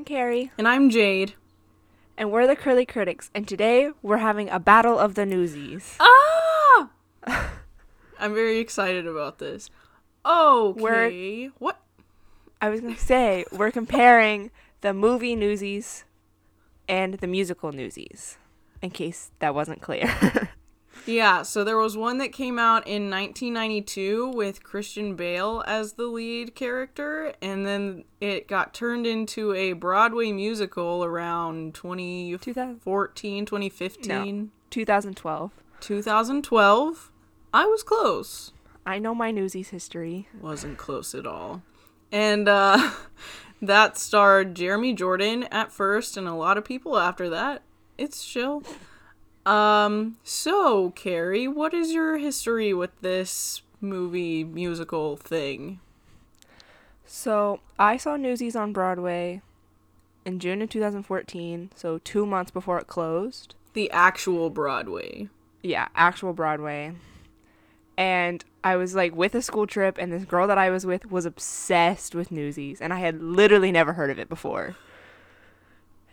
I'm 0.00 0.04
Carrie, 0.06 0.50
And 0.56 0.66
I'm 0.66 0.88
Jade. 0.88 1.34
and 2.16 2.32
we're 2.32 2.46
the 2.46 2.56
Curly 2.56 2.86
Critics, 2.86 3.30
and 3.34 3.46
today 3.46 3.90
we're 4.00 4.16
having 4.16 4.48
a 4.48 4.58
battle 4.58 4.98
of 4.98 5.14
the 5.14 5.26
newsies. 5.26 5.98
Ah! 6.00 6.88
I'm 8.18 8.32
very 8.32 8.60
excited 8.60 9.06
about 9.06 9.40
this. 9.40 9.68
Okay. 10.24 11.50
What? 11.58 11.82
I 12.62 12.70
was 12.70 12.80
gonna 12.80 12.96
say 12.96 13.44
we're 13.52 13.70
comparing 13.70 14.50
the 14.80 14.94
movie 14.94 15.36
newsies 15.36 16.06
and 16.88 17.14
the 17.18 17.26
musical 17.26 17.70
newsies, 17.70 18.38
in 18.80 18.88
case 18.88 19.32
that 19.40 19.54
wasn't 19.54 19.82
clear. 19.82 20.10
Yeah, 21.10 21.42
so 21.42 21.64
there 21.64 21.76
was 21.76 21.96
one 21.96 22.18
that 22.18 22.32
came 22.32 22.56
out 22.56 22.86
in 22.86 23.10
1992 23.10 24.28
with 24.28 24.62
Christian 24.62 25.16
Bale 25.16 25.64
as 25.66 25.94
the 25.94 26.04
lead 26.04 26.54
character, 26.54 27.34
and 27.42 27.66
then 27.66 28.04
it 28.20 28.46
got 28.46 28.72
turned 28.72 29.08
into 29.08 29.52
a 29.52 29.72
Broadway 29.72 30.30
musical 30.30 31.04
around 31.04 31.74
2014, 31.74 33.44
2015, 33.44 34.50
2012. 34.70 35.50
2012. 35.80 37.12
I 37.52 37.66
was 37.66 37.82
close. 37.82 38.52
I 38.86 39.00
know 39.00 39.12
my 39.12 39.32
newsies 39.32 39.70
history. 39.70 40.28
wasn't 40.40 40.78
close 40.78 41.14
at 41.14 41.26
all. 41.26 41.62
And 42.12 42.48
uh 42.48 42.92
that 43.62 43.98
starred 43.98 44.54
Jeremy 44.54 44.94
Jordan 44.94 45.44
at 45.50 45.72
first 45.72 46.16
and 46.16 46.28
a 46.28 46.34
lot 46.34 46.56
of 46.56 46.64
people 46.64 46.96
after 46.96 47.28
that. 47.30 47.62
It's 47.98 48.24
chill. 48.24 48.62
Um 49.46 50.16
so 50.22 50.90
Carrie, 50.90 51.48
what 51.48 51.74
is 51.74 51.92
your 51.92 52.18
history 52.18 52.72
with 52.74 52.90
this 53.00 53.62
movie 53.80 54.44
musical 54.44 55.16
thing? 55.16 55.80
So 57.06 57.60
I 57.78 57.96
saw 57.96 58.16
Newsies 58.16 58.54
on 58.54 58.72
Broadway 58.72 59.42
in 60.24 60.38
June 60.38 60.62
of 60.62 60.70
2014, 60.70 61.70
so 61.74 61.98
two 61.98 62.24
months 62.26 62.50
before 62.50 62.78
it 62.78 62.86
closed. 62.86 63.54
The 63.72 63.90
actual 63.90 64.50
Broadway. 64.50 65.28
Yeah, 65.62 65.88
actual 65.94 66.32
Broadway. 66.32 66.92
And 67.96 68.44
I 68.62 68.76
was 68.76 68.94
like 68.94 69.14
with 69.14 69.34
a 69.34 69.42
school 69.42 69.66
trip, 69.66 69.98
and 69.98 70.12
this 70.12 70.24
girl 70.24 70.46
that 70.46 70.58
I 70.58 70.70
was 70.70 70.86
with 70.86 71.10
was 71.10 71.26
obsessed 71.26 72.14
with 72.14 72.30
Newsies, 72.30 72.80
and 72.80 72.92
I 72.92 72.98
had 72.98 73.22
literally 73.22 73.72
never 73.72 73.94
heard 73.94 74.10
of 74.10 74.18
it 74.18 74.28
before. 74.28 74.76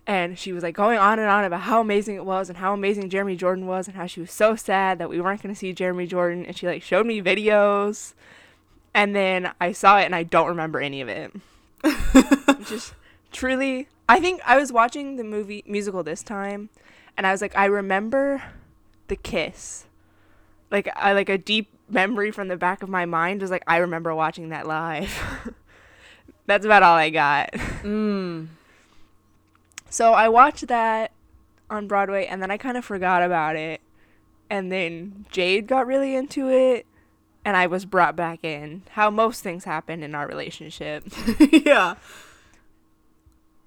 And 0.07 0.39
she 0.39 0.53
was 0.53 0.63
like 0.63 0.73
going 0.73 0.97
on 0.97 1.19
and 1.19 1.27
on 1.29 1.43
about 1.43 1.61
how 1.61 1.81
amazing 1.81 2.15
it 2.15 2.25
was 2.25 2.47
and 2.47 2.57
how 2.57 2.73
amazing 2.73 3.09
Jeremy 3.09 3.35
Jordan 3.35 3.67
was 3.67 3.87
and 3.87 3.97
how 3.97 4.07
she 4.07 4.21
was 4.21 4.31
so 4.31 4.55
sad 4.55 4.99
that 4.99 5.09
we 5.09 5.19
weren't 5.19 5.43
going 5.43 5.53
to 5.53 5.59
see 5.59 5.73
Jeremy 5.73 6.07
Jordan. 6.07 6.45
And 6.45 6.57
she 6.57 6.65
like 6.65 6.81
showed 6.81 7.05
me 7.05 7.21
videos. 7.21 8.13
And 8.93 9.13
then 9.13 9.51
I 9.59 9.73
saw 9.73 9.99
it 9.99 10.05
and 10.05 10.15
I 10.15 10.23
don't 10.23 10.47
remember 10.47 10.79
any 10.79 11.01
of 11.01 11.09
it. 11.09 11.33
Just 12.65 12.93
truly, 13.33 13.89
I 14.07 14.21
think 14.21 14.41
I 14.45 14.57
was 14.57 14.71
watching 14.71 15.17
the 15.17 15.25
movie 15.25 15.63
musical 15.67 16.03
this 16.03 16.23
time 16.23 16.69
and 17.17 17.27
I 17.27 17.31
was 17.31 17.41
like, 17.41 17.57
I 17.57 17.65
remember 17.65 18.41
the 19.09 19.17
kiss. 19.17 19.85
Like 20.71 20.89
I 20.95 21.11
like 21.13 21.29
a 21.29 21.37
deep 21.37 21.69
memory 21.89 22.31
from 22.31 22.47
the 22.47 22.57
back 22.57 22.81
of 22.83 22.89
my 22.89 23.05
mind 23.05 23.41
was 23.41 23.51
like 23.51 23.63
I 23.67 23.77
remember 23.77 24.15
watching 24.15 24.49
that 24.49 24.67
live. 24.67 25.53
That's 26.45 26.65
about 26.65 26.83
all 26.83 26.95
I 26.95 27.09
got. 27.09 27.51
Mm. 27.83 28.47
So 29.89 30.13
I 30.13 30.29
watched 30.29 30.67
that 30.67 31.11
on 31.69 31.87
Broadway 31.87 32.25
and 32.25 32.41
then 32.41 32.51
I 32.51 32.57
kind 32.57 32.77
of 32.77 32.85
forgot 32.85 33.23
about 33.23 33.55
it. 33.55 33.81
And 34.49 34.71
then 34.71 35.25
Jade 35.31 35.67
got 35.67 35.87
really 35.87 36.15
into 36.15 36.49
it 36.49 36.85
and 37.43 37.55
I 37.55 37.67
was 37.67 37.85
brought 37.85 38.15
back 38.15 38.43
in. 38.43 38.83
How 38.91 39.09
most 39.09 39.43
things 39.43 39.63
happen 39.63 40.03
in 40.03 40.15
our 40.15 40.27
relationship. 40.27 41.05
yeah. 41.51 41.95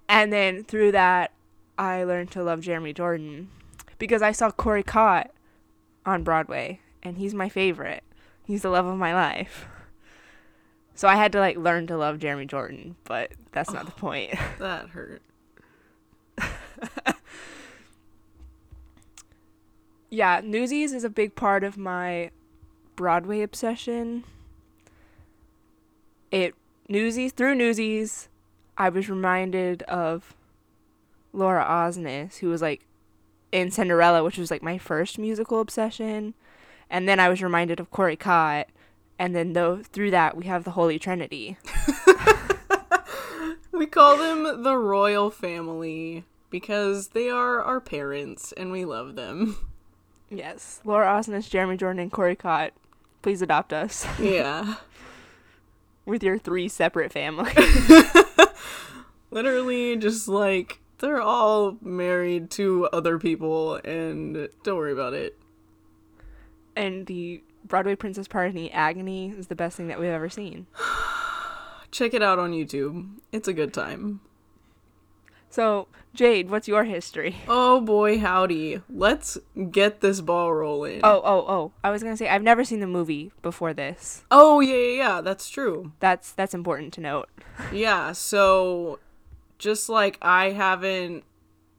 And 0.09 0.33
then 0.33 0.65
through 0.65 0.93
that, 0.93 1.33
I 1.79 2.05
learned 2.05 2.31
to 2.33 2.43
love 2.43 2.61
Jeremy 2.61 2.93
Jordan 2.93 3.49
because 3.99 4.21
I 4.21 4.33
saw 4.33 4.51
Corey 4.51 4.83
Cott 4.83 5.31
on 6.05 6.25
Broadway, 6.25 6.81
and 7.03 7.17
he's 7.17 7.33
my 7.33 7.49
favorite. 7.49 8.03
He's 8.45 8.63
the 8.63 8.71
love 8.71 8.87
of 8.87 8.99
my 8.99 9.15
life. 9.15 9.67
So 10.95 11.09
I 11.09 11.15
had 11.15 11.33
to 11.33 11.39
like 11.39 11.57
learn 11.57 11.87
to 11.87 11.97
love 11.97 12.19
Jeremy 12.19 12.45
Jordan, 12.45 12.97
but 13.05 13.33
that's 13.53 13.73
not 13.73 13.87
the 13.87 13.93
oh, 13.93 14.01
point. 14.01 14.35
That 14.59 14.91
hurt. 14.91 15.23
yeah, 20.11 20.41
Newsies 20.43 20.93
is 20.93 21.05
a 21.05 21.11
big 21.11 21.35
part 21.35 21.65
of 21.65 21.77
my 21.77 22.31
Broadway 22.97 23.43
obsession. 23.43 24.25
It 26.31 26.55
Newsies 26.89 27.33
through 27.33 27.55
Newsies, 27.55 28.29
I 28.77 28.89
was 28.89 29.09
reminded 29.09 29.83
of 29.85 30.35
Laura 31.33 31.65
Osnes, 31.65 32.39
who 32.39 32.49
was 32.49 32.63
like 32.63 32.87
in 33.53 33.71
Cinderella, 33.71 34.23
which 34.25 34.39
was 34.39 34.51
like 34.51 34.63
my 34.63 34.79
first 34.79 35.19
musical 35.19 35.61
obsession, 35.61 36.35
and 36.89 37.09
then 37.09 37.21
I 37.21 37.29
was 37.29 37.43
reminded 37.43 37.81
of 37.81 37.91
Corey 37.91 38.17
Cott, 38.17 38.69
and 39.19 39.35
then 39.35 39.53
though 39.53 39.83
through 39.83 40.11
that 40.13 40.37
we 40.37 40.47
have 40.47 40.65
the 40.65 40.73
Holy 40.73 40.99
Trinity. 40.99 41.57
We 43.81 43.87
call 43.87 44.19
them 44.19 44.63
the 44.63 44.77
royal 44.77 45.31
family 45.31 46.25
because 46.51 47.09
they 47.09 47.31
are 47.31 47.63
our 47.63 47.81
parents 47.81 48.53
and 48.53 48.71
we 48.73 48.85
love 48.85 49.15
them. 49.17 49.57
Yes, 50.29 50.81
Laura 50.85 51.07
Osnes, 51.07 51.49
Jeremy 51.51 51.77
Jordan, 51.77 52.01
and 52.03 52.13
Corey 52.13 52.37
Cott. 52.37 52.73
Please 53.23 53.43
adopt 53.43 53.73
us 53.73 54.07
Yeah. 54.19 54.77
with 56.07 56.23
your 56.23 56.39
three 56.39 56.69
separate 56.69 57.13
families. 57.13 57.55
Literally, 59.31 59.97
just 59.97 60.27
like 60.29 60.81
they're 60.99 61.21
all 61.21 61.77
married 61.81 62.51
to 62.53 62.87
other 62.93 63.19
people, 63.19 63.77
and 63.85 64.49
don't 64.65 64.77
worry 64.77 64.93
about 64.93 65.15
it. 65.15 65.39
and 66.77 67.07
the 67.07 67.43
Broadway 67.65 67.95
Princess 67.95 68.27
Party 68.27 68.71
Agony 68.73 69.31
is 69.31 69.47
the 69.49 69.55
best 69.55 69.77
thing 69.77 69.89
that 69.89 70.01
we've 70.01 70.09
ever 70.09 70.29
seen. 70.29 70.67
Check 71.91 72.15
it 72.15 72.23
out 72.23 72.39
on 72.39 72.53
YouTube. 72.53 73.09
It's 73.33 73.49
a 73.49 73.53
good 73.53 73.75
time. 73.75 74.21
So, 75.51 75.89
Jade, 76.15 76.49
what's 76.49 76.69
your 76.69 76.85
history? 76.85 77.37
Oh 77.49 77.81
boy, 77.81 78.21
howdy. 78.21 78.83
Let's 78.89 79.37
get 79.71 80.01
this 80.01 80.21
ball 80.21 80.55
rolling. 80.55 81.01
Oh, 81.03 81.21
oh, 81.25 81.45
oh. 81.49 81.73
I 81.83 81.91
was 81.91 82.03
going 82.05 82.13
to 82.15 82.17
say 82.17 82.29
I've 82.29 82.43
never 82.43 82.65
seen 82.65 82.79
the 82.79 82.87
movie 82.87 83.33
before 83.43 83.75
this. 83.75 84.23
Oh, 84.31 84.61
yeah, 84.61 84.77
yeah, 84.77 84.97
yeah, 84.97 85.21
that's 85.21 85.51
true. 85.51 85.93
That's 85.99 86.31
that's 86.33 86.55
important 86.55 86.93
to 86.95 87.01
note. 87.01 87.29
Yeah, 87.75 88.13
so 88.13 89.01
just 89.59 89.91
like 89.91 90.17
I 90.23 90.53
haven't 90.53 91.25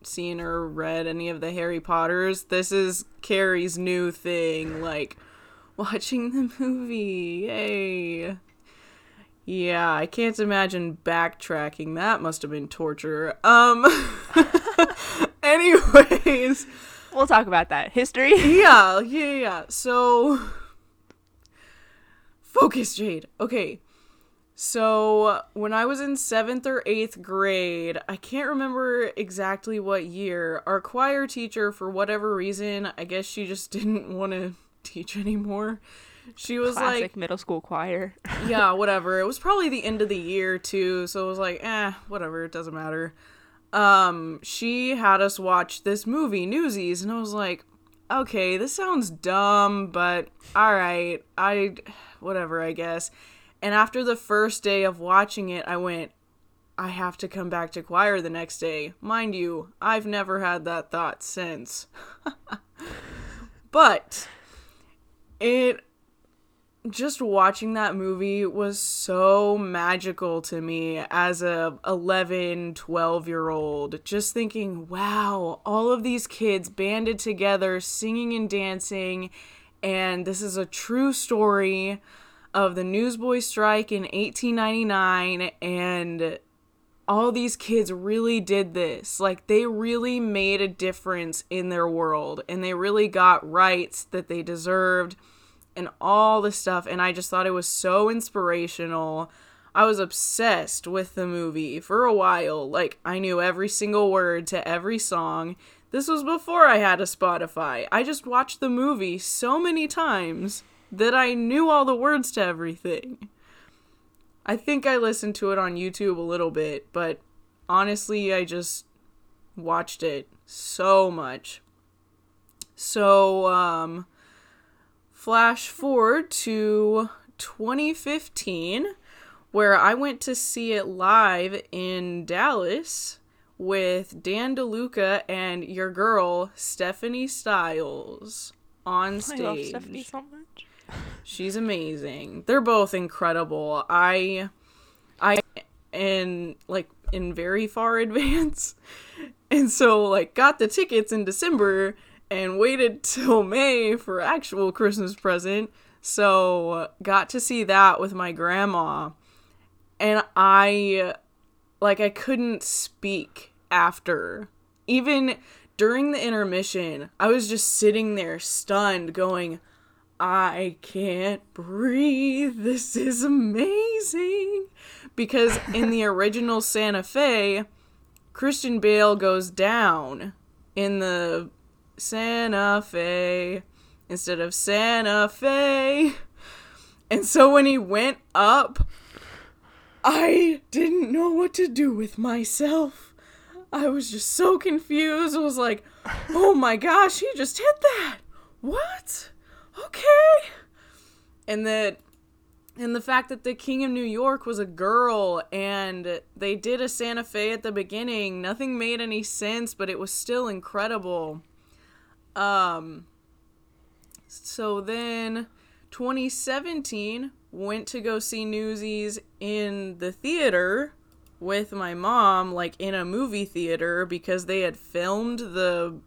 seen 0.03 0.39
or 0.39 0.67
read 0.67 1.07
any 1.07 1.29
of 1.29 1.41
the 1.41 1.51
Harry 1.51 1.79
Potters, 1.79 2.43
this 2.43 2.71
is 2.71 3.05
Carrie's 3.23 3.79
new 3.79 4.11
thing, 4.11 4.81
like 4.81 5.17
watching 5.77 6.31
the 6.31 6.53
movie. 6.59 7.45
Yay. 7.47 8.37
Yeah, 9.51 9.93
I 9.93 10.05
can't 10.05 10.39
imagine 10.39 10.97
backtracking. 11.03 11.95
That 11.95 12.21
must 12.21 12.41
have 12.41 12.51
been 12.51 12.69
torture. 12.69 13.37
Um 13.43 13.85
anyways, 15.43 16.67
We'll 17.13 17.27
talk 17.27 17.47
about 17.47 17.67
that. 17.67 17.91
History? 17.91 18.31
yeah, 18.37 19.01
yeah, 19.01 19.33
yeah. 19.33 19.63
So 19.67 20.39
focus, 22.41 22.95
Jade. 22.95 23.27
Okay. 23.41 23.81
So 24.55 25.41
when 25.53 25.73
I 25.73 25.85
was 25.85 25.99
in 25.99 26.15
seventh 26.15 26.65
or 26.65 26.83
eighth 26.85 27.21
grade, 27.21 27.97
I 28.07 28.15
can't 28.15 28.47
remember 28.47 29.11
exactly 29.17 29.79
what 29.79 30.05
year, 30.05 30.63
our 30.65 30.79
choir 30.79 31.27
teacher, 31.27 31.71
for 31.71 31.89
whatever 31.89 32.35
reason, 32.35 32.93
I 32.97 33.03
guess 33.03 33.25
she 33.25 33.45
just 33.45 33.69
didn't 33.71 34.15
want 34.15 34.31
to 34.31 34.53
teach 34.83 35.17
anymore. 35.17 35.81
She 36.35 36.59
was 36.59 36.75
Classic 36.75 37.01
like, 37.01 37.15
middle 37.15 37.37
school 37.37 37.61
choir. 37.61 38.15
yeah, 38.47 38.71
whatever. 38.71 39.19
It 39.19 39.25
was 39.25 39.39
probably 39.39 39.69
the 39.69 39.83
end 39.83 40.01
of 40.01 40.09
the 40.09 40.17
year 40.17 40.57
too, 40.57 41.07
so 41.07 41.25
it 41.25 41.27
was 41.27 41.39
like, 41.39 41.59
eh, 41.63 41.91
whatever, 42.07 42.45
it 42.45 42.51
doesn't 42.51 42.73
matter. 42.73 43.13
Um, 43.73 44.39
she 44.43 44.95
had 44.95 45.21
us 45.21 45.39
watch 45.39 45.83
this 45.83 46.05
movie, 46.05 46.45
Newsies, 46.45 47.01
and 47.01 47.11
I 47.11 47.19
was 47.19 47.33
like, 47.33 47.63
okay, 48.09 48.57
this 48.57 48.73
sounds 48.73 49.09
dumb, 49.09 49.87
but 49.87 50.27
all 50.55 50.73
right, 50.73 51.23
I, 51.37 51.75
whatever, 52.19 52.61
I 52.61 52.73
guess. 52.73 53.11
And 53.61 53.73
after 53.73 54.03
the 54.03 54.15
first 54.15 54.63
day 54.63 54.83
of 54.83 54.99
watching 54.99 55.49
it, 55.49 55.65
I 55.67 55.77
went, 55.77 56.11
I 56.77 56.89
have 56.89 57.17
to 57.17 57.27
come 57.27 57.49
back 57.49 57.71
to 57.73 57.83
choir 57.83 58.21
the 58.21 58.29
next 58.29 58.57
day. 58.57 58.93
Mind 59.01 59.35
you, 59.35 59.71
I've 59.81 60.05
never 60.05 60.39
had 60.39 60.65
that 60.65 60.91
thought 60.91 61.23
since. 61.23 61.87
but 63.71 64.27
it 65.39 65.81
just 66.89 67.21
watching 67.21 67.73
that 67.73 67.95
movie 67.95 68.45
was 68.45 68.79
so 68.79 69.57
magical 69.57 70.41
to 70.41 70.59
me 70.61 70.97
as 71.11 71.43
a 71.43 71.77
11 71.85 72.73
12 72.73 73.27
year 73.27 73.49
old 73.49 74.03
just 74.03 74.33
thinking 74.33 74.87
wow 74.87 75.61
all 75.63 75.91
of 75.91 76.01
these 76.01 76.25
kids 76.25 76.69
banded 76.69 77.19
together 77.19 77.79
singing 77.79 78.33
and 78.33 78.49
dancing 78.49 79.29
and 79.83 80.25
this 80.25 80.41
is 80.41 80.57
a 80.57 80.65
true 80.65 81.13
story 81.13 82.01
of 82.53 82.75
the 82.75 82.83
newsboy 82.83 83.39
strike 83.39 83.91
in 83.91 84.01
1899 84.03 85.51
and 85.61 86.39
all 87.07 87.31
these 87.31 87.55
kids 87.55 87.91
really 87.91 88.39
did 88.39 88.73
this. 88.73 89.19
Like 89.19 89.47
they 89.47 89.65
really 89.65 90.19
made 90.19 90.61
a 90.61 90.67
difference 90.67 91.43
in 91.49 91.69
their 91.69 91.87
world 91.87 92.41
and 92.47 92.63
they 92.63 92.73
really 92.73 93.07
got 93.07 93.49
rights 93.49 94.05
that 94.11 94.27
they 94.27 94.41
deserved 94.43 95.17
and 95.75 95.89
all 95.99 96.41
the 96.41 96.51
stuff 96.51 96.85
and 96.85 97.01
I 97.01 97.11
just 97.11 97.29
thought 97.29 97.47
it 97.47 97.51
was 97.51 97.67
so 97.67 98.09
inspirational. 98.09 99.31
I 99.73 99.85
was 99.85 99.99
obsessed 99.99 100.87
with 100.87 101.15
the 101.15 101.25
movie 101.25 101.79
for 101.79 102.05
a 102.05 102.13
while. 102.13 102.69
Like 102.69 102.99
I 103.05 103.19
knew 103.19 103.41
every 103.41 103.69
single 103.69 104.11
word 104.11 104.47
to 104.47 104.67
every 104.67 104.99
song. 104.99 105.55
This 105.91 106.07
was 106.07 106.23
before 106.23 106.67
I 106.67 106.77
had 106.77 107.01
a 107.01 107.05
Spotify. 107.05 107.87
I 107.91 108.03
just 108.03 108.25
watched 108.25 108.59
the 108.59 108.69
movie 108.69 109.17
so 109.17 109.59
many 109.59 109.87
times 109.87 110.63
that 110.91 111.13
I 111.15 111.33
knew 111.33 111.69
all 111.69 111.85
the 111.85 111.95
words 111.95 112.31
to 112.33 112.43
everything. 112.43 113.29
I 114.45 114.57
think 114.57 114.85
I 114.85 114.97
listened 114.97 115.35
to 115.35 115.51
it 115.51 115.57
on 115.57 115.75
YouTube 115.75 116.17
a 116.17 116.21
little 116.21 116.51
bit, 116.51 116.87
but 116.91 117.19
honestly, 117.69 118.33
I 118.33 118.43
just 118.43 118.85
watched 119.55 120.03
it 120.03 120.27
so 120.45 121.11
much. 121.11 121.61
So, 122.75 123.47
um, 123.47 124.05
flash 125.21 125.67
forward 125.67 126.31
to 126.31 127.07
2015, 127.37 128.87
where 129.51 129.77
I 129.77 129.93
went 129.93 130.19
to 130.21 130.33
see 130.33 130.73
it 130.73 130.87
live 130.87 131.61
in 131.71 132.25
Dallas 132.25 133.19
with 133.59 134.23
Dan 134.23 134.55
DeLuca 134.55 135.21
and 135.29 135.63
your 135.63 135.91
girl, 135.91 136.49
Stephanie 136.55 137.27
Styles, 137.27 138.53
on 138.83 139.21
stage. 139.21 139.41
I 139.41 139.43
love 139.43 139.65
Stephanie 139.65 140.03
so 140.03 140.23
much. 140.23 140.65
She's 141.23 141.55
amazing. 141.55 142.45
They're 142.47 142.59
both 142.59 142.95
incredible. 142.95 143.85
I 143.91 144.49
I 145.19 145.37
in 145.91 146.55
like 146.67 146.89
in 147.11 147.31
very 147.31 147.67
far 147.67 147.99
advance. 147.99 148.73
And 149.51 149.69
so 149.69 150.03
like 150.03 150.33
got 150.33 150.57
the 150.57 150.67
tickets 150.67 151.11
in 151.11 151.25
December 151.25 151.95
and 152.31 152.57
waited 152.57 153.03
till 153.03 153.43
May 153.43 153.95
for 153.97 154.21
actual 154.21 154.71
Christmas 154.71 155.13
present. 155.13 155.69
So 156.01 156.89
got 157.03 157.29
to 157.29 157.39
see 157.39 157.63
that 157.65 157.99
with 157.99 158.15
my 158.15 158.31
grandma. 158.31 159.11
And 159.99 160.23
I 160.35 161.13
like 161.79 161.99
I 161.99 162.09
couldn't 162.09 162.63
speak 162.63 163.53
after. 163.69 164.49
Even 164.87 165.35
during 165.77 166.11
the 166.11 166.25
intermission, 166.25 167.09
I 167.19 167.27
was 167.27 167.47
just 167.47 167.67
sitting 167.67 168.15
there 168.15 168.39
stunned 168.39 169.13
going, 169.13 169.59
I 170.19 170.77
can't 170.81 171.41
breathe. 171.53 172.55
This 172.63 172.95
is 172.95 173.23
amazing. 173.23 174.67
Because 175.15 175.59
in 175.73 175.89
the 175.89 176.03
original 176.05 176.61
Santa 176.61 177.03
Fe, 177.03 177.65
Christian 178.33 178.79
Bale 178.79 179.15
goes 179.15 179.49
down 179.51 180.33
in 180.75 180.99
the 180.99 181.49
Santa 182.01 182.81
Fe 182.81 183.63
instead 184.09 184.39
of 184.39 184.53
Santa 184.53 185.29
Fe. 185.29 186.13
And 187.09 187.25
so 187.25 187.53
when 187.53 187.65
he 187.65 187.77
went 187.77 188.17
up, 188.33 188.87
I 190.03 190.61
didn't 190.71 191.11
know 191.11 191.29
what 191.29 191.53
to 191.55 191.67
do 191.67 191.93
with 191.93 192.17
myself. 192.17 193.13
I 193.71 193.87
was 193.87 194.11
just 194.11 194.31
so 194.31 194.57
confused. 194.57 195.35
I 195.35 195.39
was 195.39 195.57
like, 195.57 195.83
oh 196.29 196.53
my 196.53 196.75
gosh, 196.75 197.19
he 197.19 197.29
just 197.35 197.57
hit 197.57 197.81
that. 197.81 198.17
What? 198.61 199.31
okay. 199.85 200.49
And 201.47 201.65
that 201.65 201.99
and 202.77 202.95
the 202.95 203.01
fact 203.01 203.29
that 203.29 203.43
the 203.43 203.53
king 203.53 203.83
of 203.83 203.91
New 203.91 204.03
York 204.03 204.45
was 204.45 204.57
a 204.57 204.65
girl 204.65 205.43
and 205.51 206.21
they 206.35 206.55
did 206.55 206.79
a 206.79 206.87
Santa 206.87 207.23
Fe 207.23 207.51
at 207.51 207.63
the 207.63 207.71
beginning, 207.71 208.41
nothing 208.41 208.77
made 208.77 209.01
any 209.01 209.23
sense, 209.23 209.73
but 209.73 209.89
it 209.89 209.99
was 209.99 210.11
still 210.11 210.47
incredible. 210.47 211.41
Um 212.35 213.05
so 214.27 214.79
then 214.81 215.47
2017 215.91 217.31
went 217.51 217.87
to 217.87 217.99
go 217.99 218.19
see 218.19 218.45
Newsies 218.45 219.19
in 219.39 219.97
the 219.97 220.11
theater 220.11 220.93
with 221.39 221.71
my 221.71 221.93
mom 221.93 222.53
like 222.53 222.75
in 222.79 222.93
a 222.93 223.03
movie 223.03 223.45
theater 223.45 224.05
because 224.05 224.45
they 224.45 224.61
had 224.61 224.77
filmed 224.77 225.39
the 225.39 225.99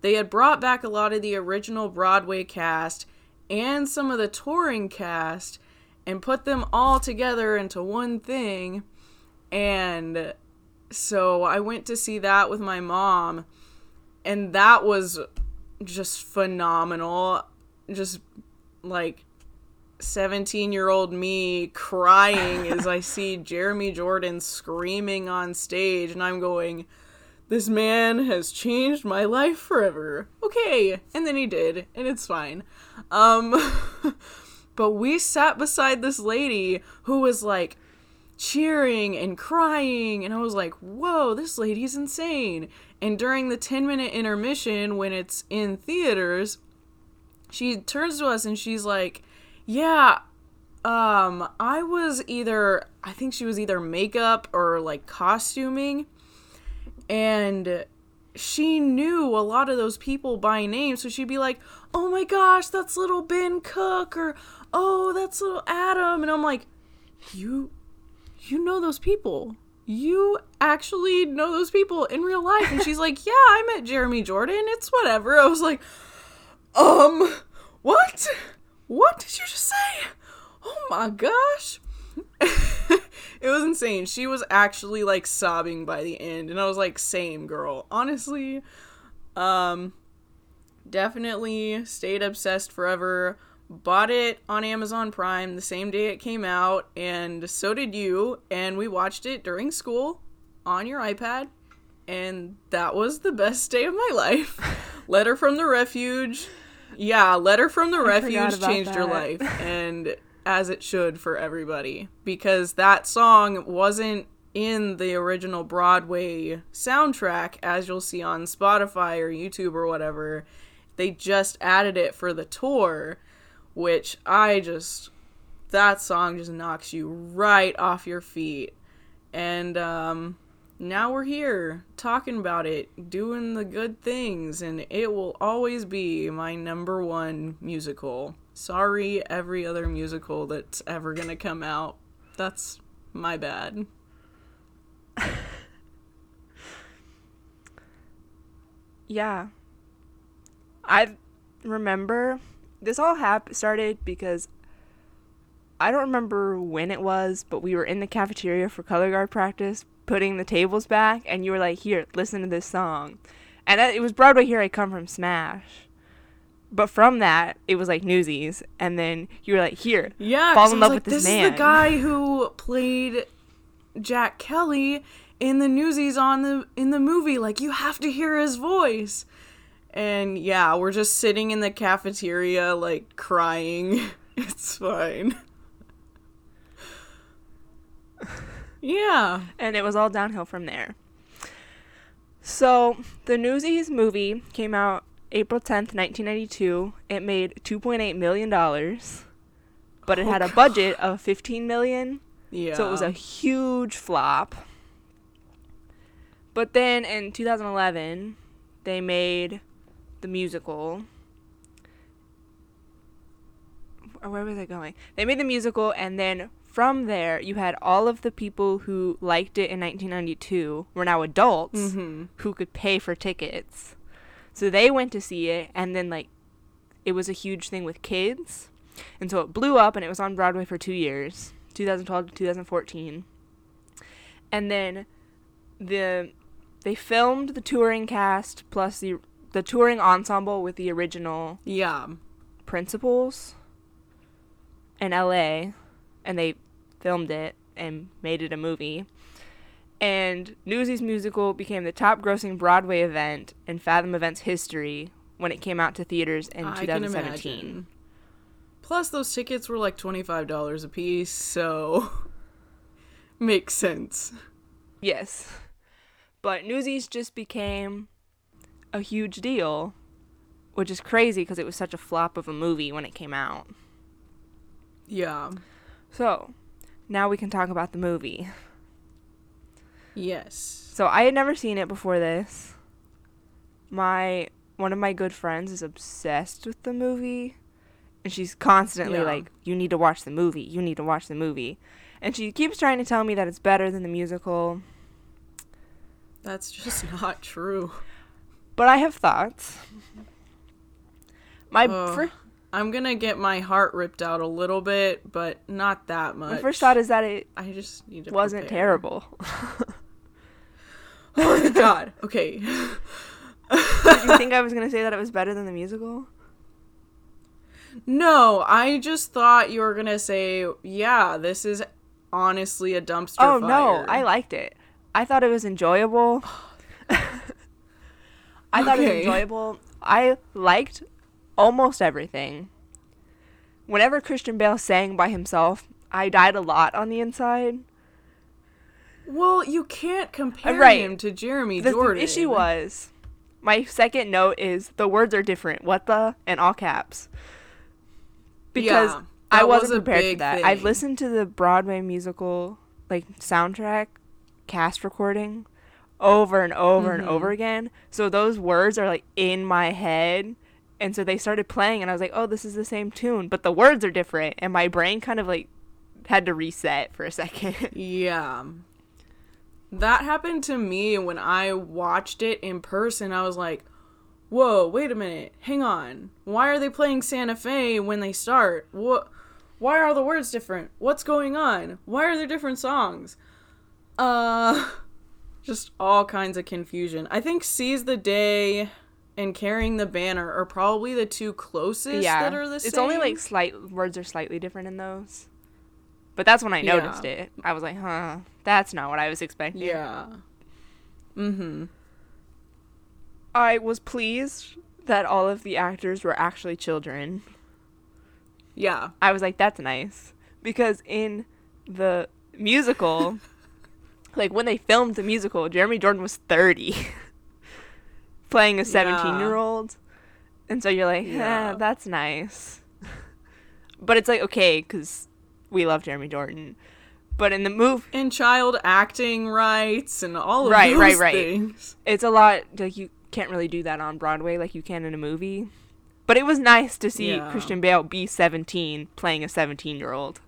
they 0.00 0.14
had 0.14 0.30
brought 0.30 0.60
back 0.60 0.84
a 0.84 0.88
lot 0.88 1.12
of 1.12 1.20
the 1.22 1.34
original 1.36 1.88
Broadway 1.88 2.44
cast 2.44 3.06
and 3.50 3.88
some 3.88 4.10
of 4.10 4.18
the 4.18 4.28
touring 4.28 4.88
cast 4.88 5.58
and 6.06 6.22
put 6.22 6.44
them 6.44 6.64
all 6.72 7.00
together 7.00 7.56
into 7.56 7.82
one 7.82 8.20
thing. 8.20 8.84
And 9.50 10.34
so 10.90 11.42
I 11.42 11.60
went 11.60 11.86
to 11.86 11.96
see 11.96 12.18
that 12.20 12.48
with 12.48 12.60
my 12.60 12.80
mom, 12.80 13.44
and 14.24 14.52
that 14.52 14.84
was 14.84 15.18
just 15.82 16.24
phenomenal. 16.24 17.42
Just 17.92 18.20
like 18.82 19.24
17 20.00 20.72
year 20.72 20.88
old 20.88 21.12
me 21.12 21.68
crying 21.68 22.68
as 22.68 22.86
I 22.86 23.00
see 23.14 23.36
Jeremy 23.36 23.92
Jordan 23.92 24.40
screaming 24.40 25.28
on 25.28 25.54
stage, 25.54 26.10
and 26.10 26.22
I'm 26.22 26.40
going, 26.40 26.86
this 27.48 27.68
man 27.68 28.26
has 28.26 28.50
changed 28.50 29.04
my 29.04 29.24
life 29.24 29.58
forever. 29.58 30.28
Okay. 30.42 31.00
And 31.14 31.26
then 31.26 31.36
he 31.36 31.46
did, 31.46 31.86
and 31.94 32.06
it's 32.06 32.26
fine. 32.26 32.62
Um 33.10 33.54
but 34.76 34.90
we 34.92 35.18
sat 35.18 35.58
beside 35.58 36.02
this 36.02 36.18
lady 36.18 36.82
who 37.04 37.20
was 37.20 37.42
like 37.42 37.76
cheering 38.36 39.16
and 39.16 39.36
crying 39.38 40.24
and 40.24 40.34
I 40.34 40.38
was 40.38 40.54
like, 40.54 40.74
"Whoa, 40.74 41.34
this 41.34 41.58
lady's 41.58 41.96
insane." 41.96 42.68
And 43.00 43.18
during 43.18 43.48
the 43.48 43.58
10-minute 43.58 44.12
intermission 44.12 44.96
when 44.96 45.12
it's 45.12 45.44
in 45.50 45.76
theaters, 45.76 46.58
she 47.50 47.76
turns 47.76 48.18
to 48.18 48.26
us 48.26 48.44
and 48.44 48.58
she's 48.58 48.84
like, 48.84 49.22
"Yeah, 49.66 50.20
um 50.86 51.48
I 51.58 51.82
was 51.82 52.22
either 52.28 52.84
I 53.02 53.12
think 53.12 53.34
she 53.34 53.44
was 53.44 53.58
either 53.58 53.80
makeup 53.80 54.46
or 54.52 54.80
like 54.80 55.06
costuming 55.06 56.06
and 57.08 57.84
she 58.36 58.78
knew 58.78 59.36
a 59.36 59.40
lot 59.40 59.68
of 59.68 59.78
those 59.78 59.98
people 59.98 60.36
by 60.36 60.64
name 60.64 60.96
so 60.96 61.08
she'd 61.08 61.26
be 61.26 61.38
like 61.38 61.58
oh 61.92 62.08
my 62.08 62.22
gosh 62.22 62.68
that's 62.68 62.96
little 62.96 63.20
ben 63.20 63.60
cook 63.60 64.16
or 64.16 64.36
oh 64.72 65.12
that's 65.12 65.40
little 65.40 65.64
adam 65.66 66.22
and 66.22 66.30
i'm 66.30 66.42
like 66.42 66.66
you 67.32 67.70
you 68.50 68.64
know 68.64 68.80
those 68.80 68.98
people. 68.98 69.56
You 69.84 70.38
actually 70.60 71.26
know 71.26 71.52
those 71.52 71.70
people 71.70 72.04
in 72.06 72.22
real 72.22 72.44
life. 72.44 72.70
And 72.72 72.82
she's 72.82 72.98
like 72.98 73.24
yeah 73.24 73.32
i 73.32 73.74
met 73.74 73.84
jeremy 73.84 74.22
jordan. 74.22 74.64
It's 74.68 74.88
whatever. 74.88 75.38
I 75.38 75.46
was 75.46 75.60
like 75.60 75.80
um 76.74 77.32
what? 77.82 78.26
What 78.88 79.18
did 79.18 79.38
you 79.38 79.44
just 79.46 79.68
say? 79.68 80.08
Oh 80.64 80.86
my 80.90 81.10
gosh. 81.10 81.80
It 83.40 83.50
was 83.50 83.62
insane. 83.62 84.06
She 84.06 84.26
was 84.26 84.42
actually 84.50 85.04
like 85.04 85.26
sobbing 85.26 85.84
by 85.84 86.02
the 86.02 86.20
end. 86.20 86.50
And 86.50 86.60
I 86.60 86.66
was 86.66 86.76
like 86.76 86.98
same 86.98 87.46
girl. 87.46 87.86
Honestly, 87.90 88.62
um 89.36 89.92
definitely 90.88 91.84
stayed 91.84 92.22
obsessed 92.22 92.72
forever. 92.72 93.38
Bought 93.68 94.10
it 94.10 94.38
on 94.48 94.62
Amazon 94.62 95.10
Prime 95.10 95.56
the 95.56 95.62
same 95.62 95.90
day 95.90 96.06
it 96.06 96.18
came 96.18 96.44
out 96.44 96.88
and 96.96 97.48
so 97.50 97.74
did 97.74 97.94
you 97.94 98.40
and 98.50 98.78
we 98.78 98.86
watched 98.86 99.26
it 99.26 99.42
during 99.42 99.70
school 99.72 100.20
on 100.64 100.86
your 100.86 101.00
iPad 101.00 101.48
and 102.06 102.56
that 102.70 102.94
was 102.94 103.20
the 103.20 103.32
best 103.32 103.70
day 103.70 103.84
of 103.84 103.94
my 103.94 104.10
life. 104.14 104.60
Letter 105.08 105.34
from 105.34 105.56
the 105.56 105.66
Refuge. 105.66 106.46
Yeah, 106.96 107.34
Letter 107.34 107.68
from 107.68 107.90
the 107.90 107.98
I 107.98 108.06
Refuge 108.06 108.60
changed 108.60 108.90
that. 108.90 108.96
your 108.96 109.06
life 109.08 109.42
and 109.60 110.14
as 110.44 110.68
it 110.68 110.82
should 110.82 111.18
for 111.18 111.36
everybody 111.36 112.08
because 112.24 112.74
that 112.74 113.06
song 113.06 113.64
wasn't 113.66 114.26
in 114.54 114.96
the 114.96 115.14
original 115.14 115.64
Broadway 115.64 116.62
soundtrack 116.72 117.56
as 117.62 117.88
you'll 117.88 118.00
see 118.00 118.22
on 118.22 118.44
Spotify 118.44 119.18
or 119.18 119.28
YouTube 119.28 119.74
or 119.74 119.86
whatever. 119.86 120.44
They 120.94 121.10
just 121.10 121.58
added 121.60 121.98
it 121.98 122.14
for 122.14 122.32
the 122.32 122.46
tour, 122.46 123.18
which 123.76 124.16
I 124.24 124.58
just 124.60 125.10
that 125.70 126.00
song 126.00 126.38
just 126.38 126.50
knocks 126.50 126.94
you 126.94 127.08
right 127.10 127.78
off 127.78 128.06
your 128.06 128.22
feet. 128.22 128.72
And 129.32 129.76
um 129.76 130.38
now 130.78 131.12
we're 131.12 131.24
here 131.24 131.84
talking 131.96 132.38
about 132.38 132.66
it, 132.66 133.10
doing 133.10 133.54
the 133.54 133.64
good 133.64 134.00
things, 134.00 134.62
and 134.62 134.86
it 134.90 135.12
will 135.12 135.36
always 135.40 135.84
be 135.84 136.30
my 136.30 136.54
number 136.54 137.02
one 137.02 137.58
musical. 137.60 138.34
Sorry, 138.54 139.26
every 139.28 139.66
other 139.66 139.86
musical 139.86 140.46
that's 140.46 140.82
ever 140.86 141.12
gonna 141.12 141.36
come 141.36 141.62
out. 141.62 141.96
That's 142.38 142.80
my 143.12 143.36
bad. 143.36 143.86
yeah. 149.06 149.48
I 150.82 151.16
remember 151.62 152.40
this 152.80 152.98
all 152.98 153.16
hap- 153.16 153.54
started 153.54 153.98
because 154.04 154.48
I 155.80 155.90
don't 155.90 156.00
remember 156.00 156.60
when 156.60 156.90
it 156.90 157.02
was, 157.02 157.44
but 157.48 157.60
we 157.60 157.74
were 157.74 157.84
in 157.84 158.00
the 158.00 158.06
cafeteria 158.06 158.68
for 158.68 158.82
color 158.82 159.10
guard 159.10 159.30
practice 159.30 159.84
putting 160.06 160.36
the 160.36 160.44
tables 160.44 160.86
back, 160.86 161.22
and 161.26 161.44
you 161.44 161.50
were 161.50 161.58
like, 161.58 161.80
"Here, 161.80 162.06
listen 162.14 162.40
to 162.42 162.46
this 162.46 162.64
song," 162.66 163.18
and 163.66 163.78
that, 163.80 163.94
it 163.94 164.00
was 164.00 164.12
Broadway 164.12 164.46
Here 164.46 164.60
I 164.60 164.68
Come 164.68 164.90
from 164.90 165.06
Smash. 165.06 165.64
But 166.72 166.90
from 166.90 167.20
that, 167.20 167.58
it 167.68 167.76
was 167.76 167.88
like 167.88 168.02
Newsies, 168.02 168.62
and 168.78 168.98
then 168.98 169.28
you 169.44 169.54
were 169.54 169.60
like, 169.60 169.78
"Here, 169.78 170.12
Yeah, 170.18 170.54
fall 170.54 170.72
in 170.72 170.80
love 170.80 170.90
like, 170.90 170.96
with 170.98 171.04
this, 171.04 171.24
this 171.24 171.24
man." 171.24 171.44
is 171.44 171.50
the 171.52 171.58
guy 171.58 171.98
who 171.98 172.48
played 172.56 173.26
Jack 174.00 174.38
Kelly 174.38 175.04
in 175.38 175.58
the 175.58 175.68
Newsies 175.68 176.16
on 176.16 176.42
the 176.42 176.66
in 176.76 176.90
the 176.90 177.00
movie. 177.00 177.38
Like 177.38 177.60
you 177.60 177.70
have 177.72 177.98
to 178.00 178.10
hear 178.10 178.38
his 178.38 178.56
voice. 178.56 179.26
And 179.96 180.36
yeah, 180.36 180.74
we're 180.76 180.92
just 180.92 181.14
sitting 181.16 181.50
in 181.52 181.60
the 181.60 181.70
cafeteria 181.70 182.74
like 182.76 183.16
crying. 183.16 184.00
It's 184.38 184.76
fine. 184.76 185.34
yeah. 188.82 189.40
and 189.58 189.74
it 189.74 189.82
was 189.82 189.96
all 189.96 190.10
downhill 190.10 190.44
from 190.44 190.66
there. 190.66 190.94
So 192.42 192.98
the 193.24 193.38
Newsies 193.38 193.88
movie 193.90 194.42
came 194.52 194.74
out 194.74 195.04
April 195.32 195.58
tenth, 195.58 195.94
nineteen 195.94 196.26
ninety 196.26 196.46
two. 196.46 196.92
It 197.08 197.22
made 197.22 197.60
two 197.64 197.80
point 197.80 198.02
eight 198.02 198.12
million 198.14 198.50
dollars, 198.50 199.24
but 200.04 200.18
it 200.18 200.26
Oh, 200.26 200.30
had 200.30 200.42
a 200.42 200.48
budget 200.48 201.00
of 201.00 201.20
fifteen 201.20 201.66
million. 201.66 202.20
Yeah. 202.50 202.74
So 202.74 202.86
it 202.86 202.90
was 202.90 203.00
a 203.02 203.10
huge 203.10 203.96
flop. 203.96 204.54
But 206.54 206.74
then 206.74 207.04
in 207.04 207.32
2011, 207.32 208.36
they 208.84 209.00
made 209.00 209.60
the 210.20 210.28
musical. 210.28 211.02
Or 214.22 214.30
Where 214.30 214.44
was 214.44 214.58
I 214.58 214.64
going? 214.64 214.94
They 215.14 215.24
made 215.24 215.38
the 215.38 215.44
musical, 215.44 215.92
and 215.96 216.18
then 216.18 216.50
from 216.64 217.06
there, 217.06 217.40
you 217.40 217.54
had 217.54 217.74
all 217.80 218.08
of 218.08 218.22
the 218.22 218.30
people 218.30 218.78
who 218.80 219.18
liked 219.20 219.58
it 219.58 219.70
in 219.70 219.80
1992 219.80 220.86
were 220.94 221.04
now 221.04 221.22
adults 221.22 221.80
Mhm. 221.94 222.28
who 222.36 222.54
could 222.54 222.72
pay 222.72 222.98
for 222.98 223.14
tickets. 223.14 223.94
So 224.52 224.70
they 224.70 224.90
went 224.90 225.12
to 225.12 225.20
see 225.20 225.48
it, 225.48 225.70
and 225.74 225.94
then, 225.94 226.08
like, 226.08 226.28
it 227.04 227.12
was 227.12 227.28
a 227.28 227.32
huge 227.32 227.68
thing 227.68 227.84
with 227.84 228.02
kids. 228.02 228.70
And 229.20 229.30
so 229.30 229.40
it 229.40 229.52
blew 229.52 229.76
up, 229.76 229.96
and 229.96 230.04
it 230.04 230.08
was 230.08 230.20
on 230.20 230.34
Broadway 230.34 230.64
for 230.64 230.78
two 230.78 230.92
years 230.94 231.52
2012 231.74 232.28
to 232.28 232.34
2014. 232.34 233.24
And 234.50 234.70
then 234.70 235.04
the 235.78 236.30
they 236.84 236.94
filmed 236.94 237.50
the 237.50 237.60
touring 237.60 238.06
cast 238.06 238.62
plus 238.70 239.00
the 239.00 239.16
the 239.56 239.62
touring 239.62 239.98
ensemble 239.98 240.62
with 240.62 240.76
the 240.76 240.92
original 240.92 241.58
Yeah. 241.64 242.08
principals 242.66 243.54
in 245.00 245.12
LA 245.14 245.72
and 246.26 246.38
they 246.38 246.56
filmed 247.00 247.30
it 247.30 247.54
and 247.74 248.10
made 248.20 248.42
it 248.42 248.52
a 248.52 248.56
movie. 248.58 249.06
And 249.98 250.56
Newsies 250.66 251.00
musical 251.00 251.54
became 251.54 251.84
the 251.84 251.90
top 251.92 252.20
grossing 252.20 252.58
Broadway 252.58 253.00
event 253.00 253.54
in 253.66 253.78
Fathom 253.78 254.14
Events 254.14 254.42
history 254.42 255.10
when 255.38 255.50
it 255.50 255.62
came 255.62 255.80
out 255.80 255.94
to 255.94 256.04
theaters 256.04 256.48
in 256.48 256.66
I 256.66 256.84
can 256.84 257.00
2017. 257.00 257.58
imagine. 257.60 257.86
Plus 258.82 259.08
those 259.08 259.32
tickets 259.32 259.70
were 259.70 259.78
like 259.78 259.96
$25 259.96 260.84
a 260.84 260.88
piece, 260.90 261.30
so 261.32 262.10
makes 263.38 263.72
sense. 263.72 264.34
Yes. 265.00 265.50
But 266.42 266.66
Newsies 266.66 267.08
just 267.08 267.34
became 267.34 268.08
a 268.96 269.02
huge 269.02 269.36
deal, 269.36 269.94
which 270.74 270.90
is 270.90 271.00
crazy 271.00 271.42
because 271.42 271.58
it 271.58 271.66
was 271.66 271.76
such 271.76 271.94
a 271.94 271.98
flop 271.98 272.36
of 272.36 272.48
a 272.48 272.52
movie 272.52 272.90
when 272.92 273.04
it 273.04 273.14
came 273.14 273.32
out. 273.34 273.68
Yeah. 275.06 275.52
So, 276.10 276.52
now 277.08 277.28
we 277.28 277.36
can 277.36 277.50
talk 277.50 277.68
about 277.68 277.92
the 277.92 277.98
movie. 277.98 278.48
Yes. 280.14 280.54
So, 280.92 281.06
I 281.06 281.22
had 281.24 281.34
never 281.34 281.54
seen 281.54 281.78
it 281.78 281.88
before 281.88 282.18
this. 282.18 282.74
My 283.90 284.48
one 284.76 284.92
of 284.92 284.98
my 284.98 285.12
good 285.12 285.32
friends 285.32 285.72
is 285.72 285.82
obsessed 285.82 286.66
with 286.66 286.82
the 286.82 286.92
movie, 286.92 287.56
and 288.24 288.32
she's 288.32 288.54
constantly 288.54 289.18
Yeah. 289.18 289.24
like, 289.24 289.50
"You 289.64 289.74
need 289.74 289.90
to 289.90 289.96
watch 289.98 290.24
the 290.24 290.30
movie. 290.30 290.62
You 290.62 290.82
need 290.82 290.96
to 290.98 291.04
watch 291.04 291.28
the 291.28 291.34
movie." 291.34 291.78
And 292.20 292.34
she 292.34 292.50
keeps 292.52 292.76
trying 292.78 292.98
to 292.98 293.04
tell 293.04 293.24
me 293.24 293.34
that 293.34 293.46
it's 293.48 293.58
better 293.58 293.90
than 293.90 294.02
the 294.02 294.08
musical, 294.08 294.82
That's 296.42 296.70
just 296.70 297.04
not 297.22 297.42
true. 297.42 297.90
But 298.76 298.88
I 298.88 298.98
have 298.98 299.14
thoughts. 299.14 299.78
My 301.70 301.88
fir- 301.88 302.30
I'm 302.72 302.90
gonna 302.90 303.14
get 303.14 303.38
my 303.38 303.60
heart 303.60 303.94
ripped 303.94 304.22
out 304.22 304.40
a 304.40 304.46
little 304.46 304.80
bit, 304.80 305.30
but 305.30 305.58
not 305.68 306.06
that 306.08 306.36
much. 306.36 306.52
My 306.52 306.58
first 306.58 306.80
thought 306.80 306.96
is 306.96 307.08
that 307.08 307.24
it 307.24 307.48
I 307.56 307.72
just 307.72 308.06
need 308.06 308.26
to. 308.26 308.30
wasn't 308.30 308.62
prepare. 308.62 308.78
terrible. 308.78 309.24
Oh 311.38 311.62
my 311.62 311.68
god. 311.68 312.14
Okay. 312.24 312.58
Did 312.60 312.60
you 312.60 314.38
think 314.38 314.52
I 314.54 314.62
was 314.62 314.72
gonna 314.72 314.88
say 314.90 315.02
that 315.02 315.12
it 315.12 315.18
was 315.18 315.30
better 315.30 315.52
than 315.52 315.66
the 315.66 315.72
musical? 315.72 316.26
No, 318.06 318.64
I 318.66 318.98
just 318.98 319.34
thought 319.34 319.70
you 319.70 319.80
were 319.80 319.92
gonna 319.92 320.18
say, 320.18 320.66
yeah, 320.82 321.36
this 321.36 321.66
is 321.66 321.82
honestly 322.32 322.94
a 322.94 323.02
dumpster 323.02 323.36
oh 323.40 323.60
fire. 323.60 323.68
no, 323.68 324.04
I 324.08 324.22
liked 324.22 324.54
it. 324.54 324.74
I 325.14 325.26
thought 325.26 325.44
it 325.44 325.48
was 325.48 325.66
enjoyable. 325.66 326.42
I 328.72 328.82
thought 328.84 328.98
it 328.98 329.08
was 329.08 329.10
enjoyable. 329.18 329.78
I 330.02 330.36
liked 330.54 331.02
almost 331.56 332.02
everything. 332.02 332.68
Whenever 333.86 334.20
Christian 334.20 334.58
Bale 334.58 334.78
sang 334.78 335.16
by 335.16 335.28
himself, 335.28 335.88
I 336.12 336.28
died 336.28 336.56
a 336.56 336.60
lot 336.60 336.94
on 336.94 337.08
the 337.08 337.20
inside. 337.20 337.78
Well, 339.26 339.64
you 339.64 339.84
can't 339.84 340.32
compare 340.32 340.74
uh, 340.74 340.78
right. 340.78 341.00
him 341.00 341.16
to 341.18 341.30
Jeremy 341.30 341.80
The, 341.80 341.90
the 341.90 341.94
Jordan. 341.96 342.22
issue 342.22 342.50
was 342.50 343.10
my 343.60 343.82
second 343.84 344.30
note 344.30 344.58
is 344.58 344.90
the 344.96 345.08
words 345.08 345.34
are 345.34 345.42
different. 345.42 345.82
What 345.84 346.06
the 346.06 346.36
and 346.46 346.60
all 346.60 346.74
caps. 346.74 347.28
Because 348.72 349.10
Yeah, 349.10 349.22
I 349.50 349.64
was 349.64 349.82
wasn't 349.82 349.98
a 349.98 350.02
prepared 350.02 350.32
for 350.34 350.38
that. 350.38 350.64
I've 350.64 350.82
listened 350.84 351.18
to 351.18 351.28
the 351.28 351.46
Broadway 351.46 352.00
musical 352.00 352.78
like 353.10 353.38
soundtrack 353.38 354.06
cast 354.66 355.02
recording 355.02 355.66
over 356.20 356.62
and 356.62 356.72
over 356.72 357.12
and 357.12 357.22
Mm-hmm. 357.22 357.32
over 357.32 357.50
again. 357.50 357.90
So 358.10 358.28
those 358.28 358.58
words 358.58 358.98
are 358.98 359.06
like 359.06 359.24
in 359.36 359.64
my 359.64 359.92
head. 359.92 360.56
And 360.98 361.14
so 361.14 361.24
they 361.24 361.36
started 361.38 361.68
playing 361.68 362.00
and 362.02 362.10
I 362.10 362.14
was 362.14 362.20
like, 362.22 362.30
"Oh, 362.34 362.46
this 362.46 362.64
is 362.64 362.74
the 362.74 362.84
same 362.84 363.10
tune, 363.10 363.48
but 363.48 363.62
the 363.62 363.72
words 363.72 364.04
are 364.04 364.10
different." 364.10 364.54
And 364.58 364.72
my 364.72 364.88
brain 364.88 365.20
kind 365.20 365.38
of 365.38 365.46
like 365.46 365.68
had 366.26 366.46
to 366.46 366.54
reset 366.54 367.14
for 367.14 367.24
a 367.24 367.30
second. 367.30 367.76
Yeah. 367.94 368.64
That 369.92 370.22
happened 370.22 370.64
to 370.64 370.76
me 370.78 371.16
when 371.18 371.38
I 371.38 371.72
watched 371.72 372.42
it 372.42 372.58
in 372.60 372.80
person. 372.80 373.32
I 373.32 373.42
was 373.42 373.56
like, 373.56 373.84
whoa, 374.48 374.86
wait 374.88 375.12
a 375.12 375.14
minute. 375.14 375.54
Hang 375.60 375.82
on. 375.82 376.30
Why 376.44 376.68
are 376.68 376.78
they 376.78 376.90
playing 376.90 377.22
Santa 377.22 377.54
Fe 377.54 378.00
when 378.00 378.20
they 378.20 378.32
start? 378.32 378.88
What? 378.90 379.28
Why 379.78 379.98
are 380.00 380.12
the 380.14 380.22
words 380.24 380.50
different? 380.50 380.90
What's 380.98 381.22
going 381.22 381.56
on? 381.56 381.98
Why 382.04 382.24
are 382.24 382.36
there 382.36 382.46
different 382.46 382.78
songs? 382.78 383.36
Uh, 384.18 384.88
just 385.66 385.90
all 385.98 386.24
kinds 386.24 386.56
of 386.56 386.64
confusion. 386.64 387.26
I 387.30 387.40
think 387.40 387.64
Seize 387.64 388.04
the 388.04 388.16
Day 388.16 388.90
and 389.36 389.54
Carrying 389.54 389.96
the 389.96 390.06
Banner 390.06 390.50
are 390.52 390.64
probably 390.64 391.12
the 391.12 391.26
two 391.26 391.52
closest 391.52 392.22
yeah. 392.22 392.42
that 392.42 392.54
are 392.54 392.68
the 392.68 392.80
same. 392.80 392.88
It's 392.88 392.98
only 392.98 393.18
like 393.18 393.38
slight 393.38 393.90
words 393.90 394.16
are 394.16 394.24
slightly 394.24 394.58
different 394.58 394.88
in 394.88 394.96
those. 394.96 395.48
But 396.36 396.46
that's 396.46 396.62
when 396.62 396.72
I 396.72 396.80
Yeah. 396.80 396.96
noticed 396.96 397.24
it. 397.24 397.50
I 397.64 397.72
was 397.72 397.82
like, 397.82 397.98
"Huh, 397.98 398.38
that's 398.64 398.94
not 398.94 399.10
what 399.10 399.18
I 399.18 399.28
was 399.28 399.42
expecting." 399.42 399.82
Yeah. 399.82 400.26
Mm 401.36 401.56
hmm. 401.56 401.84
I 403.54 403.78
was 403.78 403.98
pleased 403.98 404.76
that 405.06 405.24
all 405.24 405.48
of 405.48 405.62
the 405.62 405.76
actors 405.76 406.22
were 406.22 406.38
actually 406.38 406.76
children. 406.76 407.42
Yeah. 408.74 409.10
I 409.22 409.32
was 409.32 409.40
like, 409.40 409.56
that's 409.56 409.80
nice. 409.80 410.34
Because 410.62 411.02
in 411.06 411.46
the 411.88 412.28
musical, 412.52 413.38
like 414.36 414.52
when 414.52 414.66
they 414.66 414.76
filmed 414.76 415.14
the 415.16 415.22
musical, 415.22 415.68
Jeremy 415.68 415.98
Jordan 415.98 416.22
was 416.22 416.36
30, 416.48 416.94
playing 418.50 418.78
a 418.80 418.84
17 418.84 419.38
year 419.38 419.54
old. 419.54 419.96
And 420.68 420.82
so 420.82 420.88
you're 420.88 421.06
like, 421.06 421.26
Yeah. 421.26 421.72
eh, 421.72 421.74
that's 421.76 422.06
nice. 422.06 422.80
but 424.00 424.16
it's 424.16 424.28
like, 424.28 424.40
okay, 424.42 424.80
because 424.80 425.28
we 425.70 425.86
love 425.86 426.02
Jeremy 426.02 426.28
Jordan. 426.28 426.76
But 427.38 427.52
in 427.52 427.64
the 427.64 427.70
move, 427.70 428.08
and 428.14 428.32
child 428.32 428.76
acting 428.82 429.48
rights 429.48 430.22
and 430.22 430.36
all 430.36 430.64
of 430.66 430.70
Right, 430.72 430.90
those 430.92 431.00
right, 431.00 431.16
right. 431.18 431.34
things. 431.34 431.96
it's 432.06 432.24
a 432.24 432.30
lot, 432.30 432.62
like, 432.78 432.96
you 432.96 433.10
can't 433.30 433.50
really 433.50 433.68
do 433.68 433.82
that 433.82 434.00
on 434.00 434.16
Broadway 434.16 434.56
like 434.56 434.74
you 434.74 434.80
can 434.82 435.04
in 435.04 435.12
a 435.12 435.18
movie. 435.18 435.68
But 436.26 436.36
it 436.38 436.46
was 436.46 436.58
nice 436.58 436.96
to 436.98 437.10
see 437.10 437.36
Yeah. 437.36 437.50
Christian 437.50 437.80
Bale 437.80 438.02
be 438.02 438.26
17 438.26 439.08
playing 439.16 439.44
a 439.44 439.48
17 439.48 439.96
year 439.98 440.12
old. 440.12 440.40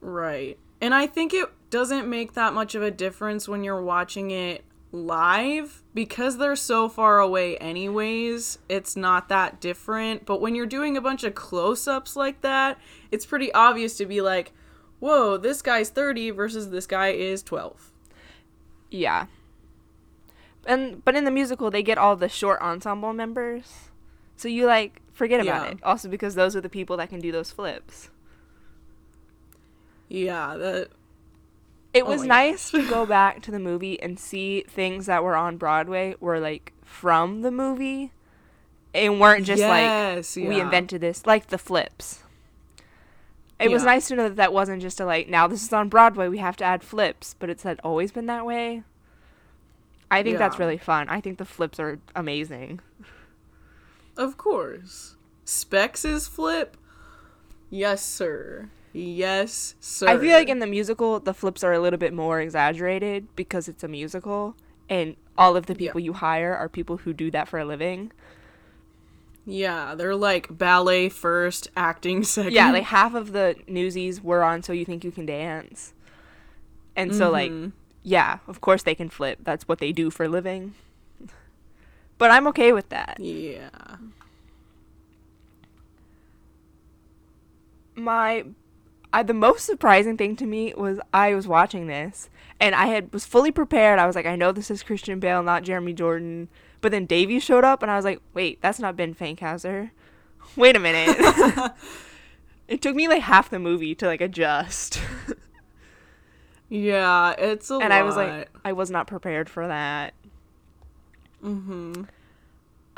Right. 0.00 0.58
And 0.80 0.94
I 0.94 1.06
think 1.06 1.32
it 1.32 1.48
doesn't 1.70 2.08
make 2.08 2.34
that 2.34 2.52
much 2.52 2.74
of 2.74 2.82
a 2.82 2.90
difference 2.90 3.48
when 3.48 3.64
you're 3.64 3.82
watching 3.82 4.30
it 4.30 4.64
live 4.92 5.82
because 5.94 6.38
they're 6.38 6.56
so 6.56 6.88
far 6.88 7.18
away 7.18 7.56
anyways. 7.58 8.58
It's 8.68 8.96
not 8.96 9.28
that 9.28 9.60
different, 9.60 10.24
but 10.26 10.40
when 10.40 10.54
you're 10.54 10.66
doing 10.66 10.96
a 10.96 11.00
bunch 11.00 11.24
of 11.24 11.34
close-ups 11.34 12.16
like 12.16 12.40
that, 12.42 12.78
it's 13.10 13.26
pretty 13.26 13.52
obvious 13.52 13.96
to 13.98 14.06
be 14.06 14.20
like, 14.20 14.52
"Whoa, 15.00 15.36
this 15.36 15.60
guy's 15.62 15.90
30 15.90 16.30
versus 16.30 16.70
this 16.70 16.86
guy 16.86 17.08
is 17.08 17.42
12." 17.42 17.92
Yeah. 18.90 19.26
And 20.66 21.04
but 21.04 21.14
in 21.14 21.24
the 21.24 21.30
musical 21.30 21.70
they 21.70 21.82
get 21.82 21.98
all 21.98 22.16
the 22.16 22.28
short 22.28 22.60
ensemble 22.60 23.12
members. 23.12 23.90
So 24.36 24.48
you 24.48 24.66
like 24.66 25.00
forget 25.12 25.40
about 25.40 25.64
Yeah. 25.66 25.70
it. 25.72 25.78
Also 25.82 26.08
because 26.08 26.34
those 26.34 26.54
are 26.56 26.60
the 26.60 26.68
people 26.68 26.96
that 26.98 27.08
can 27.08 27.20
do 27.20 27.32
those 27.32 27.50
flips. 27.50 28.10
Yeah, 30.08 30.56
that 30.56 30.88
It 31.92 32.04
Oh 32.04 32.06
was 32.06 32.22
nice 32.24 32.70
to 32.70 32.88
go 32.88 33.06
back 33.16 33.42
to 33.42 33.50
the 33.50 33.58
movie 33.58 34.00
and 34.00 34.18
see 34.18 34.62
things 34.68 35.06
that 35.06 35.22
were 35.22 35.36
on 35.36 35.56
Broadway 35.56 36.14
were 36.20 36.38
like 36.40 36.72
from 36.84 37.42
the 37.42 37.50
movie 37.50 38.12
and 38.94 39.20
weren't 39.20 39.44
just 39.44 39.60
yes, 39.60 40.36
like 40.36 40.48
we 40.48 40.60
invented 40.60 41.00
this 41.00 41.26
like 41.26 41.48
the 41.48 41.58
flips. 41.58 42.22
It 43.58 43.70
was 43.70 43.84
nice 43.84 44.08
to 44.08 44.16
know 44.16 44.24
that 44.24 44.36
that 44.36 44.52
wasn't 44.52 44.82
just 44.82 45.00
a 45.00 45.06
like 45.06 45.28
now 45.28 45.46
this 45.46 45.62
is 45.62 45.72
on 45.72 45.88
Broadway 45.88 46.28
we 46.28 46.38
have 46.38 46.56
to 46.58 46.64
add 46.64 46.82
flips, 46.82 47.34
but 47.38 47.50
it's 47.50 47.62
had 47.62 47.80
always 47.82 48.12
been 48.12 48.26
that 48.26 48.46
way. 48.46 48.82
I 50.10 50.22
think 50.22 50.38
that's 50.38 50.58
really 50.58 50.78
fun. 50.78 51.08
I 51.08 51.20
think 51.20 51.38
the 51.38 51.44
flips 51.44 51.80
are 51.80 51.98
amazing. 52.14 52.80
Of 54.16 54.36
course. 54.36 55.16
Specs' 55.44 56.04
is 56.04 56.26
flip? 56.28 56.76
Yes, 57.70 58.04
sir. 58.04 58.70
Yes, 58.98 59.74
sir. 59.78 60.08
I 60.08 60.16
feel 60.18 60.32
like 60.32 60.48
in 60.48 60.58
the 60.58 60.66
musical 60.66 61.20
the 61.20 61.34
flips 61.34 61.62
are 61.62 61.74
a 61.74 61.78
little 61.80 61.98
bit 61.98 62.14
more 62.14 62.40
exaggerated 62.40 63.26
because 63.36 63.68
it's 63.68 63.84
a 63.84 63.88
musical 63.88 64.56
and 64.88 65.16
all 65.36 65.54
of 65.54 65.66
the 65.66 65.74
Yeah. 65.74 65.78
people 65.90 66.00
you 66.00 66.14
hire 66.14 66.54
are 66.56 66.66
people 66.68 66.96
who 66.98 67.12
do 67.12 67.30
that 67.32 67.46
for 67.46 67.58
a 67.58 67.64
living. 67.66 68.10
Yeah, 69.44 69.94
they're 69.94 70.16
like 70.16 70.56
ballet 70.56 71.10
first, 71.10 71.68
acting 71.76 72.22
second. 72.36 72.52
Yeah, 72.52 72.72
like 72.72 72.84
half 72.84 73.14
of 73.14 73.32
the 73.32 73.56
newsies 73.68 74.22
were 74.22 74.42
on 74.42 74.62
So 74.62 74.72
You 74.72 74.86
Think 74.86 75.04
You 75.04 75.10
Can 75.10 75.26
Dance. 75.26 75.92
And 76.96 77.14
so 77.14 77.30
like 77.30 77.50
Mhm. 77.52 77.72
yeah, 78.02 78.38
of 78.48 78.62
course 78.62 78.82
they 78.82 78.94
can 78.94 79.10
flip. 79.10 79.40
That's 79.42 79.68
what 79.68 79.78
they 79.78 79.92
do 79.92 80.10
for 80.10 80.24
a 80.24 80.28
living. 80.28 80.74
But 82.18 82.30
I'm 82.30 82.46
okay 82.46 82.72
with 82.72 82.88
that. 82.88 83.18
Yeah. 83.20 83.68
My 87.94 88.44
I, 89.16 89.22
the 89.22 89.32
most 89.32 89.64
surprising 89.64 90.18
thing 90.18 90.36
to 90.36 90.44
me 90.44 90.74
was 90.76 91.00
I 91.14 91.34
was 91.34 91.48
watching 91.48 91.86
this 91.86 92.28
and 92.60 92.74
I 92.74 92.88
had 92.88 93.10
was 93.14 93.24
fully 93.24 93.50
prepared. 93.50 93.98
I 93.98 94.06
was 94.06 94.14
like, 94.14 94.26
I 94.26 94.36
know 94.36 94.52
this 94.52 94.70
is 94.70 94.82
Christian 94.82 95.20
Bale, 95.20 95.42
not 95.42 95.62
Jeremy 95.62 95.94
Jordan. 95.94 96.50
But 96.82 96.92
then 96.92 97.06
Davey 97.06 97.40
showed 97.40 97.64
up 97.64 97.80
and 97.80 97.90
I 97.90 97.96
was 97.96 98.04
like, 98.04 98.20
wait, 98.34 98.60
that's 98.60 98.78
not 98.78 98.94
Ben 98.94 99.14
Fankhauser. 99.14 99.90
Wait 100.56 100.76
a 100.76 100.78
minute. 100.78 101.16
it 102.68 102.82
took 102.82 102.94
me 102.94 103.08
like 103.08 103.22
half 103.22 103.48
the 103.48 103.58
movie 103.58 103.94
to 103.94 104.06
like 104.06 104.20
adjust. 104.20 105.00
Yeah, 106.68 107.34
it's 107.38 107.70
a 107.70 107.74
lot. 107.74 107.82
and 107.84 107.90
lot. 107.92 107.98
I 107.98 108.02
was 108.02 108.16
like, 108.16 108.50
I 108.66 108.72
was 108.74 108.90
not 108.90 109.06
prepared 109.06 109.48
for 109.48 109.66
that. 109.66 110.12
mm-hmm. 111.42 112.02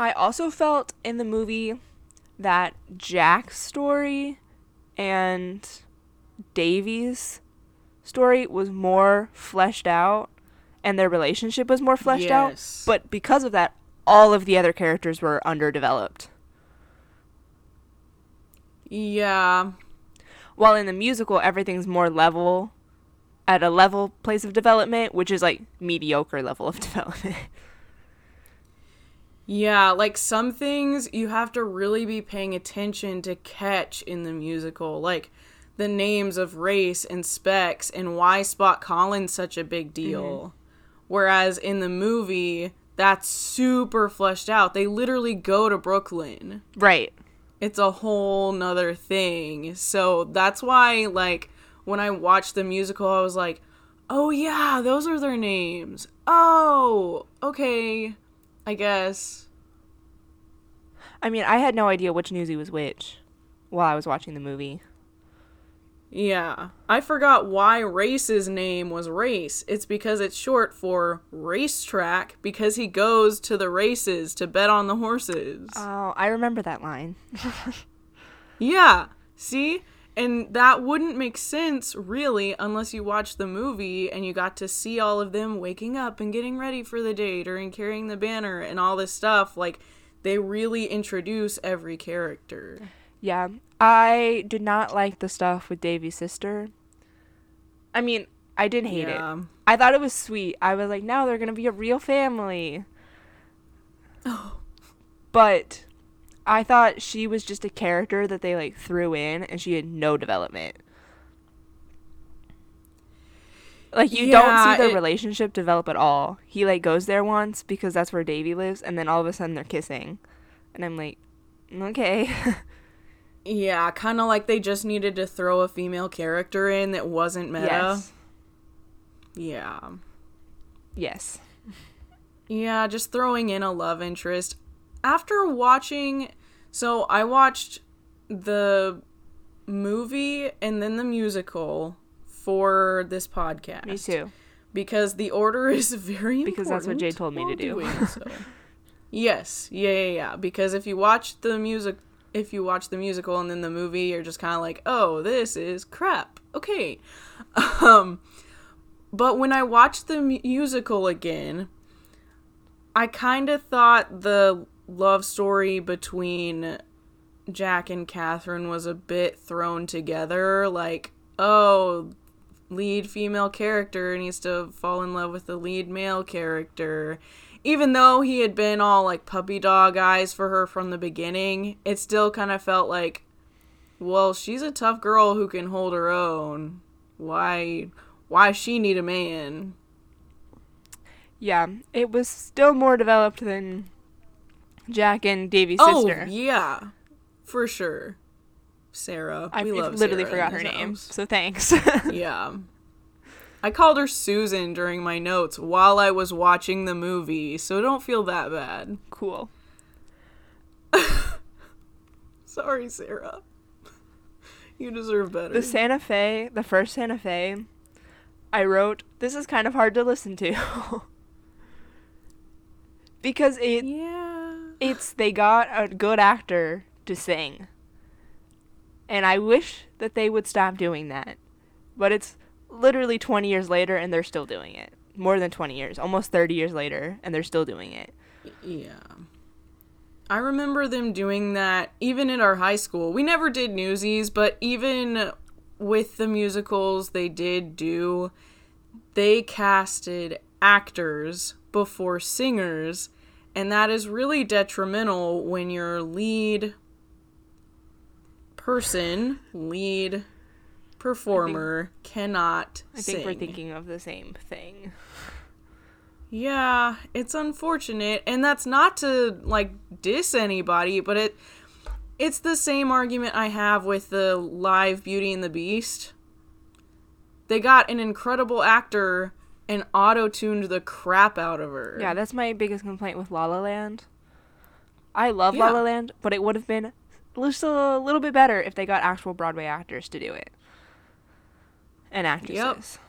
I 0.00 0.10
also 0.12 0.50
felt 0.50 0.94
in 1.04 1.18
the 1.18 1.25
movie 1.25 1.78
that 2.40 2.75
Jack's 2.96 3.60
story 3.60 4.40
and 4.96 5.68
Davy's 6.54 7.40
story 8.02 8.47
was 8.47 8.71
more 8.71 9.28
fleshed 9.33 9.87
out 9.87 10.30
and 10.83 10.99
their 10.99 11.09
relationship 11.09 11.68
was 11.68 11.80
more 11.80 11.97
fleshed 11.97 12.30
out. 12.30 12.62
But 12.87 13.11
because 13.11 13.45
of 13.45 13.52
that, 13.52 13.75
all 14.07 14.33
of 14.33 14.45
the 14.45 14.57
other 14.57 14.73
characters 14.73 15.21
were 15.21 15.47
underdeveloped. 15.47 16.28
Yeah. 18.88 19.73
While 20.57 20.75
in 20.75 20.87
the 20.87 20.92
musical, 20.92 21.40
everything's 21.40 21.87
more 21.87 22.09
level 22.09 22.73
at 23.47 23.62
a 23.62 23.71
level 23.71 24.12
place 24.23 24.45
of 24.45 24.52
development, 24.52 25.14
which 25.14 25.30
is 25.30 25.42
like 25.42 25.62
mediocre 25.81 26.42
level 26.42 26.68
of 26.68 26.81
development. 26.81 27.37
Yeah, 29.46 29.92
like 29.92 30.18
some 30.18 30.53
things 30.53 31.09
you 31.12 31.29
have 31.29 31.53
to 31.53 31.64
really 31.64 32.05
be 32.05 32.20
paying 32.20 32.55
attention 32.55 33.22
to 33.22 33.35
catch 33.35 34.03
in 34.03 34.24
the 34.24 34.33
musical, 34.33 35.01
like 35.01 35.31
the 35.79 35.88
names 35.88 36.37
of 36.37 36.57
race 36.57 37.05
and 37.05 37.25
specs 37.25 37.88
and 37.88 38.17
why 38.17 38.43
Spot 38.43 38.83
Conlon 38.83 39.31
such 39.31 39.57
a 39.57 39.64
big 39.64 39.95
deal. 39.95 40.23
Mm-hmm. 40.23 40.57
Whereas 41.07 41.57
in 41.57 41.81
the 41.81 41.88
movie, 41.88 42.75
that's 42.97 43.29
super 43.29 44.09
fleshed 44.09 44.51
out. 44.51 44.75
They 44.75 44.87
literally 44.87 45.35
go 45.35 45.71
to 45.71 45.79
Brooklyn. 45.79 46.62
right. 46.77 47.12
It's 47.61 47.79
a 47.79 47.91
whole 47.91 48.53
nother 48.53 48.95
thing. 48.95 49.75
So 49.75 50.23
that's 50.25 50.62
why, 50.62 51.07
like, 51.07 51.51
when 51.85 51.99
I 51.99 52.11
watched 52.11 52.55
the 52.55 52.62
musical, 52.62 53.09
I 53.09 53.21
was 53.21 53.35
like, 53.35 53.61
oh 54.09 54.31
yeah, 54.31 54.81
those 54.83 55.09
are 55.09 55.19
their 55.19 55.37
names. 55.37 56.07
Oh, 56.27 57.27
okay. 57.43 58.14
I 58.67 58.75
guess. 58.75 59.47
I 61.21 61.31
mean, 61.31 61.43
I 61.43 61.59
had 61.59 61.75
no 61.75 61.88
idea 61.88 62.12
which 62.12 62.31
newsie 62.31 62.57
was 62.57 62.71
which 62.71 63.19
while 63.71 63.91
I 63.91 63.97
was 63.97 64.07
watching 64.07 64.35
the 64.35 64.41
movie. 64.41 64.81
Yeah. 66.11 66.71
I 66.88 67.01
forgot 67.01 67.47
why 67.47 67.81
Race's 67.81 68.49
name 68.49 68.90
was 68.90 69.09
Race. 69.09 69.64
It's 69.68 69.87
because 69.87 70.21
it's 70.21 70.37
short 70.37 70.75
for 70.75 71.23
racetrack 71.31 72.37
because 72.42 72.77
he 72.77 72.87
goes 72.87 73.40
to 73.40 73.57
the 73.57 73.71
races 73.71 74.35
to 74.37 74.47
bet 74.47 74.71
on 74.71 74.87
the 74.87 74.97
horses. 74.97 75.68
Oh, 75.77 76.14
I 76.16 76.29
remember 76.29 76.62
that 76.62 76.83
line. 76.83 77.16
yeah. 78.59 79.07
See? 79.37 79.83
And 80.16 80.53
that 80.53 80.83
wouldn't 80.83 81.16
make 81.16 81.37
sense, 81.38 81.94
really, 81.94 82.53
unless 82.59 82.92
you 82.92 83.05
watched 83.05 83.38
the 83.38 83.47
movie 83.47 84.11
and 84.11 84.27
you 84.27 84.33
got 84.33 84.57
to 84.57 84.66
see 84.66 84.99
all 84.99 85.21
of 85.21 85.31
them 85.31 85.61
waking 85.61 85.97
up 85.97 86.18
and 86.18 86.33
getting 86.33 86.59
ready 86.59 86.83
for 86.83 87.01
the 87.01 87.14
date 87.14 87.47
or 87.47 87.57
and 87.57 87.73
carrying 87.73 88.09
the 88.09 88.16
banner 88.16 88.61
and 88.61 88.81
all 88.81 88.97
this 88.97 89.12
stuff. 89.12 89.57
Like, 89.57 89.79
they 90.25 90.38
really 90.38 90.87
introduce 90.87 91.61
every 91.62 91.97
character. 91.97 92.88
Yeah, 93.21 93.49
I 93.81 94.45
did 94.49 94.62
not 94.62 94.95
like 94.95 95.21
the 95.21 95.29
stuff 95.29 95.69
with 95.71 95.81
Davy's 95.81 96.17
sister. 96.17 96.69
I 97.95 98.01
mean, 98.01 98.27
I 98.57 98.69
didn't 98.69 98.91
hate 98.91 99.09
Yeah. 99.09 99.38
it. 99.38 99.45
I 99.67 99.77
thought 99.77 99.95
it 99.95 100.01
was 100.01 100.12
sweet. 100.12 100.57
I 100.61 100.75
was 100.75 100.88
like, 100.88 101.03
now 101.05 101.27
they're 101.27 101.38
gonna 101.38 101.53
be 101.53 101.67
a 101.67 101.73
real 101.73 101.99
family. 101.99 102.85
Oh. 104.27 104.57
But 105.31 105.85
I 106.47 106.62
thought 106.64 107.03
she 107.03 107.27
was 107.27 107.45
just 107.45 107.64
a 107.64 107.69
character 107.71 108.27
that 108.27 108.41
they 108.43 108.57
like 108.57 108.77
threw 108.77 109.14
in, 109.14 109.45
and 109.45 109.61
she 109.61 109.75
had 109.75 109.85
no 109.87 110.17
development. 110.17 110.77
Like 113.93 114.12
you 114.12 114.31
don't 114.31 114.59
see 114.77 114.83
the 114.83 114.91
it- 114.91 114.95
relationship 114.95 115.53
develop 115.53 115.88
at 115.88 115.97
all. 115.97 116.38
He 116.47 116.64
like 116.67 116.83
goes 116.83 117.07
there 117.07 117.25
once 117.25 117.62
because 117.62 117.95
that's 117.95 118.12
where 118.12 118.25
Davy 118.25 118.55
lives, 118.55 118.83
and 118.83 118.99
then 118.99 119.09
all 119.09 119.21
of 119.21 119.27
a 119.27 119.33
sudden 119.33 119.55
they're 119.55 119.64
kissing, 119.64 120.19
and 120.75 120.85
I'm 120.85 120.97
like, 120.97 121.17
mm, 121.73 121.83
okay. 121.91 122.31
Yeah, 123.44 123.90
kind 123.92 124.20
of 124.20 124.27
like 124.27 124.46
they 124.46 124.61
just 124.61 124.85
needed 124.85 125.16
to 125.16 125.27
throw 125.27 125.61
a 125.61 125.68
female 125.68 126.09
character 126.09 126.68
in 126.68 126.90
that 126.92 127.09
wasn't 127.09 127.51
meta. 127.51 127.66
yes, 127.66 128.12
Yeah. 129.35 129.81
yes. 130.94 131.38
Yeah, 132.48 132.87
just 132.87 133.12
throwing 133.12 133.48
in 133.51 133.62
a 133.62 133.70
love 133.72 134.03
interest. 134.03 134.57
After 135.05 135.46
watching, 135.46 136.31
so 136.70 137.05
I 137.05 137.24
watched 137.24 137.81
the 138.29 139.03
movie 139.66 140.51
and 140.62 140.83
then 140.83 140.96
the 140.96 141.05
musical 141.05 141.96
for 142.27 143.05
this 143.09 143.29
podcast. 143.29 143.87
Me 143.87 143.98
too. 143.98 144.31
Because 144.72 145.14
the 145.14 145.31
order 145.31 145.68
is 145.70 145.92
very 145.92 146.40
important. 146.40 146.57
Because 146.57 146.68
that's 146.68 146.87
what 146.87 146.98
Jay 146.98 147.11
told 147.12 147.35
me 147.35 147.44
to 147.46 147.57
do. 147.57 147.88
so. 148.07 148.22
yes, 149.11 149.68
yeah, 149.70 149.90
yeah, 149.90 150.11
yeah. 150.11 150.37
Because 150.37 150.74
if 150.74 150.87
you 150.87 150.96
watch 150.96 151.40
the 151.42 151.59
music, 151.59 151.96
if 152.35 152.53
you 152.53 152.62
watch 152.62 152.88
the 152.88 152.97
musical 152.97 153.38
and 153.41 153.51
then 153.51 153.61
the 153.61 153.71
movie, 153.71 154.03
you're 154.03 154.23
just 154.23 154.38
kind 154.38 154.55
of 154.55 154.61
like, 154.61 154.83
oh, 154.87 155.23
this 155.23 155.57
is 155.57 155.85
crap. 155.85 156.41
Okay. 156.55 156.99
Um, 157.81 158.21
but 159.12 159.38
when 159.38 159.53
I 159.53 159.62
watched 159.62 160.07
the 160.07 160.21
musical 160.21 161.07
again, 161.07 161.69
I 162.95 163.07
kind 163.07 163.49
of 163.49 163.62
thought 163.62 164.21
the 164.21 164.67
love 164.87 165.25
story 165.25 165.79
between 165.79 166.79
Jack 167.51 167.91
and 167.91 168.07
Catherine 168.07 168.69
was 168.69 168.87
a 168.87 168.95
bit 168.95 169.38
thrown 169.38 169.87
together. 169.87 170.69
Like, 170.69 171.12
oh, 171.38 172.11
lead 172.71 173.09
female 173.09 173.49
character 173.49 174.17
needs 174.19 174.41
to 174.41 174.71
fall 174.73 175.03
in 175.03 175.14
love 175.14 175.31
with 175.33 175.47
the 175.47 175.57
lead 175.57 175.88
male 175.88 176.23
character. 176.23 177.19
Even 177.68 177.92
though 177.92 178.22
he 178.22 178.40
had 178.40 178.54
been 178.54 178.81
all 178.81 179.04
like 179.04 179.26
puppy 179.26 179.59
dog 179.59 179.98
eyes 179.98 180.33
for 180.33 180.48
her 180.48 180.66
from 180.66 180.88
the 180.88 180.96
beginning, 180.96 181.76
it 181.85 181.98
still 181.98 182.31
kind 182.31 182.50
of 182.50 182.62
felt 182.62 182.88
like, 182.88 183.24
well, 184.00 184.33
she's 184.33 184.62
a 184.62 184.70
tough 184.70 185.02
girl 185.02 185.35
who 185.35 185.46
can 185.46 185.66
hold 185.66 185.92
her 185.92 186.09
own. 186.09 186.81
Why, 187.18 187.88
why 188.28 188.52
she 188.52 188.78
need 188.78 188.96
a 188.96 189.02
man? 189.02 189.74
Yeah, 191.38 191.66
it 191.92 192.11
was 192.11 192.26
still 192.26 192.72
more 192.72 192.96
developed 192.96 193.40
than 193.40 193.90
Jack 194.88 195.26
and 195.26 195.50
Davy's 195.50 195.78
Oh 195.83 196.07
sister. 196.07 196.24
yeah, 196.26 196.81
for 197.44 197.66
sure. 197.66 198.16
Sarah, 198.92 199.50
I 199.52 199.64
we 199.64 199.72
literally 199.72 200.24
Sarah 200.24 200.31
forgot 200.31 200.52
her 200.52 200.62
this 200.62 200.72
name, 200.72 200.96
so 200.96 201.26
thanks. 201.26 201.74
yeah. 202.11 202.54
I 203.62 203.71
called 203.71 203.99
her 203.99 204.07
Susan 204.07 204.73
during 204.73 205.03
my 205.03 205.18
notes 205.18 205.59
while 205.59 205.99
I 205.99 206.11
was 206.11 206.33
watching 206.33 206.85
the 206.85 206.94
movie, 206.94 207.59
so 207.59 207.81
don't 207.81 208.03
feel 208.03 208.23
that 208.25 208.51
bad. 208.51 208.99
Cool. 209.11 209.51
Sorry, 212.47 212.88
Sarah. 212.88 213.42
You 214.81 214.92
deserve 214.92 215.33
better. 215.33 215.55
The 215.55 215.61
Santa 215.61 215.99
Fe, 215.99 216.51
the 216.55 216.62
first 216.62 216.94
Santa 216.94 217.18
Fe, 217.18 217.64
I 218.53 218.64
wrote, 218.64 219.03
this 219.18 219.35
is 219.35 219.44
kind 219.44 219.66
of 219.66 219.75
hard 219.75 219.92
to 219.94 220.05
listen 220.05 220.37
to. 220.37 220.55
because 223.23 223.59
it 223.59 223.85
yeah. 223.85 224.57
it's 224.79 225.12
they 225.12 225.33
got 225.33 225.68
a 225.73 225.88
good 225.88 226.21
actor 226.21 226.85
to 227.07 227.16
sing. 227.16 227.66
And 229.09 229.27
I 229.27 229.38
wish 229.38 229.87
that 229.99 230.14
they 230.14 230.31
would 230.31 230.47
stop 230.47 230.77
doing 230.77 231.09
that. 231.09 231.38
But 231.97 232.12
it's 232.12 232.37
literally 232.68 233.18
20 233.18 233.48
years 233.48 233.70
later 233.70 233.96
and 233.96 234.12
they're 234.12 234.22
still 234.22 234.46
doing 234.46 234.74
it. 234.74 234.92
More 235.16 235.40
than 235.40 235.50
20 235.50 235.76
years, 235.76 235.98
almost 235.98 236.31
30 236.31 236.54
years 236.54 236.72
later 236.72 237.18
and 237.22 237.35
they're 237.35 237.42
still 237.42 237.64
doing 237.64 237.92
it. 237.92 238.14
Yeah. 238.62 238.92
I 240.31 240.38
remember 240.38 240.87
them 240.87 241.12
doing 241.12 241.54
that 241.54 241.92
even 242.00 242.28
in 242.28 242.40
our 242.40 242.57
high 242.57 242.76
school. 242.76 243.12
We 243.12 243.22
never 243.22 243.48
did 243.48 243.72
newsies, 243.72 244.31
but 244.31 244.59
even 244.61 245.33
with 245.78 246.16
the 246.16 246.28
musicals 246.28 247.11
they 247.11 247.28
did 247.28 247.76
do, 247.76 248.31
they 249.14 249.42
casted 249.42 250.38
actors 250.61 251.54
before 251.72 252.20
singers, 252.20 253.09
and 253.54 253.72
that 253.72 253.90
is 253.90 254.09
really 254.09 254.44
detrimental 254.44 255.44
when 255.44 255.70
your 255.70 256.02
lead 256.02 256.74
person, 258.57 259.40
lead 259.52 260.24
performer 261.14 261.90
cannot 262.03 262.83
I 262.94 263.01
think 263.01 263.18
sing. 263.18 263.27
we're 263.27 263.35
thinking 263.35 263.71
of 263.71 263.87
the 263.87 263.99
same 263.99 264.35
thing. 264.49 264.92
Yeah, 266.31 266.97
it's 267.14 267.35
unfortunate, 267.35 268.23
and 268.27 268.44
that's 268.44 268.66
not 268.66 268.99
to 268.99 269.38
like 269.42 269.73
diss 270.03 270.35
anybody, 270.35 271.01
but 271.01 271.16
it 271.16 271.37
it's 272.18 272.40
the 272.40 272.57
same 272.57 272.90
argument 272.90 273.35
I 273.35 273.49
have 273.49 273.85
with 273.85 274.11
the 274.11 274.37
live 274.37 275.03
Beauty 275.05 275.33
and 275.33 275.42
the 275.42 275.49
Beast. 275.49 276.12
They 277.47 277.61
got 277.61 277.90
an 277.90 277.99
incredible 278.01 278.62
actor 278.62 279.33
and 279.68 279.85
auto-tuned 279.94 280.64
the 280.64 280.81
crap 280.81 281.38
out 281.38 281.61
of 281.61 281.71
her. 281.71 281.97
Yeah, 282.01 282.12
that's 282.14 282.33
my 282.33 282.53
biggest 282.53 282.85
complaint 282.85 283.16
with 283.16 283.31
La 283.31 283.47
La 283.47 283.61
Land. 283.61 284.05
I 285.14 285.31
love 285.31 285.55
La 285.55 285.71
La 285.71 285.83
Land, 285.83 286.12
but 286.21 286.35
it 286.35 286.42
would 286.42 286.57
have 286.57 286.66
been 286.66 286.92
just 287.35 287.62
a 287.62 287.99
little 287.99 288.21
bit 288.21 288.35
better 288.35 288.61
if 288.61 288.75
they 288.75 288.85
got 288.85 289.03
actual 289.03 289.33
Broadway 289.33 289.64
actors 289.64 290.09
to 290.11 290.18
do 290.18 290.33
it. 290.33 290.51
And 292.11 292.27
actresses. 292.27 292.57
Yep. 292.57 293.05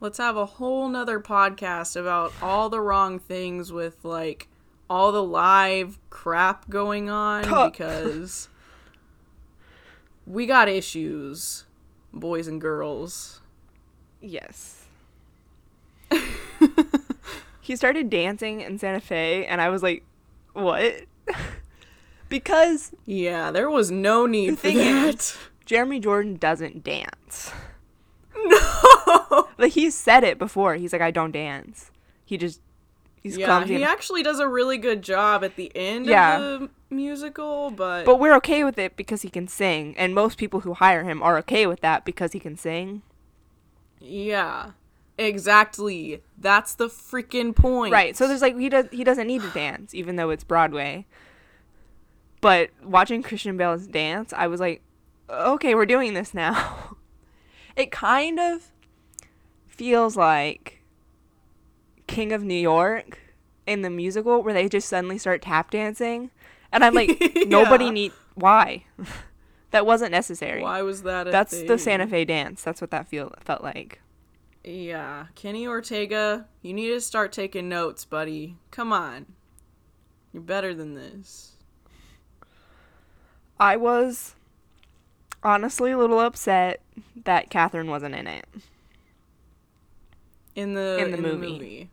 Let's 0.00 0.18
have 0.18 0.36
a 0.36 0.46
whole 0.46 0.88
nother 0.88 1.20
podcast 1.20 1.98
about 1.98 2.32
all 2.42 2.68
the 2.68 2.80
wrong 2.80 3.18
things 3.18 3.72
with 3.72 4.04
like 4.04 4.48
all 4.90 5.10
the 5.10 5.22
live 5.22 5.98
crap 6.10 6.68
going 6.68 7.08
on 7.10 7.70
because 7.70 8.48
we 10.26 10.44
got 10.46 10.68
issues, 10.68 11.64
boys 12.12 12.46
and 12.46 12.60
girls. 12.60 13.40
Yes. 14.20 14.84
he 17.60 17.74
started 17.74 18.10
dancing 18.10 18.60
in 18.60 18.78
Santa 18.78 19.00
Fe, 19.00 19.46
and 19.46 19.60
I 19.60 19.70
was 19.70 19.82
like, 19.82 20.04
what? 20.52 21.02
because 22.28 22.92
Yeah, 23.06 23.50
there 23.50 23.70
was 23.70 23.90
no 23.90 24.26
need 24.26 24.58
for 24.58 24.68
that. 24.70 25.14
is- 25.14 25.36
Jeremy 25.66 26.00
Jordan 26.00 26.36
doesn't 26.36 26.82
dance. 26.82 27.52
no. 28.34 29.48
Like, 29.58 29.72
he 29.72 29.90
said 29.90 30.24
it 30.24 30.38
before. 30.38 30.74
He's 30.76 30.92
like, 30.92 31.02
I 31.02 31.10
don't 31.10 31.32
dance. 31.32 31.90
He 32.24 32.36
just, 32.36 32.60
he's 33.22 33.36
Yeah, 33.38 33.46
clumsy. 33.46 33.68
he 33.70 33.74
and- 33.76 33.84
actually 33.84 34.22
does 34.22 34.38
a 34.38 34.48
really 34.48 34.78
good 34.78 35.02
job 35.02 35.42
at 35.44 35.56
the 35.56 35.72
end 35.74 36.06
Yeah. 36.06 36.38
of 36.38 36.60
the 36.60 36.70
musical, 36.90 37.70
but, 37.70 38.04
but 38.04 38.18
we're 38.20 38.34
okay 38.36 38.64
with 38.64 38.78
it 38.78 38.96
because 38.96 39.22
he 39.22 39.28
can 39.30 39.48
sing, 39.48 39.94
and 39.96 40.14
most 40.14 40.38
people 40.38 40.60
who 40.60 40.74
hire 40.74 41.04
him 41.04 41.22
are 41.22 41.38
okay 41.38 41.66
with 41.66 41.80
that 41.80 42.04
because 42.04 42.32
he 42.32 42.40
can 42.40 42.56
sing. 42.56 43.02
yeah. 44.00 44.70
Exactly. 45.18 46.20
That's 46.36 46.74
the 46.74 46.88
freaking 46.88 47.56
point. 47.56 47.90
Right. 47.90 48.14
So 48.14 48.28
there's 48.28 48.42
like 48.42 48.54
he 48.58 48.68
does 48.68 48.84
he 48.92 49.02
doesn't 49.02 49.26
need 49.26 49.40
to 49.40 49.48
dance 49.48 49.94
even 49.94 50.16
though 50.16 50.28
it's 50.28 50.44
Broadway. 50.44 51.06
But 52.42 52.68
watching 52.84 53.22
Christian 53.22 53.56
Bale's 53.56 53.86
dance, 53.86 54.34
I 54.34 54.46
was 54.46 54.60
like, 54.60 54.82
okay, 55.28 55.74
we're 55.74 55.86
doing 55.86 56.14
this 56.14 56.34
now. 56.34 56.96
it 57.76 57.90
kind 57.90 58.38
of 58.38 58.70
feels 59.66 60.16
like 60.16 60.82
King 62.06 62.32
of 62.32 62.42
New 62.42 62.54
York 62.54 63.18
in 63.66 63.82
the 63.82 63.90
musical 63.90 64.42
where 64.42 64.54
they 64.54 64.68
just 64.68 64.88
suddenly 64.88 65.18
start 65.18 65.42
tap 65.42 65.70
dancing 65.70 66.30
and 66.72 66.84
I'm 66.84 66.94
like 66.94 67.20
nobody 67.46 67.90
need 67.90 68.12
why? 68.34 68.84
that 69.70 69.86
wasn't 69.86 70.12
necessary. 70.12 70.62
Why 70.62 70.82
was 70.82 71.02
that 71.02 71.26
a 71.26 71.30
That's 71.30 71.62
the? 71.62 71.78
Santa 71.78 72.06
Fe 72.06 72.24
dance. 72.24 72.62
That's 72.62 72.80
what 72.80 72.90
that 72.90 73.08
feel 73.08 73.34
felt 73.40 73.62
like. 73.62 74.00
Yeah, 74.62 75.26
Kenny 75.34 75.66
Ortega, 75.66 76.46
you 76.60 76.74
need 76.74 76.88
to 76.88 77.00
start 77.00 77.32
taking 77.32 77.68
notes, 77.68 78.04
buddy. 78.04 78.56
Come 78.70 78.92
on. 78.92 79.26
You're 80.32 80.42
better 80.42 80.74
than 80.74 80.94
this. 80.94 81.52
I 83.58 83.76
was 83.76 84.35
honestly 85.46 85.92
a 85.92 85.98
little 85.98 86.18
upset 86.18 86.80
that 87.24 87.48
Catherine 87.48 87.88
wasn't 87.88 88.14
in 88.14 88.26
it. 88.26 88.44
In 90.54 90.74
the 90.74 90.98
In 90.98 91.12
the 91.12 91.18
movie. 91.18 91.90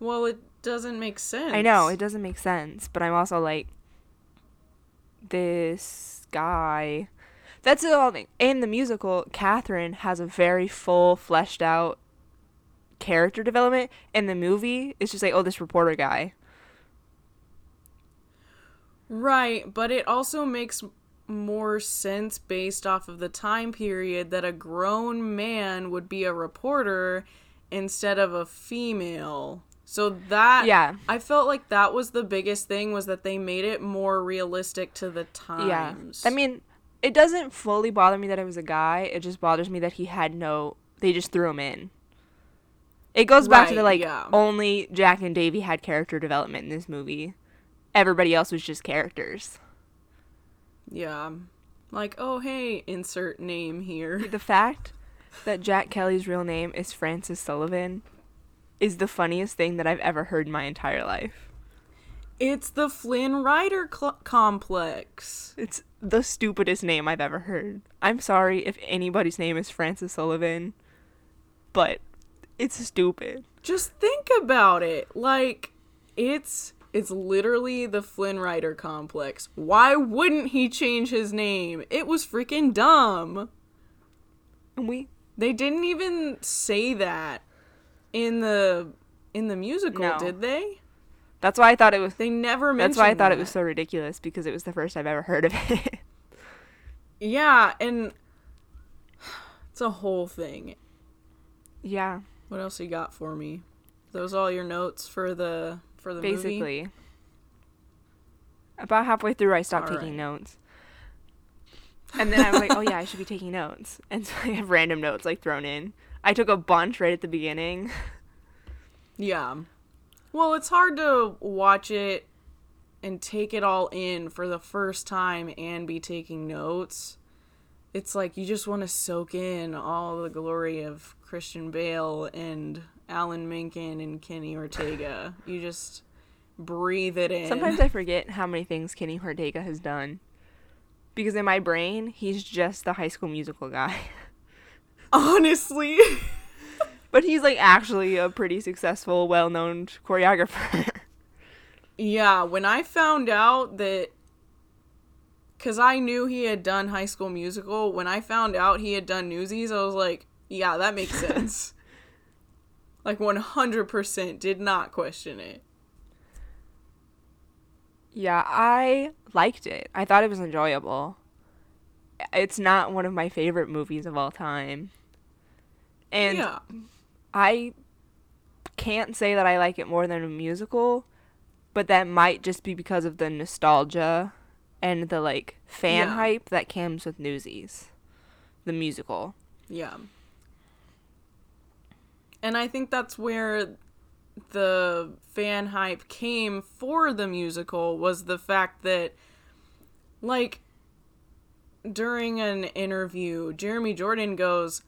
Well, 0.00 0.24
it 0.24 0.38
doesn't 0.62 0.98
make 0.98 1.18
sense. 1.18 1.52
I 1.52 1.62
know 1.62 1.88
it 1.88 1.98
doesn't 1.98 2.22
make 2.22 2.38
sense, 2.38 2.88
but 2.88 3.02
I'm 3.02 3.12
also 3.12 3.38
like, 3.38 3.68
this 5.28 6.26
guy. 6.30 7.08
That's 7.62 7.82
the 7.82 7.96
whole 7.96 8.10
thing. 8.10 8.26
In 8.38 8.60
the 8.60 8.66
musical, 8.66 9.26
Catherine 9.32 9.92
has 9.92 10.18
a 10.18 10.26
very 10.26 10.66
full, 10.66 11.14
fleshed 11.14 11.62
out 11.62 11.98
character 12.98 13.42
development. 13.42 13.90
In 14.14 14.26
the 14.26 14.34
movie, 14.34 14.96
it's 14.98 15.12
just 15.12 15.22
like, 15.22 15.34
oh, 15.34 15.42
this 15.42 15.60
reporter 15.60 15.94
guy. 15.94 16.32
Right, 19.08 19.72
but 19.72 19.90
it 19.90 20.08
also 20.08 20.44
makes 20.44 20.82
more 21.32 21.80
sense 21.80 22.38
based 22.38 22.86
off 22.86 23.08
of 23.08 23.18
the 23.18 23.28
time 23.28 23.72
period 23.72 24.30
that 24.30 24.44
a 24.44 24.52
grown 24.52 25.34
man 25.34 25.90
would 25.90 26.08
be 26.08 26.24
a 26.24 26.32
reporter 26.32 27.24
instead 27.70 28.18
of 28.18 28.32
a 28.32 28.46
female. 28.46 29.62
So 29.84 30.10
that 30.28 30.66
Yeah. 30.66 30.94
I 31.08 31.18
felt 31.18 31.46
like 31.46 31.68
that 31.68 31.92
was 31.92 32.10
the 32.10 32.24
biggest 32.24 32.68
thing 32.68 32.92
was 32.92 33.06
that 33.06 33.24
they 33.24 33.38
made 33.38 33.64
it 33.64 33.82
more 33.82 34.22
realistic 34.22 34.94
to 34.94 35.10
the 35.10 35.24
times. 35.24 36.22
Yeah. 36.24 36.30
I 36.30 36.34
mean, 36.34 36.60
it 37.02 37.12
doesn't 37.12 37.52
fully 37.52 37.90
bother 37.90 38.16
me 38.16 38.28
that 38.28 38.38
it 38.38 38.44
was 38.44 38.56
a 38.56 38.62
guy. 38.62 39.10
It 39.12 39.20
just 39.20 39.40
bothers 39.40 39.68
me 39.68 39.80
that 39.80 39.94
he 39.94 40.04
had 40.06 40.34
no. 40.34 40.76
They 41.00 41.12
just 41.12 41.32
threw 41.32 41.50
him 41.50 41.58
in. 41.58 41.90
It 43.14 43.24
goes 43.26 43.48
back 43.48 43.68
to 43.68 43.74
the 43.74 43.82
like 43.82 44.00
yeah. 44.00 44.26
only 44.32 44.88
Jack 44.92 45.20
and 45.20 45.34
Davy 45.34 45.60
had 45.60 45.82
character 45.82 46.18
development 46.18 46.64
in 46.64 46.70
this 46.70 46.88
movie. 46.88 47.34
Everybody 47.94 48.34
else 48.34 48.50
was 48.52 48.62
just 48.62 48.84
characters. 48.84 49.58
Yeah. 50.92 51.30
Like, 51.90 52.14
oh 52.18 52.38
hey, 52.38 52.84
insert 52.86 53.40
name 53.40 53.82
here. 53.82 54.18
The 54.30 54.38
fact 54.38 54.92
that 55.44 55.60
Jack 55.60 55.90
Kelly's 55.90 56.28
real 56.28 56.44
name 56.44 56.72
is 56.74 56.92
Francis 56.92 57.40
Sullivan 57.40 58.02
is 58.78 58.98
the 58.98 59.08
funniest 59.08 59.56
thing 59.56 59.76
that 59.76 59.86
I've 59.86 60.00
ever 60.00 60.24
heard 60.24 60.46
in 60.46 60.52
my 60.52 60.64
entire 60.64 61.04
life. 61.04 61.48
It's 62.40 62.70
the 62.70 62.88
Flynn 62.88 63.42
Rider 63.42 63.88
cl- 63.92 64.18
complex. 64.24 65.54
It's 65.56 65.84
the 66.00 66.22
stupidest 66.22 66.82
name 66.82 67.06
I've 67.06 67.20
ever 67.20 67.40
heard. 67.40 67.82
I'm 68.02 68.18
sorry 68.18 68.66
if 68.66 68.76
anybody's 68.86 69.38
name 69.38 69.56
is 69.56 69.70
Francis 69.70 70.14
Sullivan, 70.14 70.74
but 71.72 72.00
it's 72.58 72.84
stupid. 72.84 73.44
Just 73.62 73.92
think 73.92 74.28
about 74.42 74.82
it. 74.82 75.14
Like, 75.14 75.72
it's 76.16 76.72
it's 76.92 77.10
literally 77.10 77.86
the 77.86 78.02
Flynn 78.02 78.38
Rider 78.38 78.74
complex. 78.74 79.48
Why 79.54 79.96
wouldn't 79.96 80.48
he 80.48 80.68
change 80.68 81.10
his 81.10 81.32
name? 81.32 81.84
It 81.90 82.06
was 82.06 82.26
freaking 82.26 82.72
dumb. 82.74 83.48
And 84.76 84.88
we 84.88 85.08
They 85.38 85.52
didn't 85.52 85.84
even 85.84 86.38
say 86.40 86.94
that 86.94 87.42
in 88.12 88.40
the 88.40 88.88
in 89.34 89.48
the 89.48 89.56
musical, 89.56 90.02
No. 90.04 90.18
did 90.18 90.40
they? 90.40 90.80
That's 91.40 91.58
why 91.58 91.70
I 91.70 91.76
thought 91.76 91.94
it 91.94 91.98
was. 91.98 92.14
They 92.14 92.30
never 92.30 92.72
mentioned 92.72 92.92
That's 92.92 92.98
why 92.98 93.10
I 93.10 93.14
thought 93.14 93.32
it 93.32 93.38
was 93.38 93.48
so 93.48 93.62
ridiculous 93.62 94.20
because 94.20 94.46
it 94.46 94.52
was 94.52 94.62
the 94.64 94.72
first 94.72 94.96
I've 94.96 95.06
ever 95.06 95.22
heard 95.22 95.44
of 95.44 95.52
it. 95.70 95.98
Yeah, 97.18 97.74
and 97.80 98.12
it's 99.70 99.80
a 99.80 99.90
whole 99.90 100.26
thing. 100.26 100.74
yeah, 101.82 102.20
What 102.48 102.60
else 102.60 102.78
you 102.80 102.88
got 102.88 103.14
for 103.14 103.34
me? 103.36 103.62
Those 104.12 104.34
all 104.34 104.50
your 104.50 104.64
notes 104.64 105.08
for 105.08 105.34
the 105.34 105.78
for 106.02 106.12
the 106.12 106.20
movie? 106.20 106.36
basically. 106.36 106.88
About 108.78 109.06
halfway 109.06 109.34
through, 109.34 109.54
I 109.54 109.62
stopped 109.62 109.88
All 109.88 109.94
taking 109.96 110.16
right. 110.16 110.16
notes. 110.16 110.56
And 112.18 112.30
then 112.30 112.44
I'm 112.44 112.60
like, 112.60 112.76
oh 112.76 112.80
yeah, 112.80 112.98
I 112.98 113.06
should 113.06 113.20
be 113.20 113.24
taking 113.24 113.52
notes. 113.52 113.98
And 114.10 114.26
so 114.26 114.34
I 114.44 114.48
have 114.48 114.68
random 114.68 115.00
notes 115.00 115.24
like 115.24 115.40
thrown 115.40 115.64
in. 115.64 115.94
I 116.22 116.34
took 116.34 116.50
a 116.50 116.58
bunch 116.58 117.00
right 117.00 117.12
at 117.12 117.22
the 117.22 117.28
beginning. 117.28 117.90
Yeah. 119.18 119.56
Well, 120.32 120.54
it's 120.54 120.70
hard 120.70 120.96
to 120.96 121.36
watch 121.38 121.90
it 121.90 122.26
and 123.02 123.20
take 123.20 123.52
it 123.52 123.62
all 123.62 123.88
in 123.92 124.30
for 124.30 124.48
the 124.48 124.58
first 124.58 125.06
time 125.06 125.52
and 125.58 125.86
be 125.86 126.00
taking 126.00 126.46
notes. 126.46 127.18
It's 127.92 128.14
like 128.14 128.36
you 128.36 128.46
just 128.46 128.66
want 128.66 128.80
to 128.82 128.88
soak 128.88 129.34
in 129.34 129.74
all 129.74 130.22
the 130.22 130.30
glory 130.30 130.82
of 130.82 131.14
Christian 131.20 131.70
Bale 131.70 132.30
and 132.32 132.82
Alan 133.12 133.48
Menken 133.48 134.00
and 134.00 134.20
Kenny 134.20 134.56
Ortega. 134.56 135.34
You 135.46 135.60
just 135.60 136.02
breathe 136.58 137.18
it 137.18 137.30
in. 137.30 137.48
Sometimes 137.48 137.78
I 137.78 137.88
forget 137.88 138.30
how 138.30 138.46
many 138.46 138.64
things 138.64 138.94
Kenny 138.94 139.20
Ortega 139.22 139.62
has 139.62 139.78
done. 139.78 140.20
Because 141.14 141.34
in 141.34 141.44
my 141.44 141.58
brain, 141.58 142.08
he's 142.08 142.42
just 142.42 142.84
the 142.84 142.94
high 142.94 143.08
school 143.08 143.28
musical 143.28 143.68
guy. 143.68 144.00
Honestly. 145.12 145.98
but 147.10 147.22
he's 147.22 147.42
like 147.42 147.58
actually 147.60 148.16
a 148.16 148.30
pretty 148.30 148.60
successful, 148.60 149.28
well 149.28 149.50
known 149.50 149.86
choreographer. 149.86 150.88
yeah, 151.98 152.42
when 152.42 152.64
I 152.64 152.82
found 152.82 153.28
out 153.28 153.76
that 153.76 154.08
because 155.62 155.78
I 155.78 156.00
knew 156.00 156.26
he 156.26 156.44
had 156.44 156.64
done 156.64 156.88
High 156.88 157.04
School 157.04 157.28
Musical. 157.28 157.92
When 157.92 158.08
I 158.08 158.20
found 158.20 158.56
out 158.56 158.80
he 158.80 158.94
had 158.94 159.06
done 159.06 159.28
Newsies, 159.28 159.70
I 159.70 159.84
was 159.84 159.94
like, 159.94 160.26
yeah, 160.48 160.76
that 160.76 160.92
makes 160.96 161.20
sense. 161.20 161.72
Like 163.04 163.18
100% 163.18 164.38
did 164.38 164.60
not 164.60 164.92
question 164.92 165.40
it. 165.40 165.62
Yeah, 168.12 168.44
I 168.46 169.12
liked 169.32 169.66
it. 169.66 169.88
I 169.94 170.04
thought 170.04 170.24
it 170.24 170.30
was 170.30 170.40
enjoyable. 170.40 171.16
It's 172.32 172.58
not 172.58 172.92
one 172.92 173.06
of 173.06 173.12
my 173.12 173.28
favorite 173.28 173.68
movies 173.68 174.06
of 174.06 174.16
all 174.16 174.30
time. 174.30 174.90
And 176.12 176.38
yeah. 176.38 176.58
I 177.32 177.72
can't 178.76 179.16
say 179.16 179.34
that 179.34 179.46
I 179.46 179.58
like 179.58 179.78
it 179.78 179.88
more 179.88 180.06
than 180.06 180.22
a 180.22 180.28
musical, 180.28 181.06
but 181.72 181.88
that 181.88 182.06
might 182.06 182.42
just 182.42 182.62
be 182.62 182.74
because 182.74 183.04
of 183.04 183.16
the 183.16 183.30
nostalgia 183.30 184.32
and 184.82 185.08
the 185.08 185.20
like 185.20 185.56
fan 185.64 186.08
yeah. 186.08 186.14
hype 186.14 186.50
that 186.50 186.68
comes 186.68 187.06
with 187.06 187.18
Newsies, 187.18 187.88
the 188.64 188.72
musical. 188.72 189.34
Yeah. 189.68 189.96
And 192.42 192.56
I 192.56 192.66
think 192.66 192.90
that's 192.90 193.18
where 193.18 193.76
the 194.50 195.12
fan 195.32 195.66
hype 195.66 196.08
came 196.08 196.62
for 196.62 197.12
the 197.12 197.26
musical 197.26 197.98
was 197.98 198.24
the 198.24 198.38
fact 198.38 198.82
that 198.82 199.14
like 200.22 200.60
during 201.90 202.40
an 202.40 202.64
interview 202.64 203.52
Jeremy 203.52 203.92
Jordan 203.92 204.36
goes 204.36 204.82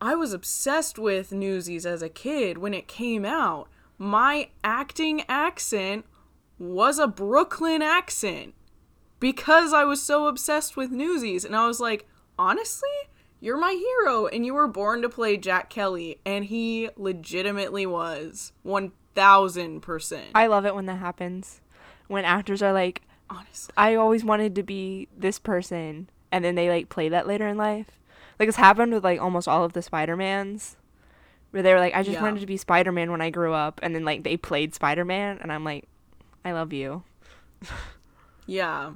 I 0.00 0.14
was 0.14 0.32
obsessed 0.32 0.98
with 0.98 1.32
Newsies 1.32 1.84
as 1.84 2.02
a 2.02 2.08
kid 2.08 2.58
when 2.58 2.72
it 2.72 2.86
came 2.86 3.24
out. 3.24 3.68
My 3.98 4.50
acting 4.62 5.24
accent 5.28 6.04
was 6.58 7.00
a 7.00 7.08
Brooklyn 7.08 7.82
accent 7.82 8.54
because 9.18 9.72
I 9.72 9.82
was 9.84 10.00
so 10.00 10.28
obsessed 10.28 10.76
with 10.76 10.92
Newsies 10.92 11.44
and 11.44 11.56
I 11.56 11.66
was 11.66 11.80
like 11.80 12.06
honestly 12.38 12.88
you're 13.40 13.58
my 13.58 13.72
hero 13.72 14.26
and 14.26 14.44
you 14.44 14.54
were 14.54 14.68
born 14.68 15.02
to 15.02 15.08
play 15.08 15.36
Jack 15.36 15.70
Kelly 15.70 16.18
and 16.24 16.44
he 16.44 16.90
legitimately 16.96 17.86
was 17.86 18.52
1000%. 18.66 20.22
I 20.34 20.46
love 20.46 20.66
it 20.66 20.74
when 20.74 20.86
that 20.86 20.98
happens. 20.98 21.60
When 22.08 22.24
actors 22.24 22.62
are 22.62 22.72
like 22.72 23.02
honestly 23.30 23.72
I 23.76 23.94
always 23.94 24.24
wanted 24.24 24.54
to 24.56 24.62
be 24.62 25.08
this 25.16 25.38
person 25.38 26.08
and 26.32 26.44
then 26.44 26.54
they 26.54 26.68
like 26.68 26.88
play 26.88 27.08
that 27.08 27.26
later 27.26 27.46
in 27.46 27.56
life. 27.56 27.98
Like 28.38 28.48
it's 28.48 28.58
happened 28.58 28.92
with 28.92 29.04
like 29.04 29.20
almost 29.20 29.48
all 29.48 29.64
of 29.64 29.72
the 29.72 29.82
Spider-Mans 29.82 30.76
where 31.50 31.62
they 31.62 31.72
were 31.72 31.80
like 31.80 31.94
I 31.94 32.02
just 32.02 32.14
yeah. 32.14 32.22
wanted 32.22 32.40
to 32.40 32.46
be 32.46 32.56
Spider-Man 32.56 33.10
when 33.10 33.20
I 33.20 33.30
grew 33.30 33.52
up 33.52 33.80
and 33.82 33.94
then 33.94 34.04
like 34.04 34.24
they 34.24 34.36
played 34.36 34.74
Spider-Man 34.74 35.38
and 35.40 35.52
I'm 35.52 35.64
like 35.64 35.84
I 36.44 36.52
love 36.52 36.72
you. 36.72 37.04
yeah. 38.46 38.92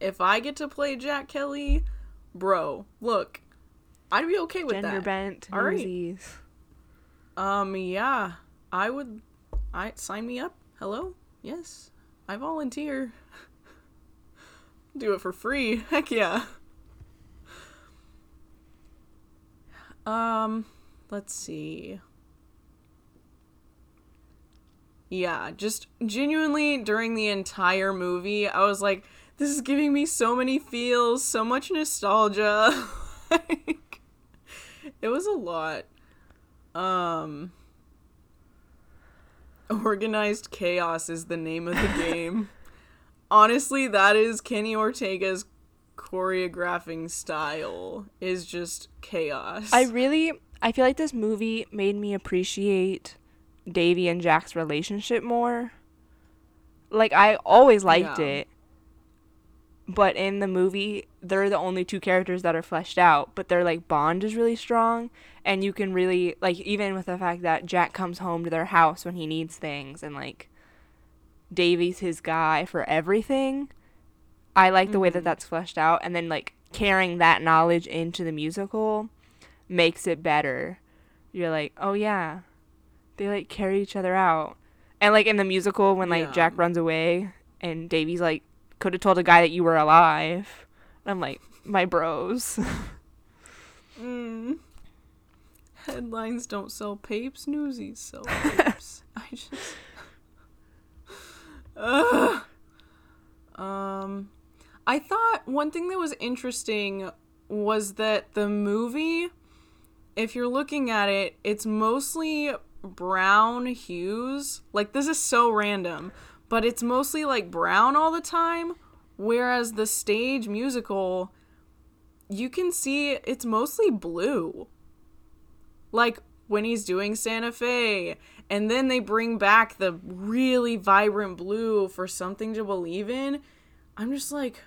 If 0.00 0.20
I 0.20 0.40
get 0.40 0.56
to 0.56 0.68
play 0.68 0.96
Jack 0.96 1.28
Kelly, 1.28 1.84
bro, 2.34 2.86
look, 3.00 3.40
I'd 4.10 4.26
be 4.26 4.38
okay 4.40 4.64
with 4.64 4.74
Gender 4.74 4.90
that. 4.90 5.04
bent, 5.04 5.48
All 5.52 5.62
right. 5.62 6.18
Um, 7.36 7.74
yeah, 7.76 8.32
I 8.72 8.90
would. 8.90 9.20
I 9.72 9.92
sign 9.96 10.26
me 10.26 10.38
up. 10.38 10.54
Hello, 10.78 11.14
yes, 11.42 11.90
I 12.28 12.36
volunteer. 12.36 13.12
Do 14.96 15.14
it 15.14 15.20
for 15.20 15.32
free. 15.32 15.76
Heck 15.90 16.10
yeah. 16.10 16.44
Um, 20.06 20.66
let's 21.10 21.34
see. 21.34 22.00
Yeah, 25.08 25.50
just 25.56 25.86
genuinely 26.04 26.78
during 26.78 27.14
the 27.14 27.28
entire 27.28 27.92
movie, 27.92 28.48
I 28.48 28.64
was 28.64 28.82
like, 28.82 29.04
this 29.36 29.50
is 29.50 29.60
giving 29.60 29.92
me 29.92 30.06
so 30.06 30.36
many 30.36 30.58
feels, 30.58 31.24
so 31.24 31.44
much 31.44 31.70
nostalgia. 31.70 32.86
like, 33.30 34.00
it 35.00 35.08
was 35.08 35.26
a 35.26 35.32
lot. 35.32 35.84
Um 36.74 37.52
Organized 39.70 40.50
Chaos 40.50 41.08
is 41.08 41.26
the 41.26 41.36
name 41.36 41.68
of 41.68 41.74
the 41.74 41.88
game. 42.02 42.48
Honestly, 43.30 43.88
that 43.88 44.16
is 44.16 44.40
Kenny 44.40 44.76
Ortega's 44.76 45.46
choreographing 45.96 47.10
style 47.10 48.06
is 48.20 48.46
just 48.46 48.88
chaos. 49.00 49.72
I 49.72 49.84
really 49.84 50.32
I 50.62 50.72
feel 50.72 50.84
like 50.84 50.96
this 50.96 51.12
movie 51.12 51.66
made 51.72 51.96
me 51.96 52.14
appreciate 52.14 53.16
Davy 53.70 54.08
and 54.08 54.20
Jack's 54.20 54.54
relationship 54.54 55.22
more. 55.22 55.72
Like 56.90 57.12
I 57.12 57.36
always 57.36 57.84
liked 57.84 58.18
yeah. 58.18 58.26
it 58.26 58.48
but 59.86 60.16
in 60.16 60.38
the 60.38 60.46
movie 60.46 61.06
they're 61.22 61.50
the 61.50 61.58
only 61.58 61.84
two 61.84 62.00
characters 62.00 62.42
that 62.42 62.56
are 62.56 62.62
fleshed 62.62 62.98
out 62.98 63.30
but 63.34 63.48
their 63.48 63.64
like 63.64 63.86
bond 63.86 64.24
is 64.24 64.34
really 64.34 64.56
strong 64.56 65.10
and 65.44 65.62
you 65.62 65.72
can 65.72 65.92
really 65.92 66.34
like 66.40 66.58
even 66.60 66.94
with 66.94 67.06
the 67.06 67.18
fact 67.18 67.42
that 67.42 67.66
jack 67.66 67.92
comes 67.92 68.18
home 68.18 68.44
to 68.44 68.50
their 68.50 68.66
house 68.66 69.04
when 69.04 69.14
he 69.14 69.26
needs 69.26 69.56
things 69.56 70.02
and 70.02 70.14
like 70.14 70.48
davy's 71.52 71.98
his 71.98 72.20
guy 72.20 72.64
for 72.64 72.88
everything 72.88 73.68
i 74.56 74.70
like 74.70 74.88
the 74.88 74.92
mm-hmm. 74.92 75.02
way 75.02 75.10
that 75.10 75.18
mm-hmm. 75.18 75.24
that's 75.24 75.44
fleshed 75.44 75.76
out 75.76 76.00
and 76.02 76.16
then 76.16 76.28
like 76.28 76.54
carrying 76.72 77.18
that 77.18 77.42
knowledge 77.42 77.86
into 77.86 78.24
the 78.24 78.32
musical 78.32 79.08
makes 79.68 80.06
it 80.06 80.22
better 80.22 80.78
you're 81.30 81.50
like 81.50 81.72
oh 81.78 81.92
yeah 81.92 82.40
they 83.16 83.28
like 83.28 83.48
carry 83.48 83.80
each 83.82 83.96
other 83.96 84.14
out 84.14 84.56
and 85.00 85.12
like 85.12 85.26
in 85.26 85.36
the 85.36 85.44
musical 85.44 85.94
when 85.94 86.08
like 86.08 86.26
yeah. 86.26 86.32
jack 86.32 86.52
runs 86.56 86.76
away 86.76 87.30
and 87.60 87.88
davy's 87.88 88.20
like 88.20 88.42
could 88.84 88.92
have 88.92 89.00
told 89.00 89.16
a 89.16 89.22
guy 89.22 89.40
that 89.40 89.50
you 89.50 89.64
were 89.64 89.78
alive. 89.78 90.66
And 91.06 91.12
I'm 91.12 91.18
like, 91.18 91.40
my 91.64 91.86
bros. 91.86 92.58
mm. 93.98 94.58
Headlines 95.72 96.46
don't 96.46 96.70
sell 96.70 96.94
papes, 96.94 97.46
newsies 97.46 97.98
sell 97.98 98.24
papes. 98.24 99.02
I 99.16 99.22
just. 99.30 99.54
Ugh. 101.78 102.42
Um, 103.54 104.28
I 104.86 104.98
thought 104.98 105.40
one 105.46 105.70
thing 105.70 105.88
that 105.88 105.98
was 105.98 106.14
interesting 106.20 107.10
was 107.48 107.94
that 107.94 108.34
the 108.34 108.50
movie, 108.50 109.28
if 110.14 110.34
you're 110.34 110.46
looking 110.46 110.90
at 110.90 111.08
it, 111.08 111.36
it's 111.42 111.64
mostly 111.64 112.52
brown 112.82 113.64
hues. 113.64 114.60
Like, 114.74 114.92
this 114.92 115.06
is 115.06 115.18
so 115.18 115.50
random 115.50 116.12
but 116.48 116.64
it's 116.64 116.82
mostly 116.82 117.24
like 117.24 117.50
brown 117.50 117.96
all 117.96 118.10
the 118.10 118.20
time. 118.20 118.74
Whereas 119.16 119.72
the 119.72 119.86
stage 119.86 120.48
musical, 120.48 121.32
you 122.28 122.50
can 122.50 122.72
see 122.72 123.12
it's 123.12 123.44
mostly 123.44 123.90
blue. 123.90 124.66
Like 125.92 126.18
when 126.48 126.64
he's 126.64 126.84
doing 126.84 127.14
Santa 127.14 127.52
Fe, 127.52 128.16
and 128.50 128.70
then 128.70 128.88
they 128.88 129.00
bring 129.00 129.38
back 129.38 129.78
the 129.78 129.92
really 130.04 130.76
vibrant 130.76 131.36
blue 131.36 131.88
for 131.88 132.06
something 132.06 132.54
to 132.54 132.64
believe 132.64 133.08
in. 133.08 133.40
I'm 133.96 134.12
just 134.12 134.32
like, 134.32 134.60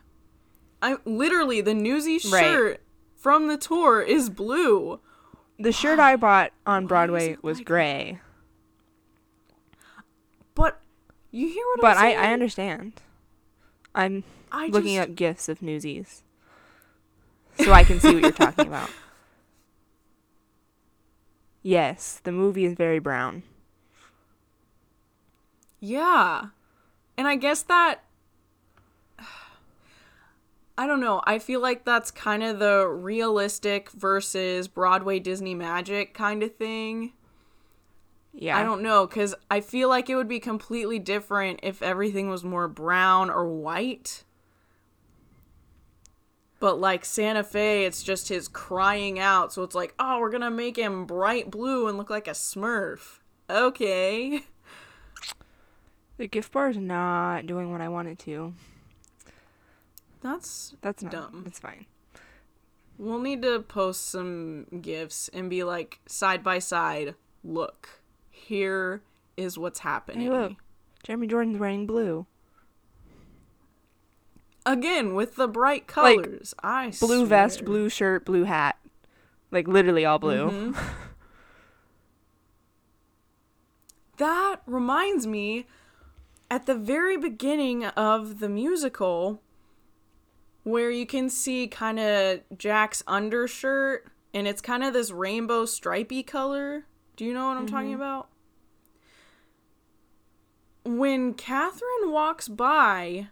I 0.81 0.97
literally 1.05 1.61
the 1.61 1.73
newsy 1.73 2.19
shirt 2.19 2.71
right. 2.71 2.79
from 3.15 3.47
the 3.47 3.57
tour 3.57 4.01
is 4.01 4.29
blue. 4.29 4.99
The 5.59 5.71
shirt 5.71 5.99
I 5.99 6.15
bought 6.15 6.53
on 6.65 6.87
Broadway 6.87 7.37
was 7.41 7.57
like 7.57 7.67
gray. 7.67 8.19
But 10.55 10.79
you 11.31 11.47
hear 11.47 11.63
what 11.75 11.81
but 11.81 11.97
I'm 11.97 12.03
saying? 12.03 12.17
I, 12.17 12.29
I 12.29 12.33
understand. 12.33 13.01
I'm 13.93 14.23
I 14.51 14.67
looking 14.67 14.95
just... 14.95 15.09
up 15.09 15.15
gifs 15.15 15.49
of 15.49 15.61
Newsies. 15.61 16.23
So 17.59 17.73
I 17.73 17.83
can 17.83 17.99
see 17.99 18.13
what 18.13 18.21
you're 18.21 18.31
talking 18.33 18.67
about. 18.67 18.89
Yes, 21.63 22.21
the 22.23 22.31
movie 22.31 22.65
is 22.65 22.75
very 22.75 22.99
brown. 22.99 23.43
Yeah. 25.79 26.45
And 27.17 27.27
I 27.27 27.35
guess 27.35 27.63
that 27.63 28.03
I 30.77 30.87
don't 30.87 31.01
know. 31.01 31.21
I 31.25 31.39
feel 31.39 31.59
like 31.59 31.83
that's 31.83 32.11
kind 32.11 32.43
of 32.43 32.59
the 32.59 32.87
realistic 32.87 33.89
versus 33.91 34.67
Broadway 34.67 35.19
Disney 35.19 35.55
magic 35.55 36.13
kind 36.13 36.43
of 36.43 36.55
thing. 36.55 37.13
Yeah. 38.39 38.58
I 38.58 38.63
don't 38.63 38.84
know 38.84 39.08
cuz 39.08 39.34
I 39.50 39.62
feel 39.62 39.89
like 39.89 40.10
it 40.10 40.15
would 40.15 40.28
be 40.28 40.39
completely 40.39 41.00
different 41.00 41.60
if 41.63 41.82
everything 41.82 42.30
was 42.30 42.43
more 42.43 42.67
brown 42.67 43.30
or 43.30 43.47
white. 43.47 44.23
But 46.60 46.80
like 46.80 47.04
Santa 47.04 47.43
Fe, 47.43 47.86
it's 47.86 48.04
just 48.04 48.30
his 48.30 48.47
crying 48.47 49.19
out, 49.19 49.54
so 49.54 49.63
it's 49.63 49.76
like, 49.76 49.93
"Oh, 50.00 50.19
we're 50.19 50.32
going 50.32 50.41
to 50.41 50.50
make 50.50 50.76
him 50.76 51.06
bright 51.06 51.52
blue 51.52 51.88
and 51.88 51.97
look 51.97 52.10
like 52.10 52.28
a 52.28 52.32
smurf." 52.32 53.19
Okay. 53.50 54.43
The 56.17 56.28
gift 56.28 56.52
bar 56.52 56.69
is 56.69 56.78
not 56.78 57.45
doing 57.45 57.71
what 57.71 57.80
I 57.80 57.89
want 57.89 58.08
it 58.08 58.17
to. 58.19 58.56
That's 60.21 60.76
That's 60.82 61.04
not 61.04 61.12
Dumb. 61.12 61.43
It's 61.45 61.60
fine. 61.60 61.86
We'll 62.97 63.19
need 63.19 63.43
to 63.43 63.60
post 63.60 64.10
some 64.10 64.65
gifs 64.82 65.30
and 65.30 65.50
be 65.50 65.63
like 65.63 66.00
side 66.08 66.43
by 66.43 66.58
side. 66.58 67.13
Look, 67.43 67.96
here 68.47 69.01
is 69.36 69.57
what's 69.57 69.79
happening. 69.79 70.23
Hey, 70.23 70.29
look. 70.29 70.53
Jeremy 71.03 71.27
Jordan's 71.27 71.60
wearing 71.60 71.86
blue. 71.86 72.25
Again 74.65 75.13
with 75.13 75.36
the 75.36 75.47
bright 75.47 75.83
Like, 75.95 76.21
colors. 76.23 76.53
I 76.62 76.91
Blue 76.99 77.25
vest, 77.25 77.63
blue 77.63 77.88
shirt, 77.88 78.25
blue 78.25 78.43
hat. 78.43 78.77
Like 79.51 79.67
literally 79.67 80.03
all 80.03 80.19
blue. 80.19 80.49
Mhm. 80.73 80.77
that 84.17 84.62
reminds 84.65 85.25
me 85.25 85.67
at 86.49 86.65
the 86.65 86.75
very 86.75 87.17
beginning 87.17 87.86
of 87.86 88.39
the 88.39 88.49
musical 88.49 89.41
where 90.63 90.91
you 90.91 91.05
can 91.05 91.29
see 91.29 91.67
kind 91.67 91.99
of 91.99 92.41
Jack's 92.57 93.03
undershirt 93.07 94.07
and 94.33 94.47
it's 94.47 94.62
kind 94.62 94.83
of 94.83 94.93
this 94.93 95.12
rainbow 95.12 95.65
stripy 95.65 96.23
color. 96.23 96.86
Do 97.15 97.23
you 97.23 97.33
know 97.33 97.47
what 97.47 97.57
I'm 97.57 97.67
talking 97.67 97.93
about? 97.93 98.27
When 100.97 101.33
Catherine 101.33 102.12
walks 102.12 102.47
by 102.47 103.27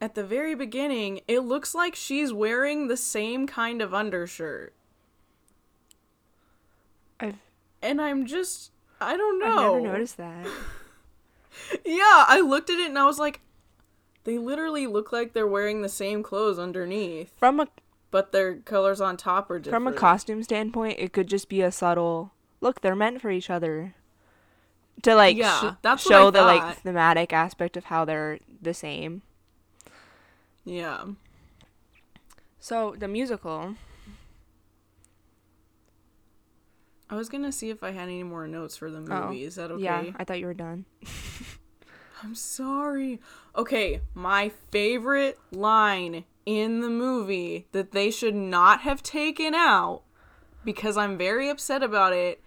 at 0.00 0.14
the 0.14 0.24
very 0.24 0.54
beginning, 0.54 1.20
it 1.26 1.40
looks 1.40 1.74
like 1.74 1.94
she's 1.94 2.32
wearing 2.32 2.88
the 2.88 2.96
same 2.96 3.46
kind 3.46 3.80
of 3.80 3.94
undershirt. 3.94 4.74
I've, 7.20 7.36
And 7.80 8.00
I'm 8.00 8.26
just 8.26 8.72
I 9.00 9.16
don't 9.16 9.38
know. 9.40 9.76
I've 9.76 9.82
never 9.82 9.92
noticed 9.94 10.16
that. 10.18 10.46
Yeah, 11.84 12.24
I 12.28 12.40
looked 12.40 12.70
at 12.70 12.78
it 12.78 12.88
and 12.88 12.98
I 12.98 13.04
was 13.04 13.18
like, 13.18 13.40
they 14.24 14.38
literally 14.38 14.86
look 14.86 15.12
like 15.12 15.34
they're 15.34 15.46
wearing 15.46 15.82
the 15.82 15.88
same 15.88 16.22
clothes 16.22 16.58
underneath, 16.58 17.30
From 17.38 17.60
a 17.60 17.68
but 18.10 18.32
their 18.32 18.56
colors 18.56 19.00
on 19.02 19.16
top 19.18 19.50
are 19.50 19.58
different. 19.58 19.84
from 19.84 19.86
a 19.86 19.96
costume 19.96 20.42
standpoint, 20.42 20.98
it 20.98 21.12
could 21.12 21.26
just 21.28 21.50
be 21.50 21.60
a 21.60 21.70
subtle 21.70 22.32
look. 22.62 22.80
They're 22.80 22.96
meant 22.96 23.20
for 23.20 23.30
each 23.30 23.50
other. 23.50 23.94
To 25.02 25.14
like 25.14 25.36
Yeah, 25.36 25.72
sh- 25.72 25.74
that's 25.82 26.02
show 26.06 26.30
the 26.30 26.42
like 26.42 26.76
thematic 26.78 27.32
aspect 27.32 27.76
of 27.76 27.84
how 27.84 28.04
they're 28.04 28.38
the 28.60 28.74
same. 28.74 29.22
Yeah. 30.64 31.04
So 32.60 32.94
the 32.96 33.08
musical. 33.08 33.74
I 37.10 37.14
was 37.16 37.28
gonna 37.28 37.52
see 37.52 37.68
if 37.70 37.82
I 37.82 37.90
had 37.90 38.04
any 38.04 38.22
more 38.22 38.46
notes 38.46 38.76
for 38.76 38.90
the 38.90 38.98
Oh, 38.98 39.26
movie. 39.26 39.44
Is 39.44 39.56
that 39.56 39.70
okay? 39.72 39.82
Yeah, 39.82 40.04
I 40.16 40.24
thought 40.24 40.38
you 40.40 40.46
were 40.46 40.54
done. 40.54 40.86
I'm 42.22 42.34
sorry. 42.34 43.20
Okay, 43.56 44.00
my 44.14 44.50
favorite 44.70 45.38
line 45.50 46.24
in 46.46 46.80
the 46.80 46.88
movie 46.88 47.66
that 47.72 47.90
they 47.92 48.10
should 48.10 48.34
not 48.34 48.80
have 48.82 49.02
taken 49.02 49.54
out 49.54 50.02
because 50.64 50.96
I'm 50.96 51.18
very 51.18 51.48
upset 51.48 51.82
about 51.82 52.12
it 52.12 52.40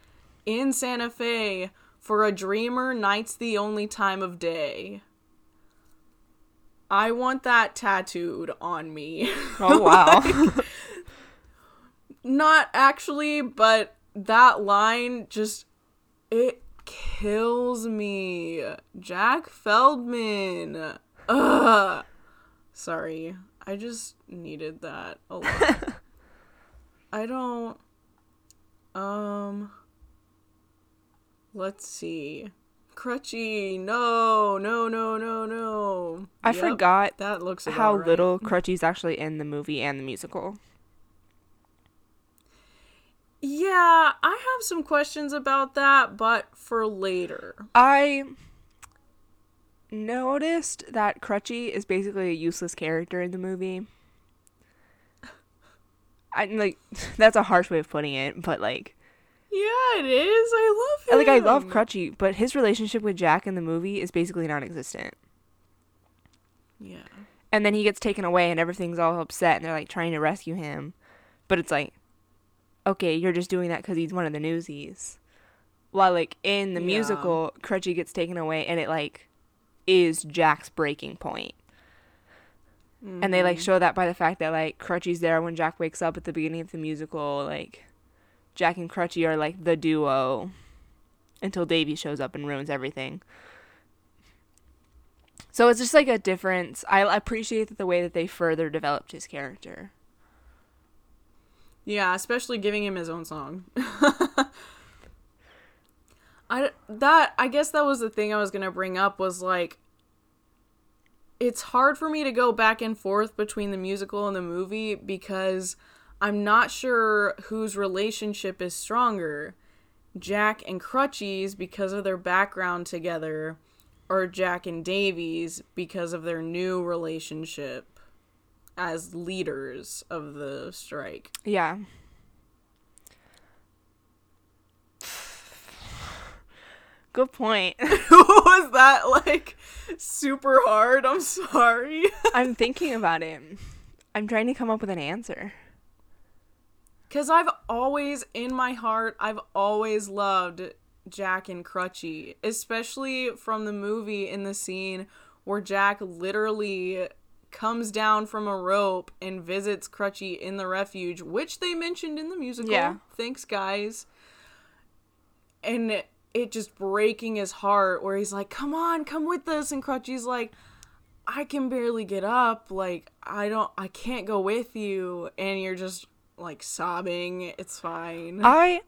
in 0.46 0.72
Santa 0.74 1.10
Fe 1.10 1.72
for 2.06 2.24
a 2.24 2.32
dreamer 2.32 2.94
night's 2.94 3.36
the 3.36 3.58
only 3.58 3.88
time 3.88 4.22
of 4.22 4.38
day. 4.38 5.02
I 6.88 7.10
want 7.10 7.42
that 7.42 7.76
tattooed 7.76 8.52
on 8.62 8.94
me. 8.94 9.32
Oh 9.60 9.80
wow. 9.80 10.22
Not 12.24 12.70
actually, 12.76 13.42
but 13.42 13.96
that 14.14 14.62
line 14.62 15.26
just 15.32 15.66
it 16.30 16.62
kills 16.86 17.88
me. 17.88 18.64
Jack 19.00 19.50
Feldman. 19.50 21.00
Ugh. 21.28 22.06
Sorry. 22.72 23.36
I 23.66 23.76
just 23.78 24.16
needed 24.28 24.82
that 24.82 25.18
a 25.32 25.38
lot. 25.38 25.94
I 27.12 27.26
don't 27.26 27.80
um 28.94 29.72
let's 31.56 31.88
see. 31.88 32.50
Crutchy. 32.96 33.80
No, 33.80 34.58
no, 34.58 34.88
no, 34.88 35.18
no, 35.18 35.46
no. 35.46 36.28
I 36.44 36.52
Yep, 36.52 36.62
forgot 36.62 37.18
that 37.18 37.42
looks 37.42 37.66
how 37.66 37.96
right. 37.96 38.08
little 38.08 38.40
Crutchy's 38.40 38.84
actually 38.84 39.20
in 39.20 39.38
the 39.38 39.46
movie 39.46 39.82
and 39.82 40.00
the 40.00 40.04
musical. 40.04 40.58
Yeah, 43.42 44.14
I 44.24 44.30
have 44.32 44.64
some 44.64 44.84
questions 44.84 45.32
about 45.34 45.76
that, 45.76 46.18
but 46.18 46.48
for 46.56 46.88
later. 46.88 47.56
I 47.76 48.24
noticed 49.92 50.86
that 50.92 51.22
Crutchy 51.22 51.70
is 51.70 51.86
basically 51.86 52.30
a 52.30 52.34
useless 52.34 52.76
character 52.76 53.22
in 53.22 53.32
the 53.32 53.38
movie. 53.38 53.88
I 56.34 56.46
like 56.46 56.78
that's 57.18 57.36
a 57.36 57.44
harsh 57.44 57.70
way 57.70 57.80
of 57.80 57.90
putting 57.90 58.14
it, 58.14 58.42
but 58.42 58.60
like 58.60 58.95
Yeah, 59.56 60.00
it 60.00 60.06
is. 60.06 60.52
I 60.54 60.98
love 61.08 61.08
him. 61.14 61.18
like 61.20 61.28
I 61.30 61.40
love 61.46 61.66
Crutchy, 61.68 62.14
but 62.18 62.36
his 62.36 62.56
relationship 62.56 63.02
with 63.02 63.16
Jack 63.16 63.48
in 63.48 63.56
the 63.56 63.62
movie 63.62 64.02
is 64.02 64.12
basically 64.12 64.48
non-existent. 64.48 65.14
Yeah. 66.80 66.98
And 67.52 67.66
then 67.66 67.74
he 67.74 67.84
gets 67.84 68.00
taken 68.00 68.26
away 68.26 68.52
and 68.52 68.60
everything's 68.60 69.00
all 69.00 69.20
upset 69.22 69.58
and 69.58 69.66
they're 69.66 69.72
like 69.74 69.88
trying 69.88 70.12
to 70.12 70.20
rescue 70.20 70.56
him. 70.56 70.94
But 71.48 71.60
it's 71.60 71.72
like 71.72 71.94
okay, 72.88 73.16
you're 73.16 73.32
just 73.32 73.50
doing 73.50 73.70
that 73.70 73.84
cuz 73.84 73.96
he's 73.98 74.14
one 74.14 74.26
of 74.26 74.34
the 74.34 74.40
newsies. 74.40 75.20
While 75.92 76.12
like 76.12 76.36
in 76.44 76.74
the 76.74 76.82
Yeah. 76.82 76.88
musical, 76.88 77.54
Crutchy 77.62 77.96
gets 77.96 78.12
taken 78.12 78.38
away 78.38 78.66
and 78.66 78.80
it 78.80 78.90
like 78.90 79.28
is 79.88 80.24
Jack's 80.24 80.70
breaking 80.70 81.16
point. 81.18 81.54
And 83.02 83.34
they 83.34 83.38
Mm-hmm. 83.40 83.46
like 83.46 83.60
show 83.60 83.80
that 83.80 83.96
by 83.96 84.06
the 84.08 84.14
fact 84.14 84.40
that 84.40 84.50
like 84.50 84.80
Crutchy's 84.80 85.20
there 85.22 85.42
when 85.42 85.56
Jack 85.56 85.80
wakes 85.80 86.02
up 86.02 86.18
at 86.18 86.26
the 86.26 86.34
beginning 86.34 86.60
of 86.62 86.72
the 86.72 86.78
musical. 86.78 87.46
Like 87.46 87.86
Jack 88.56 88.78
and 88.78 88.90
Crutchy 88.90 89.28
are 89.28 89.38
like 89.38 89.64
the 89.64 89.76
duo 89.76 90.52
until 91.42 91.66
Davy 91.66 91.96
shows 91.96 92.20
up 92.20 92.34
and 92.34 92.48
ruins 92.48 92.70
everything. 92.70 93.22
So 95.52 95.70
it's 95.70 95.80
just 95.80 95.94
like 95.94 96.08
a 96.08 96.18
difference. 96.18 96.84
I 96.90 97.02
appreciate 97.16 97.78
the 97.78 97.86
way 97.86 98.02
that 98.02 98.14
they 98.14 98.28
further 98.28 98.70
developed 98.70 99.12
his 99.12 99.28
character. 99.28 99.92
Yeah, 101.86 102.16
especially 102.16 102.58
giving 102.58 102.84
him 102.84 102.96
his 102.96 103.10
own 103.10 103.26
song. 103.26 103.66
I 106.50 106.72
that 106.90 107.34
I 107.38 107.48
guess 107.48 107.72
that 107.72 107.86
was 107.86 108.00
the 108.00 108.10
thing 108.10 108.34
I 108.34 108.38
was 108.38 108.52
going 108.52 108.64
to 108.64 108.72
bring 108.72 108.98
up 108.98 109.20
was 109.20 109.42
like 109.42 109.78
it's 111.40 111.62
hard 111.62 111.98
for 111.98 112.10
me 112.10 112.24
to 112.24 112.32
go 112.32 112.52
back 112.52 112.82
and 112.82 112.98
forth 112.98 113.36
between 113.36 113.72
the 113.72 113.78
musical 113.78 114.28
and 114.28 114.36
the 114.36 114.42
movie 114.42 114.96
because 114.96 115.76
I'm 116.22 116.44
not 116.44 116.72
sure 116.72 117.36
whose 117.46 117.76
relationship 117.76 118.62
is 118.62 118.74
stronger. 118.74 119.56
Jack 120.18 120.64
and 120.68 120.80
Crutchy's 120.80 121.56
because 121.56 121.92
of 121.92 122.04
their 122.04 122.18
background 122.18 122.86
together 122.86 123.58
or 124.08 124.28
Jack 124.28 124.66
and 124.66 124.84
Davy's 124.84 125.62
because 125.74 126.14
of 126.14 126.24
their 126.24 126.42
new 126.42 126.84
relationship 126.84 128.00
as 128.78 129.16
leaders 129.16 130.04
of 130.10 130.36
the 130.36 130.72
strike. 130.72 131.32
Yeah. 131.44 131.78
Good 137.14 137.32
point. 137.32 137.76
was 138.12 138.72
that 138.72 139.10
like 139.10 139.58
super 139.98 140.60
hard? 140.66 141.06
I'm 141.06 141.22
sorry. 141.22 142.04
I'm 142.34 142.56
thinking 142.56 142.94
about 142.94 143.24
it. 143.24 143.42
I'm 144.14 144.28
trying 144.28 144.48
to 144.48 144.54
come 144.54 144.70
up 144.70 144.82
with 144.82 144.90
an 144.90 145.00
answer. 145.00 145.54
Cuz 147.16 147.30
I've 147.30 147.48
always 147.70 148.26
in 148.34 148.54
my 148.54 148.74
heart 148.74 149.16
I've 149.22 149.40
always 149.56 150.10
loved 150.10 150.74
Jack 151.08 151.48
and 151.48 151.64
Crutchy, 151.64 152.36
especially 152.44 153.30
from 153.38 153.64
the 153.64 153.72
movie 153.72 154.28
in 154.28 154.44
the 154.44 154.54
scene 154.54 155.08
where 155.46 155.62
Jack 155.62 156.00
literally 156.02 157.08
comes 157.52 157.90
down 157.90 158.26
from 158.26 158.50
a 158.50 158.58
rope 158.58 159.12
and 159.22 159.42
visits 159.42 159.88
Crutchy 159.88 160.38
in 160.38 160.58
the 160.58 160.68
refuge, 160.68 161.22
which 161.22 161.62
they 161.62 161.74
mentioned 161.74 162.20
in 162.20 162.30
the 162.30 162.36
musical. 162.36 162.74
Yeah. 162.74 162.96
Thanks 163.16 163.46
guys. 163.46 164.08
And 165.64 166.04
it 166.34 166.52
just 166.52 166.76
breaking 166.76 167.38
his 167.38 167.54
heart 167.54 168.04
where 168.04 168.18
he's 168.18 168.34
like, 168.34 168.50
"Come 168.50 168.76
on, 168.76 169.06
come 169.06 169.26
with 169.26 169.48
us." 169.48 169.72
And 169.72 169.82
Crutchy's 169.82 170.26
like, 170.26 170.52
I 171.28 171.46
can 171.46 171.70
barely 171.70 172.06
get 172.06 172.24
up. 172.24 172.70
Like, 172.70 173.12
I 173.24 173.50
don't, 173.50 173.72
I 173.78 173.88
can't 173.88 174.26
go 174.26 174.40
with 174.40 174.76
you. 174.76 175.30
And 175.38 175.62
you're 175.62 175.76
just 175.76 176.08
like 176.38 176.62
sobbing. 176.64 177.54
It's 177.58 177.80
fine. 177.80 178.42
I 178.44 178.82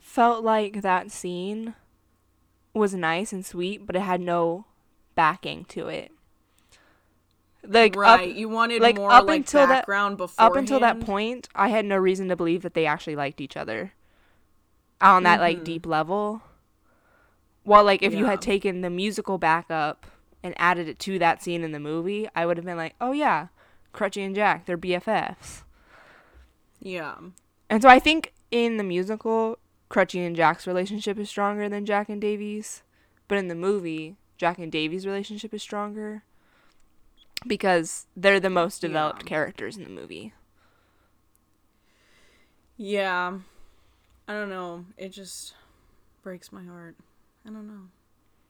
felt 0.00 0.44
like 0.44 0.82
that 0.82 1.10
scene 1.10 1.74
was 2.72 2.94
nice 2.94 3.32
and 3.32 3.44
sweet, 3.44 3.86
but 3.86 3.96
it 3.96 4.00
had 4.02 4.20
no 4.20 4.64
backing 5.14 5.64
to 5.66 5.88
it. 5.88 6.10
Like 7.66 7.96
right. 7.96 8.28
up, 8.30 8.36
you 8.36 8.48
wanted 8.48 8.82
like, 8.82 8.96
more 8.96 9.10
up 9.10 9.26
like 9.26 9.38
until 9.38 9.60
that- 9.66 9.68
background 9.82 10.18
before. 10.18 10.44
up 10.44 10.56
until 10.56 10.80
that 10.80 11.00
point, 11.00 11.48
I 11.54 11.68
had 11.68 11.84
no 11.86 11.96
reason 11.96 12.28
to 12.28 12.36
believe 12.36 12.62
that 12.62 12.74
they 12.74 12.84
actually 12.84 13.16
liked 13.16 13.40
each 13.40 13.56
other 13.56 13.92
on 15.00 15.22
that 15.22 15.40
like 15.40 15.60
Mhm. 15.60 15.64
deep 15.64 15.86
level. 15.86 16.42
While 17.62 17.84
like 17.84 18.02
if 18.02 18.12
you 18.12 18.26
had 18.26 18.42
taken 18.42 18.82
the 18.82 18.90
musical 18.90 19.38
back 19.38 19.70
up 19.70 20.06
and 20.42 20.52
added 20.58 20.88
it 20.88 20.98
to 21.00 21.18
that 21.20 21.42
scene 21.42 21.62
in 21.62 21.72
the 21.72 21.80
movie, 21.80 22.28
I 22.36 22.44
would 22.44 22.58
have 22.58 22.66
been 22.66 22.76
like, 22.76 22.94
oh 23.00 23.12
yeah, 23.12 23.46
Crutchy 23.94 24.24
and 24.26 24.34
Jack, 24.34 24.66
they're 24.66 24.76
BFFs. 24.76 25.62
Yeah. 26.84 27.16
And 27.68 27.82
so 27.82 27.88
I 27.88 27.98
think 27.98 28.32
in 28.52 28.76
the 28.76 28.84
musical, 28.84 29.58
Crutchy 29.90 30.24
and 30.24 30.36
Jack's 30.36 30.66
relationship 30.68 31.18
is 31.18 31.28
stronger 31.28 31.68
than 31.68 31.84
Jack 31.86 32.08
and 32.08 32.20
Davy's, 32.20 32.82
but 33.26 33.38
in 33.38 33.48
the 33.48 33.54
movie, 33.56 34.16
Jack 34.36 34.58
and 34.58 34.70
Davy's 34.70 35.06
relationship 35.06 35.52
is 35.52 35.62
stronger 35.62 36.22
because 37.46 38.06
they're 38.16 38.38
the 38.38 38.50
most 38.50 38.80
developed 38.80 39.22
Yeah. 39.22 39.28
characters 39.28 39.76
in 39.76 39.82
the 39.82 39.88
movie. 39.90 40.32
Yeah. 42.76 43.38
I 44.26 44.32
don't 44.32 44.48
know. 44.50 44.84
It 44.96 45.10
just 45.10 45.54
breaks 46.22 46.52
my 46.52 46.64
heart. 46.64 46.96
I 47.46 47.50
don't 47.50 47.66
know. 47.66 47.88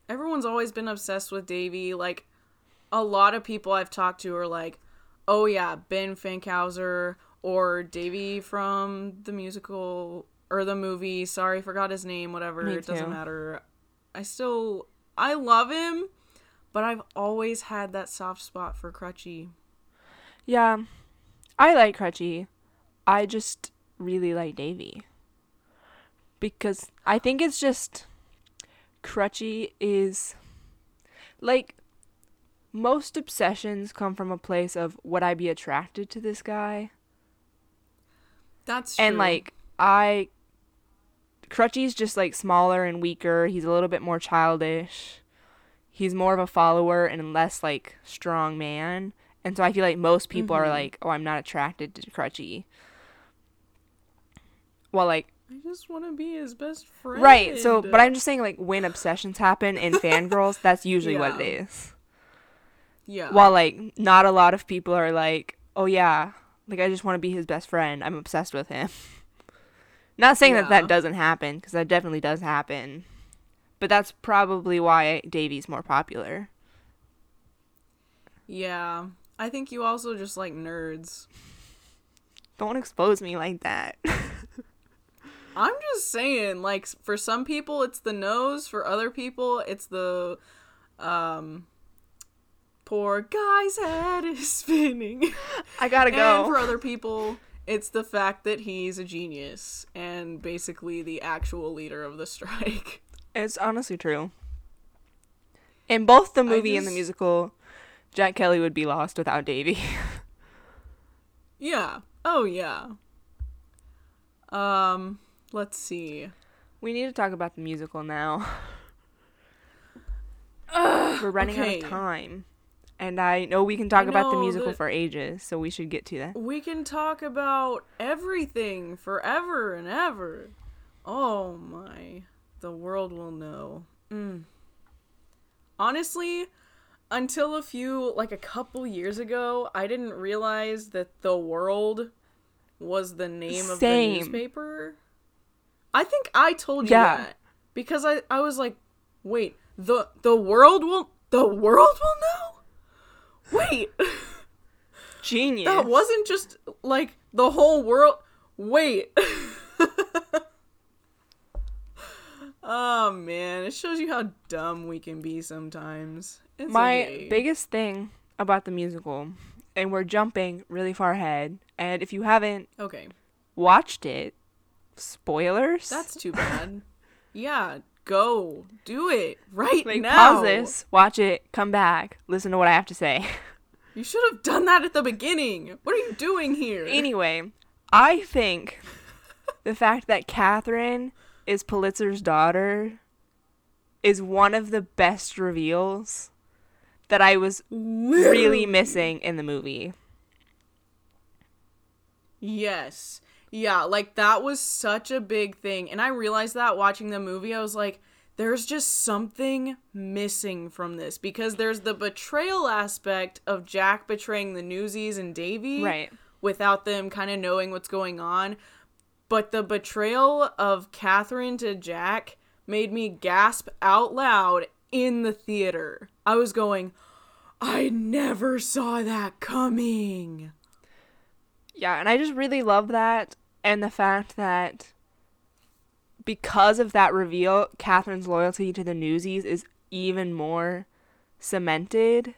Everyone's 0.08 0.44
always 0.44 0.70
been 0.72 0.88
obsessed 0.88 1.32
with 1.32 1.46
Davy. 1.46 1.94
Like, 1.94 2.26
a 2.92 3.02
lot 3.02 3.34
of 3.34 3.42
people 3.42 3.72
I've 3.72 3.90
talked 3.90 4.20
to 4.22 4.36
are 4.36 4.46
like, 4.46 4.78
oh 5.26 5.46
yeah, 5.46 5.76
Ben 5.76 6.14
Fankhauser 6.14 7.16
or 7.44 7.82
Davy 7.82 8.40
from 8.40 9.12
the 9.24 9.32
musical 9.32 10.24
or 10.50 10.64
the 10.64 10.74
movie. 10.74 11.26
Sorry, 11.26 11.60
forgot 11.60 11.90
his 11.90 12.02
name, 12.02 12.32
whatever. 12.32 12.66
It 12.66 12.86
doesn't 12.86 13.10
matter. 13.10 13.60
I 14.14 14.22
still, 14.22 14.86
I 15.18 15.34
love 15.34 15.70
him, 15.70 16.08
but 16.72 16.84
I've 16.84 17.02
always 17.14 17.62
had 17.62 17.92
that 17.92 18.08
soft 18.08 18.40
spot 18.40 18.78
for 18.78 18.90
Crutchy. 18.90 19.50
Yeah, 20.46 20.84
I 21.58 21.74
like 21.74 21.98
Crutchy. 21.98 22.46
I 23.06 23.26
just 23.26 23.72
really 23.98 24.32
like 24.32 24.56
Davy. 24.56 25.02
Because 26.40 26.90
I 27.04 27.18
think 27.18 27.42
it's 27.42 27.60
just 27.60 28.06
Crutchy 29.02 29.72
is 29.80 30.34
like 31.42 31.74
most 32.72 33.18
obsessions 33.18 33.92
come 33.92 34.14
from 34.14 34.32
a 34.32 34.38
place 34.38 34.76
of 34.76 34.98
would 35.04 35.22
I 35.22 35.34
be 35.34 35.50
attracted 35.50 36.08
to 36.08 36.20
this 36.22 36.40
guy? 36.40 36.90
That's 38.66 38.96
true. 38.96 39.04
And 39.04 39.18
like 39.18 39.52
I 39.78 40.28
Crutchy's 41.50 41.94
just 41.94 42.16
like 42.16 42.34
smaller 42.34 42.84
and 42.84 43.00
weaker. 43.02 43.46
He's 43.46 43.64
a 43.64 43.70
little 43.70 43.88
bit 43.88 44.02
more 44.02 44.18
childish. 44.18 45.20
He's 45.90 46.14
more 46.14 46.34
of 46.34 46.40
a 46.40 46.46
follower 46.46 47.06
and 47.06 47.32
less 47.32 47.62
like 47.62 47.96
strong 48.02 48.58
man. 48.58 49.12
And 49.44 49.56
so 49.56 49.62
I 49.62 49.72
feel 49.72 49.84
like 49.84 49.98
most 49.98 50.30
people 50.30 50.56
are 50.56 50.64
Mhm. 50.64 50.70
like, 50.70 50.98
"Oh, 51.02 51.10
I'm 51.10 51.22
not 51.22 51.38
attracted 51.38 51.94
to 51.96 52.10
Crutchy." 52.10 52.64
Well, 54.92 55.06
like 55.06 55.28
I 55.50 55.58
just 55.62 55.88
want 55.88 56.04
to 56.04 56.12
be 56.12 56.32
his 56.34 56.54
best 56.54 56.86
friend. 56.86 57.22
right. 57.22 57.58
So, 57.58 57.82
but 57.82 58.00
I'm 58.00 58.14
just 58.14 58.24
saying 58.24 58.40
like 58.40 58.56
when 58.56 58.84
obsessions 58.84 59.38
happen 59.38 59.76
in 59.76 59.92
fangirls, 59.94 60.60
that's 60.60 60.86
usually 60.86 61.16
what 61.16 61.40
it 61.40 61.44
is. 61.44 61.92
Yeah. 63.06 63.30
While 63.30 63.50
like 63.52 63.98
not 63.98 64.24
a 64.24 64.30
lot 64.30 64.54
of 64.54 64.66
people 64.66 64.94
are 64.94 65.12
like, 65.12 65.58
"Oh 65.76 65.84
yeah, 65.84 66.32
like 66.68 66.80
I 66.80 66.88
just 66.88 67.04
want 67.04 67.14
to 67.16 67.20
be 67.20 67.30
his 67.30 67.46
best 67.46 67.68
friend. 67.68 68.02
I'm 68.04 68.14
obsessed 68.14 68.54
with 68.54 68.68
him." 68.68 68.88
Not 70.18 70.36
saying 70.38 70.54
that 70.54 70.64
Yeah. 70.64 70.80
that 70.80 70.88
doesn't 70.88 71.14
happen 71.14 71.56
because 71.56 71.72
that 71.72 71.88
definitely 71.88 72.20
does 72.20 72.40
happen. 72.40 73.04
But 73.80 73.88
that's 73.90 74.12
probably 74.12 74.78
why 74.78 75.20
Davy's 75.28 75.68
more 75.68 75.82
popular. 75.82 76.48
Yeah. 78.46 79.06
I 79.38 79.48
think 79.48 79.72
you 79.72 79.82
also 79.82 80.16
just 80.16 80.36
like 80.36 80.52
nerds. 80.54 81.26
Don't 82.58 82.76
expose 82.76 83.20
me 83.20 83.36
like 83.36 83.60
that. 83.62 83.96
I'm 85.56 85.74
just 85.94 86.10
saying, 86.10 86.62
like, 86.62 86.86
for 86.86 87.16
some 87.16 87.44
people 87.44 87.82
it's 87.82 87.98
the 88.00 88.12
nose, 88.12 88.66
for 88.68 88.86
other 88.86 89.10
people 89.10 89.60
it's 89.60 89.86
the, 89.86 90.38
um, 90.98 91.66
poor 92.84 93.22
guy's 93.22 93.76
head 93.78 94.24
is 94.24 94.50
spinning. 94.52 95.32
I 95.80 95.88
gotta 95.88 96.10
And 96.10 96.46
for 96.46 96.56
other 96.56 96.78
people, 96.78 97.38
it's 97.66 97.88
the 97.88 98.04
fact 98.04 98.44
that 98.44 98.60
he's 98.60 98.98
a 98.98 99.04
genius 99.04 99.86
and 99.94 100.40
basically 100.42 101.02
the 101.02 101.22
actual 101.22 101.72
leader 101.72 102.02
of 102.02 102.16
the 102.18 102.26
strike. 102.26 103.02
It's 103.34 103.56
honestly 103.58 103.96
true. 103.96 104.30
In 105.88 106.06
both 106.06 106.34
the 106.34 106.44
movie 106.44 106.76
and 106.76 106.86
the 106.86 106.90
musical, 106.90 107.52
Jack 108.12 108.34
Kelly 108.36 108.60
would 108.60 108.74
be 108.74 108.86
lost 108.86 109.18
without 109.18 109.44
Davy. 109.44 109.78
Yeah. 111.58 112.00
Oh, 112.24 112.44
yeah. 112.44 112.88
Um, 114.50 115.18
let's 115.52 115.78
see. 115.78 116.30
we 116.80 116.92
need 116.92 117.06
to 117.06 117.12
talk 117.12 117.32
about 117.32 117.54
the 117.54 117.60
musical 117.62 118.02
now. 118.02 118.46
We're 120.74 121.30
running 121.30 121.58
out 121.58 121.84
of 121.84 121.90
time. 121.90 122.44
And 123.04 123.20
I 123.20 123.44
know 123.44 123.62
we 123.62 123.76
can 123.76 123.90
talk 123.90 124.06
about 124.06 124.30
the 124.30 124.38
musical 124.38 124.72
for 124.72 124.88
ages, 124.88 125.42
so 125.42 125.58
we 125.58 125.68
should 125.68 125.90
get 125.90 126.06
to 126.06 126.18
that. 126.20 126.34
We 126.40 126.62
can 126.62 126.84
talk 126.84 127.20
about 127.20 127.84
everything 128.00 128.96
forever 128.96 129.74
and 129.74 129.86
ever. 129.86 130.48
Oh 131.04 131.58
my. 131.58 132.22
The 132.60 132.70
world 132.70 133.12
will 133.12 133.30
know. 133.30 133.84
Mm. 134.10 134.44
Honestly, 135.78 136.46
until 137.10 137.56
a 137.56 137.62
few, 137.62 138.14
like 138.16 138.32
a 138.32 138.38
couple 138.38 138.86
years 138.86 139.18
ago, 139.18 139.68
I 139.74 139.86
didn't 139.86 140.14
realize 140.14 140.88
that 140.90 141.20
The 141.20 141.36
World 141.36 142.08
was 142.78 143.16
the 143.16 143.28
name 143.28 143.68
of 143.68 143.80
the 143.80 144.16
newspaper. 144.16 144.94
I 145.92 146.04
think 146.04 146.30
I 146.32 146.54
told 146.54 146.88
you 146.88 146.96
Yeah. 146.96 147.18
that. 147.18 147.36
Because 147.74 148.06
I, 148.06 148.22
I 148.30 148.40
was 148.40 148.56
like, 148.56 148.76
wait, 149.22 149.56
the 149.76 150.08
the 150.22 150.34
world 150.36 150.84
will 150.84 151.10
the 151.28 151.46
world 151.46 151.98
will 152.02 152.16
know? 152.22 152.43
Wait. 153.54 153.90
Genius. 155.22 155.66
That 155.72 155.86
wasn't 155.86 156.26
just 156.26 156.58
like 156.82 157.16
the 157.32 157.50
whole 157.50 157.82
world. 157.82 158.16
Wait. 158.56 159.10
oh 162.62 163.10
man, 163.12 163.64
it 163.64 163.72
shows 163.74 163.98
you 163.98 164.08
how 164.08 164.30
dumb 164.48 164.86
we 164.86 164.98
can 164.98 165.20
be 165.20 165.40
sometimes. 165.42 166.40
It's 166.58 166.70
My 166.72 167.02
okay. 167.04 167.28
biggest 167.28 167.70
thing 167.70 168.10
about 168.38 168.64
the 168.64 168.70
musical, 168.70 169.28
and 169.76 169.90
we're 169.92 170.04
jumping 170.04 170.64
really 170.68 170.92
far 170.92 171.12
ahead, 171.12 171.58
and 171.78 172.02
if 172.02 172.12
you 172.12 172.22
haven't 172.22 172.68
Okay, 172.78 173.08
watched 173.56 174.06
it, 174.06 174.34
spoilers. 174.96 175.88
that's 175.88 176.14
too 176.14 176.32
bad. 176.32 176.82
yeah, 177.32 177.78
go 178.04 178.66
do 178.84 179.08
it 179.08 179.38
right 179.52 179.84
like 179.86 180.00
now. 180.00 180.34
pause 180.34 180.42
this, 180.42 180.84
watch 180.90 181.18
it, 181.18 181.44
come 181.52 181.70
back, 181.70 182.18
listen 182.26 182.52
to 182.52 182.58
what 182.58 182.68
I 182.68 182.72
have 182.72 182.86
to 182.86 182.94
say. 182.94 183.26
You 183.96 184.02
should 184.02 184.22
have 184.32 184.42
done 184.42 184.64
that 184.64 184.84
at 184.84 184.92
the 184.92 185.04
beginning. 185.04 185.78
What 185.84 185.94
are 185.94 185.98
you 185.98 186.14
doing 186.14 186.56
here? 186.56 186.84
anyway, 186.84 187.52
I 187.92 188.22
think 188.22 188.80
the 189.62 189.72
fact 189.76 190.08
that 190.08 190.26
Catherine 190.26 191.12
is 191.46 191.62
Pulitzer's 191.62 192.20
daughter 192.20 192.98
is 194.02 194.20
one 194.20 194.52
of 194.52 194.72
the 194.72 194.80
best 194.82 195.38
reveals 195.38 196.30
that 197.06 197.20
I 197.22 197.36
was 197.36 197.62
really 197.70 198.66
missing 198.66 199.20
in 199.20 199.36
the 199.36 199.44
movie. 199.44 199.92
Yes. 202.40 203.20
Yeah, 203.56 203.84
like 203.84 204.16
that 204.16 204.42
was 204.42 204.58
such 204.58 205.12
a 205.12 205.20
big 205.20 205.56
thing. 205.58 205.88
And 205.88 206.02
I 206.02 206.08
realized 206.08 206.54
that 206.54 206.76
watching 206.76 207.10
the 207.10 207.20
movie, 207.20 207.54
I 207.54 207.62
was 207.62 207.76
like, 207.76 208.00
there's 208.34 208.66
just 208.66 209.02
something 209.04 209.76
missing 209.92 210.68
from 210.70 210.96
this 210.96 211.18
because 211.18 211.54
there's 211.54 211.82
the 211.82 211.94
betrayal 211.94 212.66
aspect 212.66 213.40
of 213.46 213.64
Jack 213.64 214.08
betraying 214.08 214.54
the 214.54 214.62
Newsies 214.62 215.18
and 215.18 215.32
Davy 215.32 215.84
Right. 215.84 216.12
without 216.40 216.84
them 216.84 217.08
kind 217.10 217.30
of 217.30 217.38
knowing 217.38 217.70
what's 217.70 217.86
going 217.86 218.18
on. 218.18 218.56
But 219.28 219.52
the 219.52 219.62
betrayal 219.62 220.50
of 220.58 220.90
Catherine 220.90 221.56
to 221.58 221.76
Jack 221.76 222.36
made 222.66 222.92
me 222.92 223.08
gasp 223.08 223.68
out 223.80 224.12
loud 224.12 224.66
in 224.90 225.22
the 225.22 225.32
theater. 225.32 226.08
I 226.26 226.34
was 226.34 226.52
going, 226.52 226.90
I 227.60 227.88
never 227.88 228.58
saw 228.58 229.00
that 229.02 229.38
coming. 229.38 230.50
Yeah, 231.72 232.00
and 232.00 232.08
I 232.08 232.16
just 232.16 232.34
really 232.34 232.62
love 232.62 232.88
that 232.88 233.36
and 233.64 233.82
the 233.82 233.90
fact 233.90 234.36
that 234.36 234.92
because 236.24 236.78
of 236.78 236.92
that 236.92 237.12
reveal, 237.12 237.66
Catherine's 237.78 238.28
loyalty 238.28 238.72
to 238.72 238.84
the 238.84 238.94
Newsies 238.94 239.44
is 239.44 239.64
even 239.90 240.32
more 240.32 240.86
cemented 241.38 242.34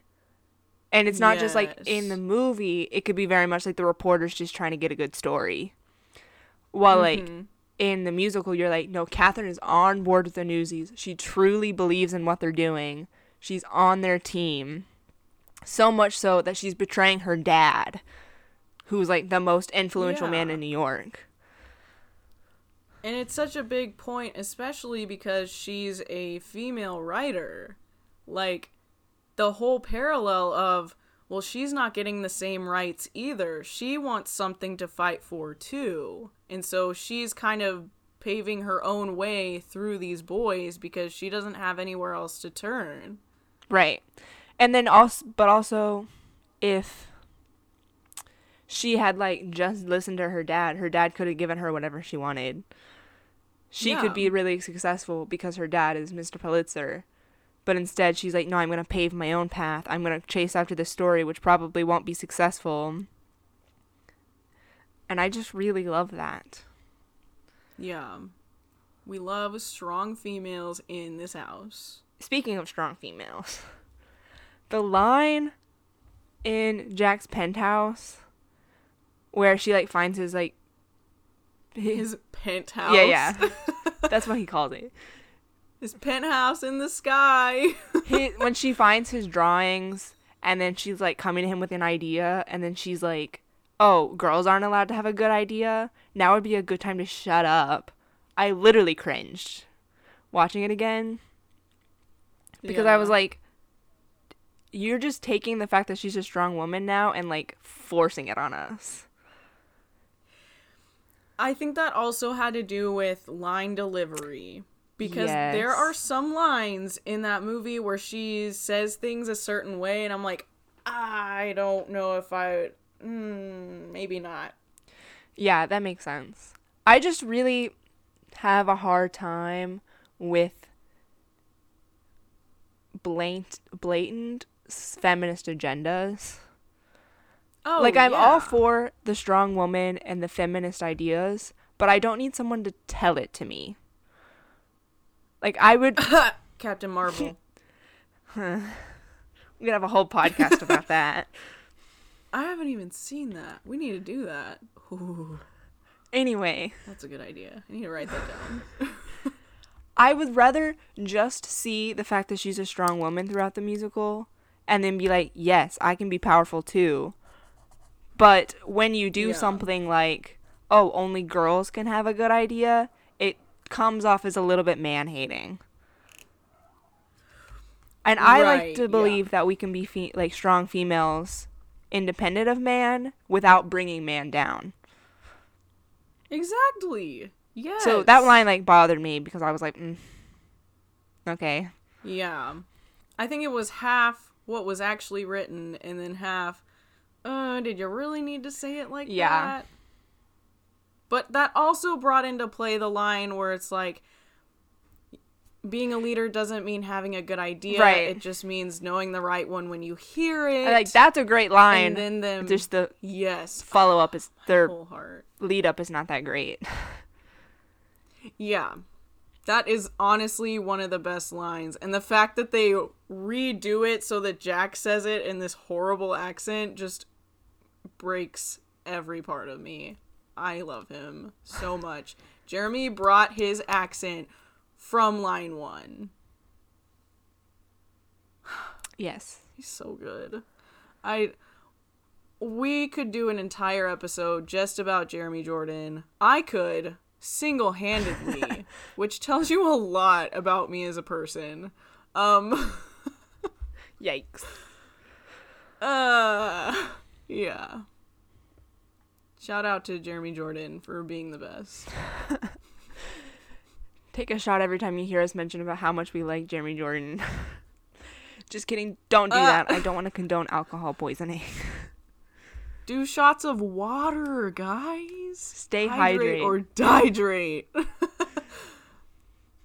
And 0.92 1.08
it's 1.08 1.20
not 1.20 1.38
just 1.38 1.54
like 1.54 1.78
in 1.84 2.08
the 2.08 2.16
movie, 2.16 2.82
it 2.92 3.04
could 3.04 3.16
be 3.16 3.26
very 3.26 3.46
much 3.46 3.66
like 3.66 3.76
the 3.76 3.84
reporter's 3.84 4.32
just 4.34 4.54
trying 4.54 4.70
to 4.70 4.76
get 4.76 4.92
a 4.92 4.96
good 4.96 5.14
story. 5.14 5.74
While 6.70 6.98
like 6.98 7.26
Mhm. 7.26 7.46
in 7.78 8.04
the 8.04 8.12
musical, 8.12 8.54
you're 8.54 8.70
like, 8.70 8.88
no, 8.88 9.04
Catherine 9.04 9.48
is 9.48 9.58
on 9.62 10.02
board 10.02 10.24
with 10.26 10.34
the 10.34 10.44
Newsies. 10.44 10.92
She 10.94 11.14
truly 11.14 11.70
believes 11.72 12.14
in 12.14 12.24
what 12.24 12.40
they're 12.40 12.52
doing. 12.52 13.08
She's 13.40 13.64
on 13.70 14.00
their 14.00 14.18
team. 14.18 14.86
So 15.64 15.90
much 15.92 16.16
so 16.18 16.40
that 16.40 16.56
she's 16.56 16.74
betraying 16.74 17.20
her 17.20 17.36
dad, 17.36 18.00
who's 18.86 19.08
like 19.08 19.28
the 19.28 19.40
most 19.40 19.70
influential 19.70 20.28
man 20.28 20.50
in 20.50 20.60
New 20.60 20.66
York. 20.66 21.28
And 23.04 23.14
it's 23.14 23.34
such 23.34 23.54
a 23.54 23.62
big 23.62 23.96
point, 23.96 24.36
especially 24.36 25.06
because 25.06 25.48
she's 25.48 26.02
a 26.10 26.40
female 26.40 27.00
writer. 27.00 27.76
Like, 28.26 28.70
the 29.36 29.52
whole 29.52 29.78
parallel 29.78 30.52
of, 30.52 30.96
well, 31.28 31.40
she's 31.40 31.72
not 31.72 31.94
getting 31.94 32.22
the 32.22 32.28
same 32.28 32.68
rights 32.68 33.08
either. 33.14 33.62
She 33.62 33.96
wants 33.96 34.32
something 34.32 34.76
to 34.78 34.88
fight 34.88 35.22
for, 35.22 35.54
too. 35.54 36.30
And 36.50 36.64
so 36.64 36.92
she's 36.92 37.32
kind 37.32 37.62
of 37.62 37.90
paving 38.18 38.62
her 38.62 38.82
own 38.82 39.14
way 39.14 39.60
through 39.60 39.98
these 39.98 40.22
boys 40.22 40.76
because 40.78 41.12
she 41.12 41.30
doesn't 41.30 41.54
have 41.54 41.78
anywhere 41.78 42.14
else 42.14 42.40
to 42.40 42.50
turn. 42.50 43.18
Right. 43.70 44.02
And 44.58 44.74
then 44.74 44.88
also, 44.88 45.26
but 45.36 45.48
also, 45.48 46.08
if 46.60 47.06
she 48.76 48.98
had 48.98 49.16
like 49.16 49.50
just 49.50 49.86
listened 49.86 50.18
to 50.18 50.28
her 50.28 50.42
dad, 50.44 50.76
her 50.76 50.88
dad 50.90 51.14
could 51.14 51.26
have 51.26 51.36
given 51.38 51.58
her 51.58 51.72
whatever 51.72 52.02
she 52.02 52.16
wanted. 52.16 52.62
She 53.70 53.90
Yeah. 53.90 54.00
could 54.02 54.14
be 54.14 54.28
really 54.28 54.60
successful 54.60 55.24
because 55.26 55.56
her 55.56 55.66
dad 55.66 55.96
is 55.96 56.12
Mr. 56.12 56.38
Pulitzer. 56.40 57.04
But 57.64 57.76
instead, 57.76 58.16
she's 58.16 58.32
like, 58.34 58.46
no, 58.46 58.58
I'm 58.58 58.68
going 58.68 58.78
to 58.78 58.84
pave 58.84 59.12
my 59.12 59.32
own 59.32 59.48
path. 59.48 59.84
I'm 59.88 60.04
going 60.04 60.20
to 60.20 60.26
chase 60.28 60.54
after 60.54 60.74
this 60.74 60.88
story, 60.90 61.24
which 61.24 61.42
probably 61.42 61.82
won't 61.82 62.06
be 62.06 62.14
successful. 62.14 63.04
And 65.08 65.20
I 65.20 65.28
just 65.28 65.52
really 65.52 65.84
love 65.84 66.10
that. 66.12 66.62
Yeah. 67.78 68.18
We 69.04 69.18
love 69.18 69.60
strong 69.62 70.14
females 70.14 70.80
in 70.88 71.16
this 71.16 71.32
house. 71.32 72.02
Speaking 72.20 72.56
of 72.56 72.68
strong 72.68 72.94
females, 72.94 73.62
the 74.68 74.80
line 74.82 75.52
in 76.44 76.94
Jack's 76.94 77.26
penthouse 77.26 78.18
where 79.36 79.56
she 79.58 79.72
like 79.72 79.88
finds 79.88 80.18
his 80.18 80.34
like 80.34 80.54
His 81.74 82.16
penthouse. 82.32 82.94
yeah 82.94 83.02
yeah 83.04 83.48
that's 84.10 84.26
what 84.26 84.38
he 84.38 84.46
calls 84.46 84.72
it 84.72 84.92
His 85.80 85.94
penthouse 85.94 86.62
in 86.62 86.78
the 86.78 86.88
sky. 86.88 87.74
he, 88.06 88.28
when 88.38 88.54
she 88.54 88.72
finds 88.72 89.10
his 89.10 89.26
drawings 89.26 90.14
and 90.42 90.60
then 90.60 90.74
she's 90.74 91.00
like 91.00 91.18
coming 91.18 91.42
to 91.42 91.48
him 91.48 91.60
with 91.60 91.72
an 91.72 91.82
idea 91.82 92.44
and 92.46 92.62
then 92.62 92.74
she's 92.74 93.02
like 93.02 93.42
oh 93.78 94.14
girls 94.14 94.46
aren't 94.46 94.64
allowed 94.64 94.88
to 94.88 94.94
have 94.94 95.06
a 95.06 95.12
good 95.12 95.30
idea 95.30 95.90
now 96.14 96.34
would 96.34 96.42
be 96.42 96.54
a 96.54 96.62
good 96.62 96.80
time 96.80 96.98
to 96.98 97.04
shut 97.04 97.44
up 97.44 97.90
i 98.36 98.50
literally 98.50 98.94
cringed 98.94 99.64
watching 100.32 100.62
it 100.62 100.70
again 100.70 101.18
because 102.62 102.86
I 102.86 102.96
was 102.96 103.08
like, 103.08 103.38
you're 104.72 104.98
just 104.98 105.22
taking 105.22 105.58
the 105.58 105.66
fact 105.66 105.88
that 105.88 105.98
she's 105.98 106.16
a 106.16 106.22
strong 106.22 106.56
woman 106.56 106.84
now 106.84 107.12
and 107.12 107.28
like 107.28 107.56
forcing 107.62 108.28
it 108.28 108.36
on 108.38 108.52
us. 108.52 109.05
I 111.38 111.54
think 111.54 111.74
that 111.74 111.92
also 111.92 112.32
had 112.32 112.54
to 112.54 112.62
do 112.62 112.92
with 112.92 113.28
line 113.28 113.74
delivery. 113.74 114.64
Because 114.98 115.28
there 115.28 115.74
are 115.74 115.92
some 115.92 116.32
lines 116.32 116.98
in 117.04 117.20
that 117.20 117.42
movie 117.42 117.78
where 117.78 117.98
she 117.98 118.50
says 118.52 118.96
things 118.96 119.28
a 119.28 119.34
certain 119.34 119.78
way, 119.78 120.04
and 120.04 120.12
I'm 120.12 120.24
like, 120.24 120.46
I 120.86 121.52
don't 121.54 121.90
know 121.90 122.16
if 122.16 122.32
I. 122.32 122.70
Mm, 123.04 123.92
maybe 123.92 124.20
not. 124.20 124.54
Yeah, 125.36 125.66
that 125.66 125.82
makes 125.82 126.04
sense. 126.04 126.54
I 126.86 126.98
just 126.98 127.20
really 127.20 127.72
have 128.36 128.68
a 128.68 128.76
hard 128.76 129.12
time 129.12 129.82
with 130.18 130.66
blatant, 133.02 133.60
blatant 133.78 134.46
feminist 134.66 135.44
agendas. 135.46 136.38
Oh, 137.68 137.80
like 137.82 137.96
I'm 137.96 138.12
yeah. 138.12 138.18
all 138.24 138.38
for 138.38 138.92
the 139.04 139.16
strong 139.16 139.56
woman 139.56 139.98
and 139.98 140.22
the 140.22 140.28
feminist 140.28 140.84
ideas, 140.84 141.52
but 141.78 141.88
I 141.88 141.98
don't 141.98 142.18
need 142.18 142.36
someone 142.36 142.62
to 142.62 142.72
tell 142.86 143.18
it 143.18 143.32
to 143.34 143.44
me. 143.44 143.76
Like 145.42 145.56
I 145.60 145.74
would 145.74 145.98
Captain 146.58 146.90
Marvel. 146.90 147.36
we 148.36 148.42
could 148.42 149.72
have 149.72 149.82
a 149.82 149.88
whole 149.88 150.06
podcast 150.06 150.62
about 150.62 150.86
that. 150.88 151.26
I 152.32 152.44
haven't 152.44 152.68
even 152.68 152.92
seen 152.92 153.30
that. 153.30 153.60
We 153.64 153.76
need 153.76 153.92
to 153.92 153.98
do 153.98 154.24
that. 154.26 154.60
Ooh, 154.92 155.40
Anyway, 156.12 156.72
that's 156.86 157.02
a 157.02 157.08
good 157.08 157.20
idea. 157.20 157.64
I 157.68 157.72
need 157.72 157.82
to 157.82 157.90
write 157.90 158.08
that 158.08 158.22
down. 158.28 158.92
I 159.96 160.12
would 160.12 160.36
rather 160.36 160.76
just 161.02 161.46
see 161.46 161.92
the 161.92 162.04
fact 162.04 162.28
that 162.28 162.38
she's 162.38 162.58
a 162.58 162.66
strong 162.66 163.00
woman 163.00 163.26
throughout 163.26 163.54
the 163.54 163.60
musical 163.60 164.28
and 164.68 164.84
then 164.84 164.98
be 164.98 165.08
like, 165.08 165.30
yes, 165.34 165.78
I 165.80 165.94
can 165.94 166.08
be 166.08 166.18
powerful 166.18 166.62
too. 166.62 167.14
But 168.16 168.54
when 168.64 168.94
you 168.94 169.10
do 169.10 169.28
Yeah. 169.28 169.34
something 169.34 169.88
like, 169.88 170.38
oh, 170.70 170.90
only 170.92 171.22
girls 171.22 171.70
can 171.70 171.86
have 171.86 172.06
a 172.06 172.14
good 172.14 172.30
idea, 172.30 172.88
it 173.18 173.36
comes 173.68 174.04
off 174.04 174.24
as 174.24 174.36
a 174.36 174.40
little 174.42 174.64
bit 174.64 174.78
man 174.78 175.08
hating. 175.08 175.58
And 178.04 178.20
I 178.20 178.42
like 178.42 178.60
Right, 178.60 178.74
to 178.76 178.82
yeah. 178.82 178.86
believe 178.88 179.30
that 179.30 179.46
we 179.46 179.56
can 179.56 179.72
be 179.72 179.84
fe- 179.84 180.12
like 180.14 180.32
strong 180.32 180.66
females 180.66 181.48
independent 181.90 182.48
of 182.48 182.58
man 182.58 183.12
without 183.28 183.68
bringing 183.70 184.04
man 184.04 184.30
down. 184.30 184.72
exactly. 186.30 187.30
Yes. 187.54 187.84
So 187.84 188.02
that 188.02 188.24
line 188.24 188.46
like 188.46 188.64
bothered 188.64 189.00
me 189.00 189.18
because 189.18 189.40
I 189.42 189.50
was 189.52 189.62
like, 189.62 189.76
mm, 189.78 189.96
okay. 191.26 191.68
Yeah. 192.04 192.54
I 193.18 193.26
think 193.26 193.42
it 193.42 193.50
was 193.52 193.70
half 193.70 194.32
what 194.44 194.64
was 194.66 194.80
actually 194.80 195.24
written 195.24 195.76
and 195.80 195.98
then 195.98 196.16
half 196.16 196.62
uh 197.26 197.60
did 197.60 197.78
you 197.78 197.88
really 197.88 198.22
need 198.22 198.42
to 198.44 198.50
say 198.50 198.78
it 198.78 198.90
like 198.90 199.08
Yeah. 199.10 199.28
that? 199.28 199.66
But 201.08 201.32
that 201.32 201.52
also 201.54 201.96
brought 201.96 202.24
into 202.24 202.48
play 202.48 202.78
the 202.78 202.90
line 202.90 203.36
where 203.36 203.52
it's 203.52 203.70
like 203.70 204.02
being 205.68 205.92
a 205.92 205.98
leader 205.98 206.28
doesn't 206.28 206.64
mean 206.64 206.82
having 206.82 207.16
a 207.16 207.22
good 207.22 207.38
idea. 207.40 207.80
Right. 207.80 208.08
It 208.08 208.20
just 208.20 208.44
means 208.44 208.80
knowing 208.80 209.12
the 209.12 209.20
right 209.20 209.48
one 209.48 209.68
when 209.68 209.82
you 209.82 209.96
hear 209.96 210.48
it. 210.48 210.68
Like 210.70 210.90
that's 210.92 211.16
a 211.18 211.24
great 211.24 211.50
line. 211.50 211.86
and 211.88 211.96
then 211.96 212.20
them 212.20 212.46
just 212.46 212.70
the 212.70 212.90
yes, 213.00 213.62
follow 213.62 213.98
up 213.98 214.14
is 214.14 214.30
their 214.46 214.68
whole 214.68 214.84
heart. 214.86 215.24
lead 215.40 215.66
up 215.66 215.80
is 215.80 215.90
not 215.90 216.06
that 216.08 216.20
great. 216.24 216.62
Yeah. 218.38 218.74
That 219.46 219.68
is 219.68 219.90
honestly 220.00 220.58
one 220.58 220.80
of 220.80 220.90
the 220.90 220.98
best 220.98 221.32
lines. 221.32 221.76
And 221.76 221.94
the 221.94 222.00
fact 222.00 222.34
that 222.36 222.50
they 222.50 222.74
redo 223.10 223.88
it 223.88 224.02
so 224.02 224.18
that 224.20 224.40
Jack 224.40 224.74
says 224.74 225.06
it 225.06 225.24
in 225.24 225.38
this 225.38 225.52
horrible 225.54 226.16
accent 226.16 226.74
just 226.74 227.06
breaks 227.98 228.60
every 228.84 229.22
part 229.22 229.48
of 229.48 229.60
me. 229.60 229.98
I 230.36 230.60
love 230.62 230.88
him 230.88 231.32
so 231.44 231.76
much. 231.78 232.16
Jeremy 232.46 232.88
brought 232.88 233.34
his 233.34 233.62
accent 233.68 234.28
from 234.76 235.22
line 235.22 235.56
one. 235.56 236.10
yes. 238.96 239.40
He's 239.56 239.66
so 239.68 239.94
good. 239.94 240.42
I 241.02 241.32
we 242.38 242.86
could 242.88 243.10
do 243.10 243.30
an 243.30 243.38
entire 243.38 243.88
episode 243.88 244.46
just 244.46 244.78
about 244.78 245.08
Jeremy 245.08 245.42
Jordan. 245.42 246.04
I 246.20 246.42
could 246.42 246.96
single-handedly, 247.18 248.66
which 248.96 249.20
tells 249.20 249.48
you 249.48 249.66
a 249.66 249.74
lot 249.74 250.28
about 250.36 250.70
me 250.70 250.84
as 250.84 250.98
a 250.98 251.02
person. 251.02 251.70
Um 252.14 252.72
Yikes. 254.02 254.44
uh 255.80 256.88
yeah. 257.28 257.80
Shout 259.40 259.64
out 259.66 259.84
to 259.86 259.98
Jeremy 259.98 260.32
Jordan 260.32 260.80
for 260.80 261.02
being 261.02 261.30
the 261.30 261.38
best. 261.38 261.88
Take 264.12 264.30
a 264.30 264.38
shot 264.38 264.60
every 264.62 264.78
time 264.78 264.96
you 264.98 265.04
hear 265.04 265.20
us 265.20 265.34
mention 265.34 265.60
about 265.60 265.76
how 265.78 265.92
much 265.92 266.12
we 266.14 266.24
like 266.24 266.46
Jeremy 266.46 266.74
Jordan. 266.74 267.20
Just 268.50 268.66
kidding. 268.66 268.96
Don't 269.08 269.30
do 269.30 269.36
Uh. 269.38 269.44
that. 269.44 269.70
I 269.70 269.80
don't 269.80 269.94
want 269.94 270.06
to 270.06 270.10
condone 270.10 270.46
alcohol 270.50 270.94
poisoning. 270.94 271.42
Do 272.86 273.04
shots 273.04 273.44
of 273.44 273.60
water, 273.60 274.50
guys. 274.54 275.38
Stay 275.38 275.86
Hydrate 275.88 276.40
hydrated. 276.40 276.44
or 276.44 276.60
dehydrate. 276.74 277.64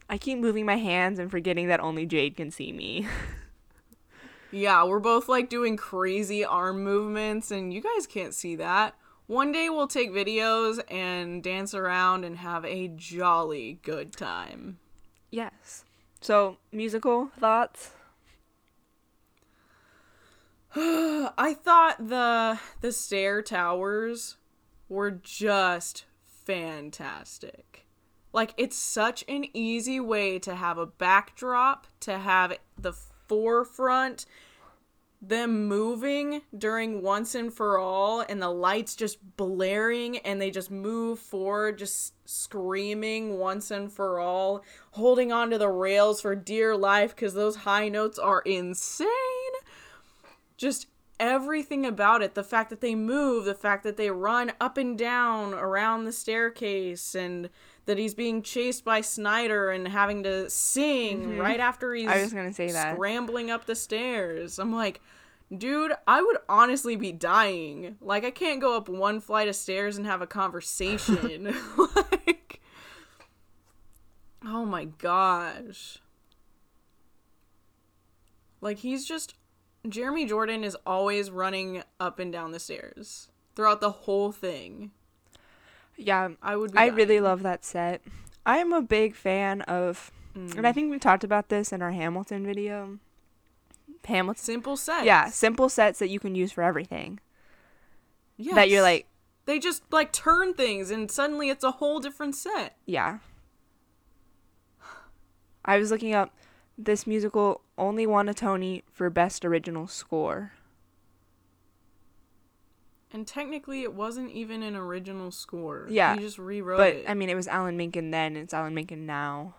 I 0.09 0.17
keep 0.17 0.39
moving 0.39 0.65
my 0.65 0.75
hands 0.75 1.19
and 1.19 1.31
forgetting 1.31 1.67
that 1.67 1.79
only 1.79 2.05
Jade 2.05 2.35
can 2.35 2.51
see 2.51 2.73
me. 2.73 3.07
Yeah, 4.51 4.83
we're 4.83 4.99
both 4.99 5.29
like 5.29 5.49
doing 5.49 5.77
crazy 5.77 6.43
arm 6.43 6.83
movements, 6.83 7.51
and 7.51 7.73
you 7.73 7.81
guys 7.81 8.05
can't 8.05 8.33
see 8.33 8.55
that. 8.57 8.95
One 9.27 9.51
day 9.53 9.69
we'll 9.69 9.87
take 9.87 10.11
videos 10.11 10.81
and 10.91 11.41
dance 11.41 11.73
around 11.73 12.25
and 12.25 12.37
have 12.37 12.65
a 12.65 12.89
jolly 12.89 13.79
good 13.81 14.13
time. 14.15 14.79
yes. 15.31 15.85
So, 16.23 16.57
musical 16.71 17.31
thoughts? 17.39 17.91
I 20.75 21.55
thought 21.63 22.07
the 22.07 22.59
the 22.81 22.91
stair 22.91 23.41
towers 23.41 24.37
were 24.87 25.11
just 25.11 26.05
fantastic. 26.45 27.85
Like 28.33 28.53
it's 28.55 28.77
such 28.77 29.25
an 29.27 29.45
easy 29.53 29.99
way 29.99 30.39
to 30.39 30.55
have 30.55 30.77
a 30.77 30.85
backdrop, 30.85 31.87
to 32.01 32.19
have 32.19 32.57
the 32.77 32.93
forefront 33.31 34.25
them 35.21 35.69
moving 35.69 36.41
during 36.57 37.01
once 37.01 37.33
and 37.33 37.53
for 37.53 37.77
all 37.77 38.25
and 38.27 38.41
the 38.41 38.49
lights 38.49 38.93
just 38.93 39.19
blaring 39.37 40.17
and 40.17 40.41
they 40.41 40.51
just 40.51 40.69
move 40.69 41.17
forward 41.17 41.77
just 41.77 42.13
screaming 42.27 43.37
once 43.37 43.71
and 43.71 43.89
for 43.89 44.19
all 44.19 44.61
holding 44.91 45.31
onto 45.31 45.57
the 45.57 45.69
rails 45.69 46.19
for 46.19 46.35
dear 46.35 46.75
life 46.75 47.15
cuz 47.15 47.33
those 47.33 47.55
high 47.55 47.87
notes 47.87 48.19
are 48.19 48.41
insane. 48.41 49.07
Just 50.57 50.87
everything 51.21 51.85
about 51.85 52.23
it 52.23 52.33
the 52.33 52.43
fact 52.43 52.71
that 52.71 52.81
they 52.81 52.95
move 52.95 53.45
the 53.45 53.53
fact 53.53 53.83
that 53.83 53.95
they 53.95 54.09
run 54.09 54.51
up 54.59 54.75
and 54.75 54.97
down 54.97 55.53
around 55.53 56.03
the 56.03 56.11
staircase 56.11 57.13
and 57.13 57.47
that 57.85 57.97
he's 57.97 58.15
being 58.15 58.41
chased 58.41 58.83
by 58.83 59.01
Snyder 59.01 59.69
and 59.69 59.87
having 59.87 60.23
to 60.23 60.49
sing 60.49 61.21
mm-hmm. 61.21 61.37
right 61.39 61.59
after 61.59 61.93
he's 61.93 62.07
I 62.07 62.21
was 62.21 62.33
gonna 62.33 62.51
say 62.51 62.71
that 62.71 62.95
scrambling 62.95 63.51
up 63.51 63.65
the 63.65 63.75
stairs. 63.75 64.59
I'm 64.59 64.73
like, 64.73 64.99
dude, 65.55 65.93
I 66.07 66.21
would 66.23 66.37
honestly 66.49 66.95
be 66.95 67.11
dying. 67.11 67.97
Like 68.01 68.25
I 68.25 68.31
can't 68.31 68.59
go 68.59 68.75
up 68.75 68.89
one 68.89 69.19
flight 69.19 69.47
of 69.47 69.55
stairs 69.55 69.97
and 69.97 70.05
have 70.07 70.21
a 70.21 70.27
conversation. 70.27 71.55
like 71.95 72.61
Oh 74.43 74.65
my 74.65 74.85
gosh. 74.85 75.99
Like 78.59 78.79
he's 78.79 79.05
just 79.07 79.35
Jeremy 79.87 80.25
Jordan 80.25 80.63
is 80.63 80.77
always 80.85 81.31
running 81.31 81.83
up 81.99 82.19
and 82.19 82.31
down 82.31 82.51
the 82.51 82.59
stairs 82.59 83.29
throughout 83.55 83.81
the 83.81 83.91
whole 83.91 84.31
thing. 84.31 84.91
Yeah, 85.97 86.29
I 86.41 86.55
would. 86.55 86.75
I 86.75 86.87
really 86.87 87.19
love 87.19 87.43
that 87.43 87.65
set. 87.65 88.01
I'm 88.45 88.73
a 88.73 88.81
big 88.81 89.15
fan 89.15 89.61
of, 89.61 90.11
mm. 90.35 90.55
and 90.55 90.65
I 90.65 90.71
mm. 90.71 90.75
think 90.75 90.91
we 90.91 90.99
talked 90.99 91.23
about 91.23 91.49
this 91.49 91.71
in 91.71 91.81
our 91.81 91.91
Hamilton 91.91 92.45
video. 92.45 92.99
Hamilton 94.05 94.43
simple 94.43 94.77
sets. 94.77 95.05
Yeah, 95.05 95.29
simple 95.29 95.69
sets 95.69 95.99
that 95.99 96.09
you 96.09 96.19
can 96.19 96.35
use 96.35 96.51
for 96.51 96.63
everything. 96.63 97.19
Yeah. 98.37 98.55
That 98.55 98.69
you're 98.69 98.81
like. 98.81 99.07
They 99.45 99.57
just 99.57 99.83
like 99.91 100.11
turn 100.11 100.53
things, 100.53 100.91
and 100.91 101.09
suddenly 101.09 101.49
it's 101.49 101.63
a 101.63 101.71
whole 101.71 101.99
different 101.99 102.35
set. 102.35 102.77
Yeah. 102.85 103.19
I 105.65 105.77
was 105.77 105.91
looking 105.91 106.13
up. 106.13 106.33
This 106.77 107.05
musical 107.05 107.61
only 107.77 108.07
won 108.07 108.29
a 108.29 108.33
Tony 108.33 108.83
for 108.91 109.09
Best 109.09 109.45
Original 109.45 109.87
Score. 109.87 110.53
And 113.13 113.27
technically, 113.27 113.83
it 113.83 113.93
wasn't 113.93 114.31
even 114.31 114.63
an 114.63 114.75
original 114.75 115.31
score. 115.31 115.85
Yeah, 115.89 116.15
he 116.15 116.21
just 116.21 116.37
rewrote 116.37 116.77
but, 116.77 116.93
it. 116.93 117.05
I 117.09 117.13
mean, 117.13 117.29
it 117.29 117.35
was 117.35 117.47
Alan 117.47 117.75
Menken 117.75 118.11
then. 118.11 118.37
It's 118.37 118.53
Alan 118.53 118.73
Menken 118.73 119.05
now. 119.05 119.55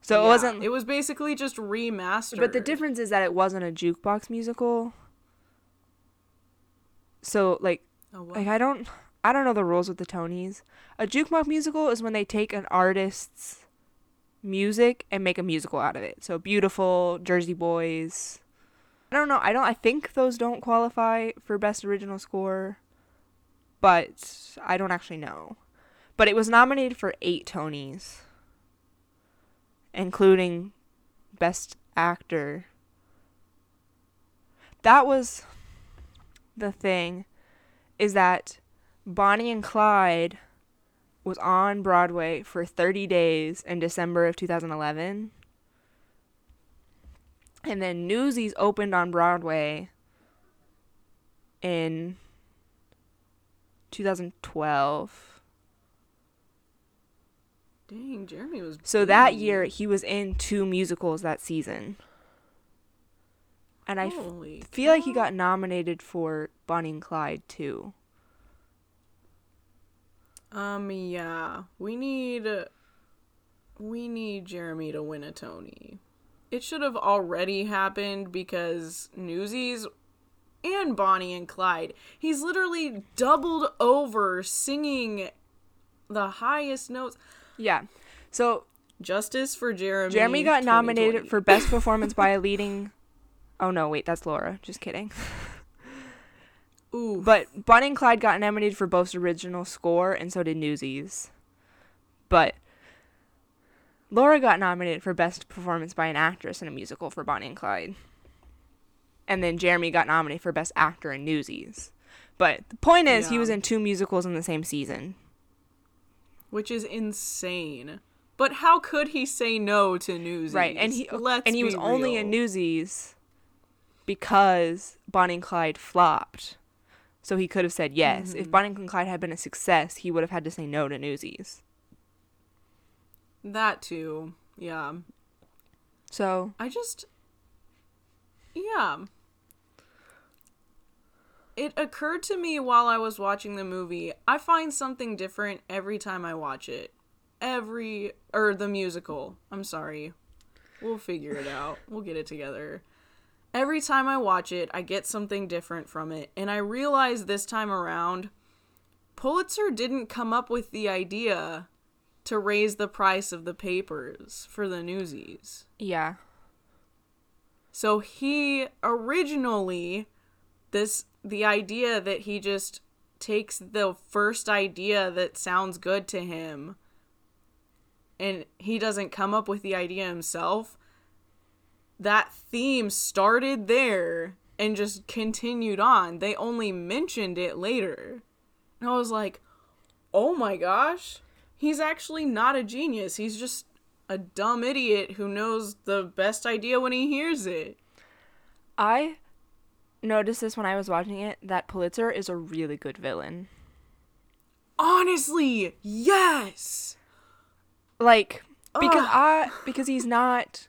So 0.00 0.20
yeah, 0.20 0.24
it 0.24 0.28
wasn't. 0.28 0.64
It 0.64 0.68
was 0.70 0.84
basically 0.84 1.34
just 1.34 1.56
remastered. 1.56 2.38
But 2.38 2.52
the 2.52 2.60
difference 2.60 2.98
is 2.98 3.10
that 3.10 3.22
it 3.22 3.34
wasn't 3.34 3.64
a 3.64 3.72
jukebox 3.72 4.30
musical. 4.30 4.94
So 7.20 7.58
like, 7.60 7.82
like 8.12 8.46
I 8.46 8.56
don't, 8.58 8.88
I 9.22 9.32
don't 9.32 9.44
know 9.44 9.52
the 9.52 9.64
rules 9.64 9.88
with 9.88 9.98
the 9.98 10.06
Tonys. 10.06 10.62
A 10.98 11.06
jukebox 11.06 11.46
musical 11.46 11.88
is 11.88 12.02
when 12.02 12.12
they 12.12 12.24
take 12.24 12.52
an 12.52 12.66
artist's 12.70 13.63
music 14.44 15.06
and 15.10 15.24
make 15.24 15.38
a 15.38 15.42
musical 15.42 15.80
out 15.80 15.96
of 15.96 16.02
it. 16.02 16.22
So 16.22 16.38
beautiful, 16.38 17.18
Jersey 17.22 17.54
Boys, 17.54 18.40
I 19.14 19.16
don't 19.16 19.28
know. 19.28 19.38
I 19.40 19.52
don't. 19.52 19.64
I 19.64 19.74
think 19.74 20.14
those 20.14 20.36
don't 20.36 20.60
qualify 20.60 21.30
for 21.40 21.56
best 21.56 21.84
original 21.84 22.18
score, 22.18 22.78
but 23.80 24.56
I 24.64 24.76
don't 24.76 24.90
actually 24.90 25.18
know. 25.18 25.56
But 26.16 26.26
it 26.26 26.34
was 26.34 26.48
nominated 26.48 26.96
for 26.98 27.14
eight 27.22 27.46
Tonys, 27.46 28.22
including 29.92 30.72
best 31.38 31.76
actor. 31.96 32.66
That 34.82 35.06
was 35.06 35.44
the 36.56 36.72
thing, 36.72 37.24
is 38.00 38.14
that 38.14 38.58
Bonnie 39.06 39.52
and 39.52 39.62
Clyde 39.62 40.38
was 41.24 41.38
on 41.38 41.82
Broadway 41.82 42.42
for 42.42 42.64
30 42.64 43.06
days 43.06 43.62
in 43.66 43.80
December 43.80 44.26
of 44.26 44.36
2011 44.36 45.30
and 47.64 47.80
then 47.80 48.06
Newsies 48.06 48.54
opened 48.56 48.94
on 48.94 49.10
Broadway 49.10 49.88
in 51.62 52.16
2012. 53.90 55.40
Dang, 57.88 58.26
Jeremy 58.26 58.62
was. 58.62 58.78
So 58.82 59.00
big. 59.00 59.08
that 59.08 59.34
year, 59.34 59.64
he 59.64 59.86
was 59.86 60.02
in 60.02 60.34
two 60.34 60.66
musicals 60.66 61.22
that 61.22 61.40
season. 61.40 61.96
And 63.86 64.00
I 64.00 64.06
f- 64.06 64.68
feel 64.70 64.92
like 64.92 65.04
he 65.04 65.12
got 65.12 65.34
nominated 65.34 66.00
for 66.00 66.48
Bonnie 66.66 66.90
and 66.90 67.02
Clyde 67.02 67.42
too. 67.48 67.92
Um, 70.54 70.90
yeah. 70.90 71.64
We 71.78 71.96
need. 71.96 72.48
We 73.78 74.08
need 74.08 74.44
Jeremy 74.44 74.92
to 74.92 75.02
win 75.02 75.24
a 75.24 75.32
Tony 75.32 75.98
it 76.54 76.62
should 76.62 76.82
have 76.82 76.96
already 76.96 77.64
happened 77.64 78.30
because 78.30 79.08
Newsies 79.16 79.88
and 80.62 80.96
Bonnie 80.96 81.34
and 81.34 81.48
Clyde, 81.48 81.94
he's 82.16 82.42
literally 82.42 83.02
doubled 83.16 83.72
over 83.80 84.42
singing 84.44 85.30
the 86.08 86.28
highest 86.28 86.90
notes. 86.90 87.18
Yeah. 87.56 87.82
So 88.30 88.64
justice 89.00 89.56
for 89.56 89.72
Jeremy. 89.72 90.14
Jeremy 90.14 90.42
got 90.44 90.62
nominated 90.62 91.28
for 91.28 91.40
best 91.40 91.68
performance 91.68 92.14
by 92.14 92.30
a 92.30 92.40
leading 92.40 92.92
Oh 93.60 93.70
no, 93.70 93.88
wait, 93.88 94.04
that's 94.04 94.26
Laura. 94.26 94.58
Just 94.62 94.80
kidding. 94.80 95.10
Ooh. 96.94 97.20
But 97.24 97.64
Bonnie 97.64 97.88
and 97.88 97.96
Clyde 97.96 98.20
got 98.20 98.38
nominated 98.38 98.76
for 98.76 98.86
both 98.86 99.14
original 99.14 99.64
score 99.64 100.12
and 100.12 100.32
so 100.32 100.42
did 100.42 100.56
Newsies. 100.56 101.30
But 102.28 102.54
Laura 104.10 104.38
got 104.38 104.60
nominated 104.60 105.02
for 105.02 105.12
Best 105.12 105.48
Performance 105.48 105.92
by 105.92 106.06
an 106.06 106.16
Actress 106.16 106.62
in 106.62 106.68
a 106.68 106.70
Musical 106.70 107.10
for 107.10 107.24
Bonnie 107.24 107.48
and 107.48 107.56
Clyde. 107.56 107.94
And 109.26 109.42
then 109.42 109.58
Jeremy 109.58 109.90
got 109.90 110.06
nominated 110.06 110.42
for 110.42 110.52
Best 110.52 110.70
Actor 110.76 111.12
in 111.12 111.24
Newsies. 111.24 111.90
But 112.38 112.60
the 112.68 112.76
point 112.76 113.08
is, 113.08 113.26
yeah. 113.26 113.32
he 113.32 113.38
was 113.38 113.48
in 113.48 113.62
two 113.62 113.80
musicals 113.80 114.26
in 114.26 114.34
the 114.34 114.42
same 114.42 114.62
season. 114.62 115.14
Which 116.50 116.70
is 116.70 116.84
insane. 116.84 118.00
But 118.36 118.54
how 118.54 118.78
could 118.78 119.08
he 119.08 119.26
say 119.26 119.58
no 119.58 119.96
to 119.98 120.18
Newsies? 120.18 120.54
Right, 120.54 120.76
and 120.76 120.92
he 120.92 121.08
Let's 121.10 121.42
and 121.46 121.54
he 121.54 121.64
was 121.64 121.74
real. 121.74 121.84
only 121.84 122.16
in 122.16 122.30
Newsies 122.30 123.14
because 124.06 124.98
Bonnie 125.08 125.34
and 125.34 125.42
Clyde 125.42 125.78
flopped. 125.78 126.56
So 127.24 127.38
he 127.38 127.48
could 127.48 127.64
have 127.64 127.72
said 127.72 127.94
yes. 127.94 128.28
Mm-hmm. 128.28 128.38
If 128.38 128.50
Bonnie 128.50 128.68
and 128.68 128.86
Clyde 128.86 129.08
had 129.08 129.18
been 129.18 129.32
a 129.32 129.36
success, 129.36 129.96
he 129.96 130.10
would 130.10 130.22
have 130.22 130.30
had 130.30 130.44
to 130.44 130.50
say 130.50 130.66
no 130.66 130.88
to 130.88 130.98
Newsies. 130.98 131.62
That 133.42 133.80
too. 133.80 134.34
Yeah. 134.58 134.92
So 136.10 136.52
I 136.60 136.68
just 136.68 137.06
yeah. 138.54 139.06
It 141.56 141.72
occurred 141.78 142.22
to 142.24 142.36
me 142.36 142.60
while 142.60 142.88
I 142.88 142.98
was 142.98 143.18
watching 143.18 143.56
the 143.56 143.64
movie. 143.64 144.12
I 144.28 144.36
find 144.36 144.74
something 144.74 145.16
different 145.16 145.62
every 145.70 145.98
time 145.98 146.26
I 146.26 146.34
watch 146.34 146.68
it. 146.68 146.92
Every 147.40 148.12
or 148.34 148.54
the 148.54 148.68
musical. 148.68 149.38
I'm 149.50 149.64
sorry. 149.64 150.12
We'll 150.82 150.98
figure 150.98 151.36
it 151.36 151.48
out. 151.48 151.78
We'll 151.88 152.02
get 152.02 152.18
it 152.18 152.26
together. 152.26 152.82
Every 153.54 153.80
time 153.80 154.08
I 154.08 154.18
watch 154.18 154.50
it, 154.50 154.68
I 154.74 154.82
get 154.82 155.06
something 155.06 155.46
different 155.46 155.88
from 155.88 156.10
it, 156.10 156.30
and 156.36 156.50
I 156.50 156.56
realize 156.56 157.24
this 157.24 157.46
time 157.46 157.70
around 157.70 158.28
Pulitzer 159.14 159.70
didn't 159.70 160.08
come 160.08 160.32
up 160.32 160.50
with 160.50 160.72
the 160.72 160.88
idea 160.88 161.68
to 162.24 162.38
raise 162.38 162.76
the 162.76 162.88
price 162.88 163.30
of 163.30 163.44
the 163.44 163.54
papers 163.54 164.48
for 164.50 164.68
the 164.68 164.82
newsies. 164.82 165.66
Yeah. 165.78 166.14
So 167.70 168.00
he 168.00 168.66
originally 168.82 170.08
this 170.70 171.04
the 171.24 171.44
idea 171.44 172.00
that 172.00 172.20
he 172.20 172.40
just 172.40 172.80
takes 173.18 173.58
the 173.58 173.94
first 174.08 174.48
idea 174.48 175.10
that 175.10 175.38
sounds 175.38 175.78
good 175.78 176.06
to 176.08 176.20
him 176.20 176.76
and 178.18 178.44
he 178.58 178.78
doesn't 178.78 179.10
come 179.10 179.34
up 179.34 179.48
with 179.48 179.62
the 179.62 179.74
idea 179.74 180.06
himself. 180.06 180.76
That 182.04 182.32
theme 182.32 182.88
started 182.88 183.66
there 183.66 184.36
and 184.58 184.76
just 184.76 185.06
continued 185.06 185.80
on. 185.80 186.20
They 186.20 186.34
only 186.36 186.70
mentioned 186.72 187.36
it 187.36 187.58
later. 187.58 188.22
And 188.80 188.88
I 188.88 188.96
was 188.96 189.10
like, 189.10 189.40
"Oh 190.12 190.34
my 190.34 190.56
gosh." 190.56 191.20
he's 191.64 191.80
actually 191.80 192.24
not 192.24 192.56
a 192.56 192.62
genius. 192.62 193.16
He's 193.16 193.38
just 193.38 193.66
a 194.08 194.18
dumb 194.18 194.62
idiot 194.62 195.12
who 195.12 195.28
knows 195.28 195.76
the 195.84 196.02
best 196.02 196.46
idea 196.46 196.78
when 196.78 196.92
he 196.92 197.08
hears 197.08 197.46
it. 197.46 197.78
I 198.76 199.16
noticed 200.02 200.40
this 200.40 200.56
when 200.56 200.66
I 200.66 200.76
was 200.76 200.90
watching 200.90 201.20
it 201.20 201.38
that 201.42 201.68
Pulitzer 201.68 202.10
is 202.10 202.28
a 202.28 202.36
really 202.36 202.76
good 202.76 202.98
villain. 202.98 203.48
Honestly, 204.78 205.74
yes. 205.82 206.96
Like 207.98 208.42
because 208.78 209.04
Ugh. 209.04 209.10
I 209.10 209.50
because 209.64 209.86
he's 209.86 210.04
not 210.04 210.68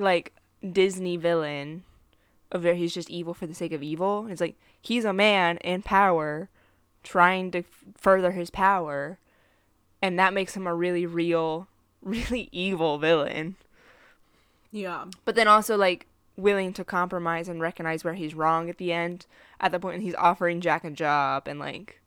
like 0.00 0.32
Disney 0.72 1.16
villain 1.16 1.84
of 2.52 2.64
where 2.64 2.74
he's 2.74 2.94
just 2.94 3.10
evil 3.10 3.34
for 3.34 3.46
the 3.46 3.54
sake 3.54 3.72
of 3.72 3.82
evil. 3.82 4.26
It's 4.28 4.40
like 4.40 4.56
he's 4.80 5.04
a 5.04 5.12
man 5.12 5.58
in 5.58 5.82
power 5.82 6.48
trying 7.02 7.50
to 7.52 7.62
further 7.96 8.32
his 8.32 8.50
power 8.50 9.18
and 10.02 10.18
that 10.18 10.34
makes 10.34 10.54
him 10.56 10.66
a 10.66 10.74
really 10.74 11.06
real 11.06 11.68
really 12.02 12.48
evil 12.52 12.98
villain. 12.98 13.56
Yeah. 14.72 15.06
But 15.24 15.34
then 15.34 15.48
also 15.48 15.76
like 15.76 16.06
willing 16.36 16.72
to 16.72 16.84
compromise 16.84 17.48
and 17.48 17.60
recognize 17.60 18.02
where 18.04 18.14
he's 18.14 18.34
wrong 18.34 18.70
at 18.70 18.78
the 18.78 18.92
end 18.92 19.26
at 19.60 19.72
the 19.72 19.78
point 19.78 19.94
when 19.96 20.00
he's 20.02 20.14
offering 20.14 20.60
Jack 20.60 20.84
a 20.84 20.90
job 20.90 21.46
and 21.46 21.58
like 21.58 22.00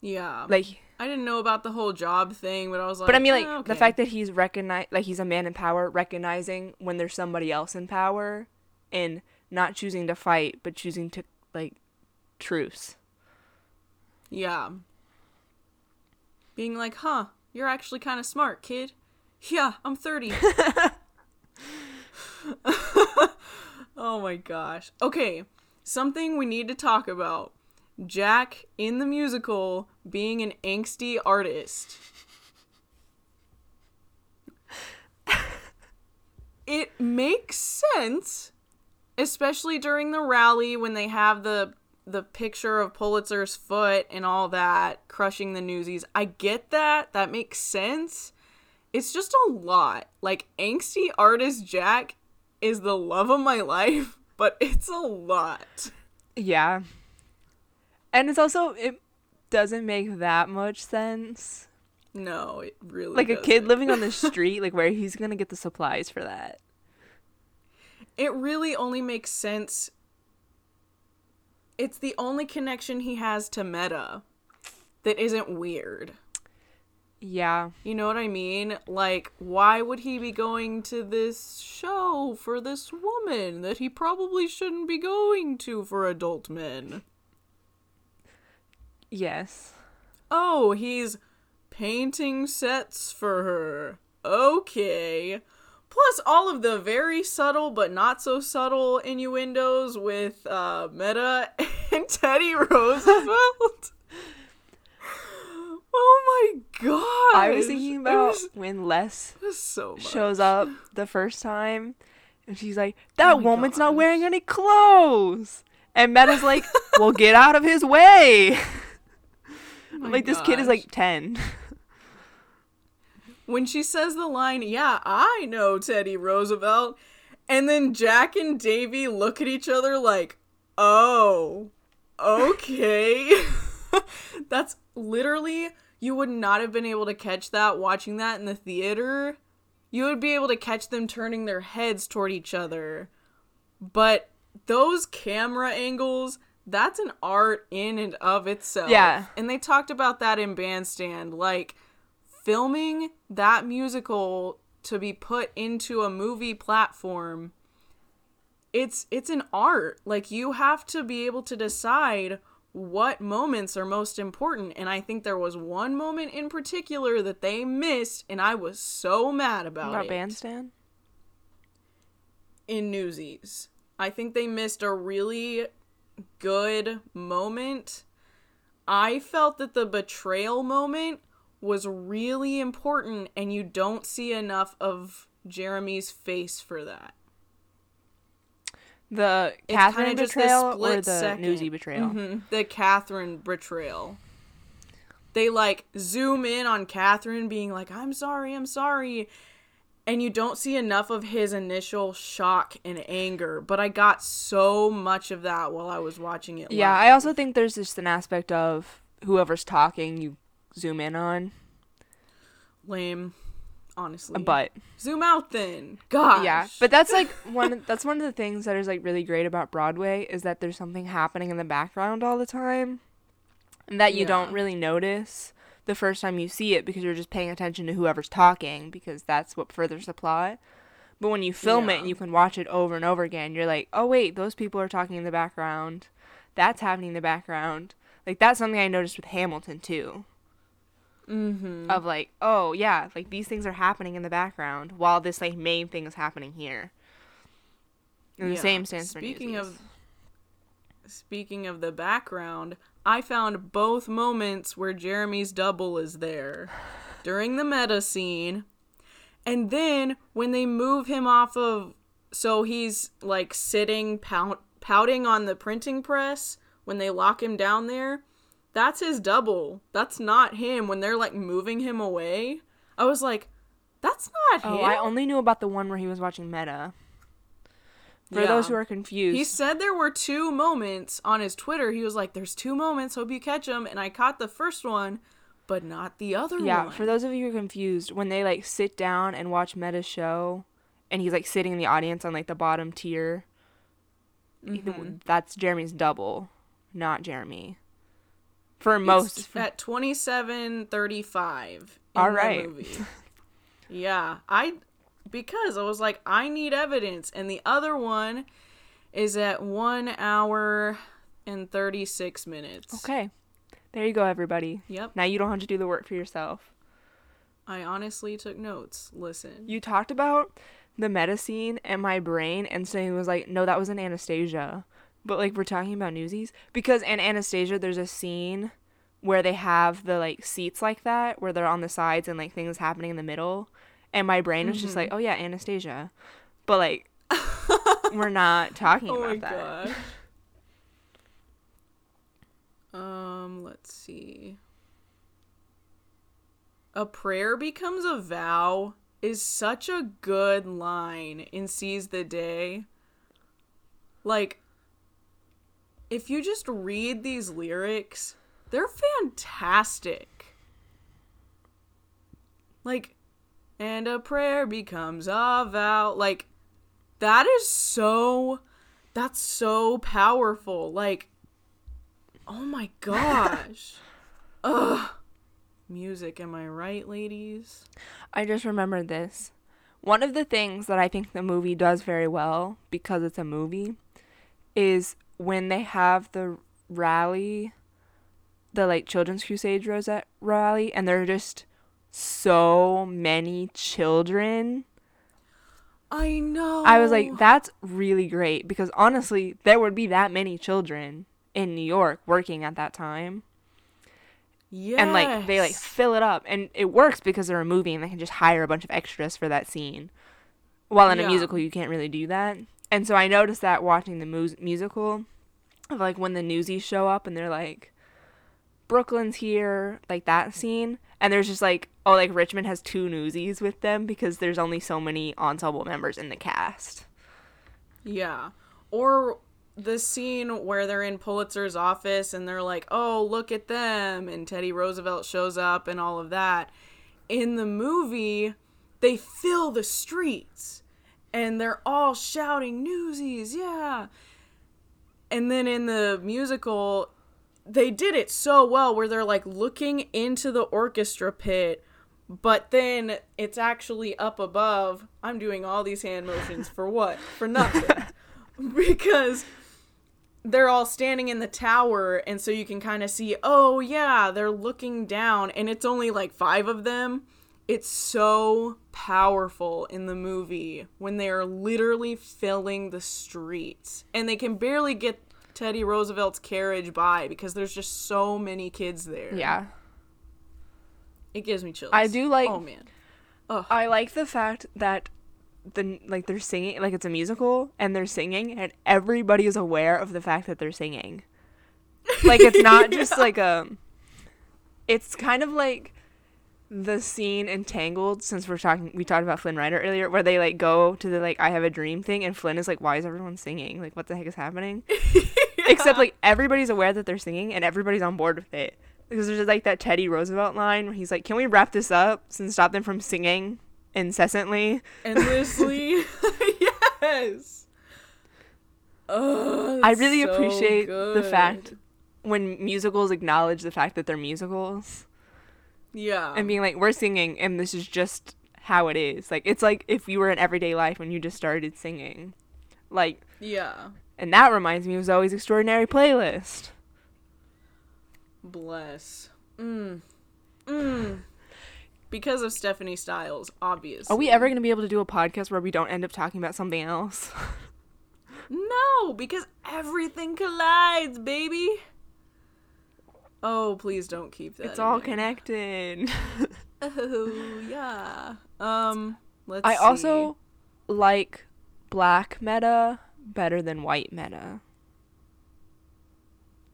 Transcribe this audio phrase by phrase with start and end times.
[0.00, 0.46] Yeah.
[0.48, 3.18] like I didn't know about the whole job thing, but I was like But I
[3.18, 6.74] mean, like "Eh, the fact that he's recognize, like he's a man in power, recognizing
[6.78, 8.48] when there's somebody else in power,
[8.92, 9.20] and
[9.50, 11.24] not choosing to fight, but choosing to
[11.54, 11.74] like
[12.38, 12.96] truce.
[14.30, 14.70] Yeah.
[16.54, 18.92] Being like, huh, you're actually kind of smart, kid.
[19.42, 20.32] Yeah, I'm 30.
[23.96, 24.92] oh my gosh.
[25.02, 25.44] Okay,
[25.84, 27.52] something we need to talk about.
[28.04, 31.96] Jack in the musical being an angsty artist.
[36.66, 38.52] it makes sense,
[39.16, 41.72] especially during the rally when they have the
[42.06, 46.04] the picture of Pulitzer's foot and all that crushing the newsies.
[46.14, 47.12] I get that.
[47.12, 48.32] That makes sense.
[48.92, 50.08] It's just a lot.
[50.22, 52.14] Like angsty artist Jack
[52.60, 55.90] is the love of my life, but it's a lot.
[56.36, 56.82] Yeah,
[58.16, 59.00] and it's also it
[59.50, 61.68] doesn't make that much sense.
[62.14, 65.50] No, it really Like a kid living on the street, like where he's gonna get
[65.50, 66.60] the supplies for that.
[68.16, 69.90] It really only makes sense.
[71.76, 74.22] It's the only connection he has to medda
[75.02, 76.12] that isn't weird.
[77.20, 78.78] Yeah, You know what I mean?
[78.86, 84.46] Like, why would he be going to this show for this woman that he probably
[84.46, 87.02] shouldn't be going to for adult men?
[89.10, 89.72] Yes,
[90.30, 91.18] Oh, he's
[91.70, 93.98] painting sets for her.
[94.24, 95.40] Okay.
[95.88, 101.48] Plus, all of the very subtle but not so subtle innuendos with uh, Medda
[101.92, 103.92] and Teddy Roosevelt.
[105.94, 107.36] oh my god!
[107.40, 111.94] I was thinking about when Les so shows up the first time
[112.46, 115.64] and she's like, That Oh woman's not wearing any clothes.
[115.94, 116.64] And Medda's like,
[116.98, 118.58] Well, get out of his way.
[120.02, 121.38] Oh like, this kid is like 10.
[123.46, 126.98] when she says the line, "Yeah, I know Teddy Roosevelt,"
[127.48, 130.36] and then Jack and Davy look at each other like,
[130.76, 131.70] "Oh,
[132.18, 133.44] okay."
[134.48, 135.70] That's literally
[136.00, 139.38] you would not have been able to catch that watching that in the theater.
[139.90, 143.08] You would be able to catch them turning their heads toward each other.
[143.80, 144.30] But
[144.66, 148.90] those camera angles, that's an art in and of itself.
[148.90, 149.26] Yeah.
[149.36, 151.34] And they talked about that in Bandstand.
[151.34, 151.76] Like,
[152.42, 157.52] filming that musical to be put into a movie platform
[158.72, 162.38] it's it's an art like you have to be able to decide
[162.70, 167.40] what moments are most important and i think there was one moment in particular that
[167.40, 170.70] they missed and i was so mad about, About it bandstand?
[172.68, 175.66] in newsies i think they missed a really
[176.38, 178.04] good moment
[178.88, 181.20] i felt that the betrayal moment
[181.60, 187.14] was really important and you don't see enough of jeremy's face for that
[189.10, 191.42] The It's Catherine kinda just this betrayal or the second.
[191.42, 192.08] Newsy betrayal?
[192.08, 194.16] Mhm, The Catherine betrayal.
[195.32, 199.28] They like zoom in on Catherine being like, I'm sorry, I'm sorry.
[200.06, 203.60] And you don't see enough of his initial shock and anger.
[203.60, 206.70] But I got so much of that while I was watching it.
[206.70, 207.00] Yeah, live.
[207.02, 210.36] I also think there's just an aspect of whoever's talking, you
[210.78, 211.52] zoom in on.
[212.86, 213.34] lame,
[213.96, 214.40] honestly.
[214.40, 215.98] But zoom out then.
[216.08, 216.44] Gosh.
[216.44, 217.82] yeah, but that's like one.
[217.86, 220.76] That's one of the things that is like really great about Broadway is that there's
[220.76, 223.00] something happening in the background all the time,
[223.88, 225.52] and that you don't really notice
[225.86, 229.22] the first time you see it because you're just paying attention to whoever's talking because
[229.22, 230.58] that's what furthers the plot.
[231.20, 233.66] But when you film it and you can watch it over and over again, you're
[233.66, 236.08] like, oh wait, those people are talking in the background.
[236.54, 237.94] That's happening in the background.
[238.26, 240.24] Like that's something I noticed with Hamilton too.
[241.28, 241.90] mm-hmm.
[241.90, 245.56] Of like, oh yeah, like these things are happening in the background while this like
[245.56, 246.90] main thing is happening here.
[248.38, 249.78] And the same stands Speaking of
[251.06, 252.76] speaking of the background,
[253.06, 256.68] I found both moments where Jeremy's double is there
[257.22, 258.64] during the medda scene,
[259.46, 261.94] and then when they move him off of,
[262.32, 267.86] so he's like sitting pout, pouting on the printing press when they lock him down
[267.86, 268.24] there,
[268.72, 269.82] that's his double.
[269.92, 272.60] That's not him when they're like moving him away.
[272.98, 273.48] I was like,
[274.00, 274.78] that's not oh, him.
[274.78, 274.90] Oh, him.
[274.90, 276.92] I only knew about the one where he was watching Medda.
[278.32, 278.46] For Yeah.
[278.48, 281.92] those who are confused, He said there were two moments on his Twitter.
[281.92, 283.14] He was like, "There's two moments.
[283.14, 285.20] Hope you catch them." And I caught the first one,
[285.68, 286.78] but not the other yeah.
[286.78, 286.86] one.
[286.86, 286.90] Yeah.
[286.90, 290.06] For those of you who are confused, when they like sit down and watch Medda's
[290.06, 290.64] show,
[291.10, 293.44] and he's like sitting in the audience on like the bottom tier,
[294.64, 295.22] Mhm.
[295.24, 296.48] that's Jeremy's double,
[296.92, 297.78] not Jeremy.
[298.80, 301.98] For most, at twenty seven thirty five.
[302.16, 302.68] All right.
[302.68, 302.88] Movie.
[303.88, 304.74] yeah, I
[305.30, 308.46] because I was like, I need evidence, and the other one
[309.12, 310.98] is at one hour
[311.46, 312.94] and thirty six minutes.
[312.94, 313.30] okay.
[313.92, 314.82] There you go, everybody.
[314.88, 315.12] Yep.
[315.14, 316.70] Now you don't have to do the work for yourself.
[317.66, 319.10] I honestly took notes.
[319.14, 319.64] Listen.
[319.66, 320.58] You talked about
[320.98, 323.98] the medda scene and my brain and saying it was like, no, that was an
[323.98, 324.84] Anastasia.
[325.24, 328.70] But like we're talking about Newsies because in Anastasia there's a scene
[329.20, 332.52] where they have the like seats like that where they're on the sides and like
[332.52, 333.68] things happening in the middle,
[334.16, 336.10] and my brain was just like, oh yeah, Anastasia,
[336.64, 337.10] but like
[338.14, 339.86] we're not talking oh about my that.
[339.86, 339.96] gosh.
[342.94, 344.56] Um, let's see.
[346.94, 352.84] A prayer becomes a vow is such a good line in Seize the Day.
[354.24, 354.62] Like,
[356.08, 358.34] if you just read these lyrics,
[358.70, 360.54] they're fantastic.
[362.82, 363.15] Like,
[363.78, 366.14] and a prayer becomes a vow.
[366.14, 366.46] Like,
[367.18, 368.60] that is so
[369.14, 371.30] that's so powerful like
[372.46, 373.94] oh my gosh
[374.64, 375.08] ugh
[375.88, 377.86] music am i right ladies
[378.36, 379.52] I just remembered this.
[380.00, 383.44] One of the things that I think the movie does very well because it's a
[383.44, 383.94] movie
[384.74, 386.58] is when they have the
[386.88, 387.72] rally,
[388.72, 391.64] the like Children's Crusade Rosette rally, and they're just
[392.18, 394.84] so many children.
[396.10, 400.56] i know I was like, that's really great because honestly, there would be that many
[400.56, 403.42] children in New York working at that time.
[404.70, 404.98] yes.
[404.98, 408.02] and like they like fill it up and it works because they're a movie and
[408.02, 410.08] they can just hire a bunch of extras for that scene
[410.88, 411.26] while in Yeah.
[411.26, 412.56] a musical you can't really do that
[412.90, 415.24] and so i noticed that watching the mus- musical
[415.90, 417.92] of like when the newsies show up and they're like
[418.88, 423.60] brooklyn's here like that scene and there's just like oh like richmond has two newsies
[423.60, 427.04] with them because there's only so many ensemble members in the cast.
[428.04, 428.50] Yeah.
[428.92, 429.40] Or
[429.76, 434.48] the scene where they're in pulitzer's office and they're like oh look at them and
[434.48, 436.70] teddy roosevelt shows up and all of that.
[437.28, 438.54] In the movie
[439.00, 440.82] they fill the streets
[441.32, 444.06] and they're all shouting newsies yeah.
[445.28, 447.10] And then in the musical
[447.68, 451.82] they did it so well where they're like looking into the orchestra pit
[452.28, 457.18] but then it's actually up above i'm doing all these hand motions for what?
[457.38, 458.04] For nothing.
[458.74, 459.44] Because
[460.44, 464.30] they're all standing in the tower and so you can kind of see oh yeah
[464.30, 467.22] they're looking down and it's only like five of them.
[467.68, 474.04] It's so powerful in the movie when they are literally filling the streets.
[474.14, 475.20] And they can barely get
[475.52, 479.34] teddy roosevelt's carriage by because there's just so many kids there.
[479.34, 479.66] Yeah
[481.36, 482.84] it gives me chills I do like- oh man
[483.48, 485.08] I like the fact that
[485.74, 489.96] the like they're singing like it's a musical and they're singing and everybody is aware
[489.96, 491.22] of the fact that they're singing.
[492.24, 493.66] Like it's not just like a
[494.86, 495.92] it's kind of like
[496.68, 500.38] the scene in Tangled since we're talking we talked about Flynn Rider earlier where they
[500.38, 502.96] like go to the like I have a dream thing and Flynn is like why
[502.96, 503.80] is everyone singing?
[503.80, 504.82] Like what the heck is happening?
[505.68, 508.78] Except like everybody's aware that they're singing and everybody's on board with it.
[509.08, 512.24] Because there's like that Teddy Roosevelt line where he's like, "Can we wrap this up
[512.38, 513.58] and stop them from singing
[513.94, 516.04] incessantly?" endlessly?
[517.02, 517.66] Yes.
[519.08, 521.74] Oh, I really so appreciate the fact
[522.22, 525.06] when musicals acknowledge the fact that they're musicals.
[525.92, 526.34] Yeah.
[526.36, 529.84] And being like, "We're singing, and this is just how it is." Like it's like
[529.88, 532.34] if you were in everyday life when you just started singing,
[532.90, 533.90] like, yeah.
[534.18, 536.70] and that reminds me of Zoey's Extraordinary Playlist.
[538.46, 539.28] Bless
[539.58, 540.00] mm
[540.66, 541.18] mm
[542.08, 545.50] because of stephanie styles obviously Are we ever gonna be able to do a podcast
[545.50, 547.32] where we don't end up talking about something else?
[548.50, 551.68] no because everything collides baby
[553.42, 555.04] oh please don't keep that it's all there.
[555.08, 556.08] connected.
[556.82, 559.16] oh yeah um
[559.48, 559.78] let's I see.
[559.78, 560.36] also
[560.88, 561.44] like
[561.90, 564.60] black medda better than white medda.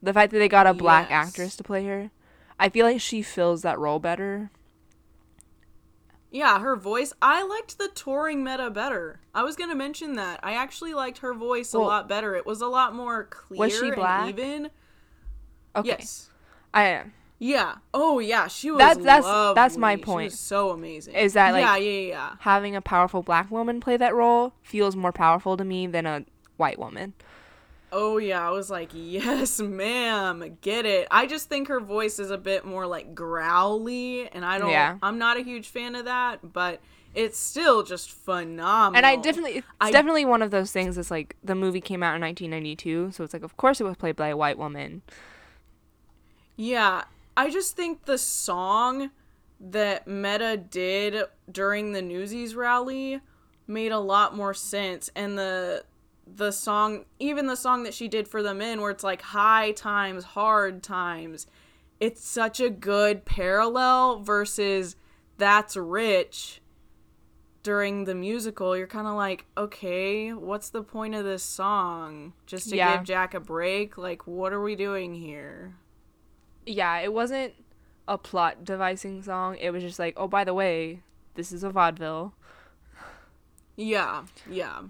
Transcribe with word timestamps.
The 0.03 0.13
fact 0.13 0.31
that 0.33 0.39
they 0.39 0.49
got 0.49 0.67
a 0.67 0.73
black 0.73 1.09
Yes. 1.09 1.27
actress 1.29 1.55
to 1.55 1.63
play 1.63 1.85
her, 1.85 2.11
I 2.59 2.69
feel 2.69 2.85
like 2.85 2.99
she 3.01 3.21
fills 3.21 3.61
that 3.63 3.79
role 3.79 3.99
better. 3.99 4.51
Yeah, 6.29 6.59
her 6.59 6.75
voice. 6.75 7.13
I 7.21 7.43
liked 7.43 7.77
the 7.77 7.89
touring 7.89 8.43
medda 8.43 8.73
better. 8.73 9.19
I 9.35 9.43
was 9.43 9.55
gonna 9.55 9.75
mention 9.75 10.13
that. 10.15 10.39
I 10.43 10.53
actually 10.53 10.93
liked 10.93 11.19
her 11.19 11.33
voice 11.33 11.73
a 11.73 11.79
lot 11.79 12.09
better. 12.09 12.35
It 12.35 12.45
was 12.45 12.59
a 12.61 12.67
lot 12.67 12.93
more 12.95 13.25
clear 13.25 13.59
was 13.59 13.77
she 13.77 13.91
black? 13.91 14.21
and 14.21 14.29
even. 14.39 14.69
Okay. 15.75 15.89
Yes. 15.89 16.29
I 16.73 16.85
am. 16.85 17.13
Yeah. 17.37 17.75
Oh 17.93 18.19
yeah, 18.19 18.47
she 18.47 18.71
was. 18.71 18.79
That's- 18.79 19.05
that's- 19.05 19.53
that's 19.55 19.77
my 19.77 19.91
lovely. 19.91 20.01
She 20.01 20.05
point. 20.05 20.31
was 20.31 20.39
so 20.39 20.69
amazing. 20.71 21.13
Is 21.15 21.33
that, 21.33 21.51
like- 21.53 21.61
yeah, 21.63 21.75
yeah, 21.77 22.07
yeah. 22.09 22.35
having 22.39 22.75
a 22.75 22.81
powerful 22.81 23.21
black 23.21 23.51
woman 23.51 23.79
play 23.79 23.97
that 23.97 24.15
role 24.15 24.53
feels 24.63 24.95
more 24.95 25.11
powerful 25.11 25.55
to 25.57 25.63
me 25.63 25.85
than 25.87 26.05
a 26.05 26.25
white 26.57 26.79
woman. 26.79 27.13
Oh 27.95 28.17
yeah, 28.17 28.45
I 28.45 28.49
was 28.49 28.71
like, 28.71 28.89
yes, 28.93 29.59
ma'am, 29.59 30.57
get 30.61 30.85
it. 30.87 31.07
I 31.11 31.27
just 31.27 31.47
think 31.47 31.67
her 31.67 31.79
voice 31.79 32.17
is 32.17 32.31
a 32.31 32.37
bit 32.37 32.65
more 32.65 32.87
like 32.87 33.13
growly, 33.13 34.27
and 34.31 34.43
I 34.43 34.57
don't. 34.57 34.71
Yeah. 34.71 34.97
I'm 35.03 35.19
not 35.19 35.37
a 35.37 35.41
huge 35.43 35.67
fan 35.67 35.95
of 35.95 36.05
that, 36.05 36.53
but 36.53 36.81
it's 37.13 37.37
still 37.37 37.83
just 37.83 38.09
phenomenal. 38.11 38.97
And 38.97 39.05
I 39.05 39.15
definitely, 39.15 39.57
it's 39.57 39.67
I- 39.79 39.91
definitely 39.91 40.25
one 40.25 40.41
of 40.41 40.49
those 40.49 40.71
things. 40.71 40.97
It's 40.97 41.11
like 41.11 41.35
the 41.43 41.53
movie 41.53 41.81
came 41.81 42.01
out 42.01 42.15
in 42.15 42.21
1992, 42.21 43.11
so 43.11 43.23
it's 43.23 43.33
like, 43.33 43.43
of 43.43 43.55
course, 43.57 43.79
it 43.79 43.83
was 43.83 43.95
played 43.95 44.15
by 44.15 44.29
a 44.29 44.37
white 44.37 44.57
woman. 44.57 45.03
Yeah, 46.55 47.03
I 47.37 47.49
just 47.51 47.75
think 47.75 48.05
the 48.05 48.17
song 48.17 49.11
that 49.59 50.07
Medda 50.07 50.69
did 50.69 51.23
during 51.51 51.93
the 51.93 52.01
Newsies 52.01 52.55
rally 52.55 53.21
made 53.67 53.91
a 53.91 53.99
lot 53.99 54.35
more 54.35 54.53
sense, 54.53 55.09
and 55.15 55.37
the 55.37 55.83
the 56.25 56.51
song, 56.51 57.05
even 57.19 57.47
the 57.47 57.55
song 57.55 57.83
that 57.83 57.93
she 57.93 58.07
did 58.07 58.27
for 58.27 58.41
the 58.43 58.53
men, 58.53 58.81
where 58.81 58.91
it's 58.91 59.03
like 59.03 59.21
high 59.21 59.71
times, 59.71 60.23
hard 60.23 60.81
times, 60.83 61.47
it's 61.99 62.25
such 62.27 62.59
a 62.59 62.69
good 62.69 63.25
parallel 63.25 64.19
versus 64.19 64.95
that's 65.37 65.75
rich 65.75 66.59
during 67.63 68.03
the 68.03 68.13
musical 68.13 68.75
you're 68.75 68.85
kind 68.87 69.07
of 69.07 69.15
like 69.15 69.45
okay 69.57 70.33
what's 70.33 70.69
the 70.69 70.83
point 70.83 71.15
of 71.15 71.23
this 71.23 71.41
song 71.41 72.33
just 72.45 72.69
to 72.69 72.75
Yeah. 72.75 72.97
give 72.97 73.05
jack 73.05 73.33
a 73.33 73.39
break 73.39 73.97
like 73.97 74.27
what 74.27 74.51
are 74.51 74.61
we 74.61 74.75
doing 74.75 75.13
here 75.15 75.73
Yeah, 76.65 76.99
it 76.99 77.13
wasn't 77.13 77.53
a 78.05 78.17
plot 78.17 78.65
devising 78.65 79.21
song. 79.23 79.55
It 79.61 79.69
was 79.71 79.81
just 79.81 79.97
like, 79.97 80.13
oh, 80.17 80.27
by 80.27 80.43
the 80.43 80.53
way, 80.53 81.01
this 81.35 81.51
is 81.53 81.63
a 81.63 81.69
vaudeville. 81.69 82.33
Yeah, 83.75 84.23
yeah. 84.49 84.81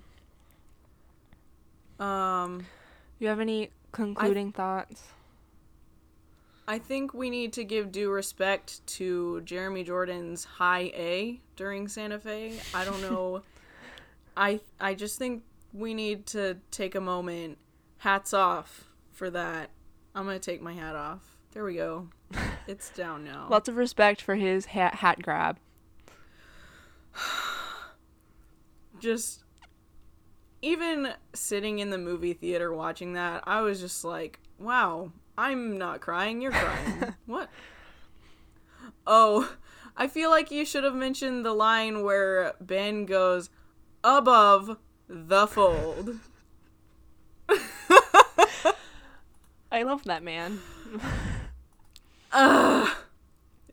Um, 1.99 2.65
You 3.19 3.27
have 3.27 3.39
any 3.39 3.69
concluding 3.91 4.51
thoughts? 4.51 5.03
I 6.67 6.79
think 6.79 7.13
we 7.13 7.29
need 7.29 7.53
to 7.53 7.63
give 7.65 7.91
due 7.91 8.09
respect 8.09 8.85
to 8.87 9.41
Jeremy 9.41 9.83
Jordan's 9.83 10.45
high 10.45 10.91
A 10.95 11.41
during 11.57 11.87
Santa 11.89 12.19
Fe. 12.19 12.59
I 12.73 12.85
don't 12.85 13.01
know. 13.09 13.43
I 14.37 14.61
I 14.79 14.93
just 14.93 15.19
think 15.19 15.43
we 15.73 15.93
need 15.93 16.25
to 16.27 16.57
take 16.71 16.95
a 16.95 17.01
moment. 17.01 17.57
Hats 17.97 18.33
off 18.33 18.85
for 19.11 19.29
that. 19.29 19.69
I'm 20.15 20.25
gonna 20.25 20.39
take 20.39 20.61
my 20.61 20.73
hat 20.73 20.95
off. 20.95 21.21
There 21.51 21.63
we 21.63 21.75
go. 21.75 22.07
It's 22.65 22.89
down 22.91 23.25
now. 23.25 23.47
Lots 23.49 23.67
of 23.67 23.75
respect 23.75 24.21
for 24.21 24.35
his 24.35 24.67
hat, 24.67 24.95
hat 24.95 25.21
grab. 25.21 25.57
just 29.01 29.42
even 30.63 31.13
sitting 31.33 31.79
in 31.79 31.89
the 31.89 31.97
movie 31.97 32.33
theater 32.33 32.73
watching 32.73 33.13
that, 33.13 33.43
I 33.45 33.61
was 33.61 33.81
just 33.81 34.05
like, 34.05 34.39
wow, 34.57 35.11
I'm 35.37 35.77
not 35.77 35.99
crying, 35.99 36.41
you're 36.41 36.53
crying. 36.53 37.13
what? 37.25 37.49
Oh, 39.05 39.53
I 39.97 40.07
feel 40.07 40.29
like 40.29 40.51
you 40.51 40.63
should 40.63 40.85
have 40.85 40.95
mentioned 40.95 41.45
the 41.45 41.51
line 41.51 42.01
where 42.01 42.53
Ben 42.61 43.05
goes, 43.05 43.49
above 44.05 44.77
the 45.09 45.47
fold. 45.47 46.17
I 49.69 49.83
love 49.83 50.05
that 50.05 50.23
man. 50.23 50.59
Ugh. 52.31 52.89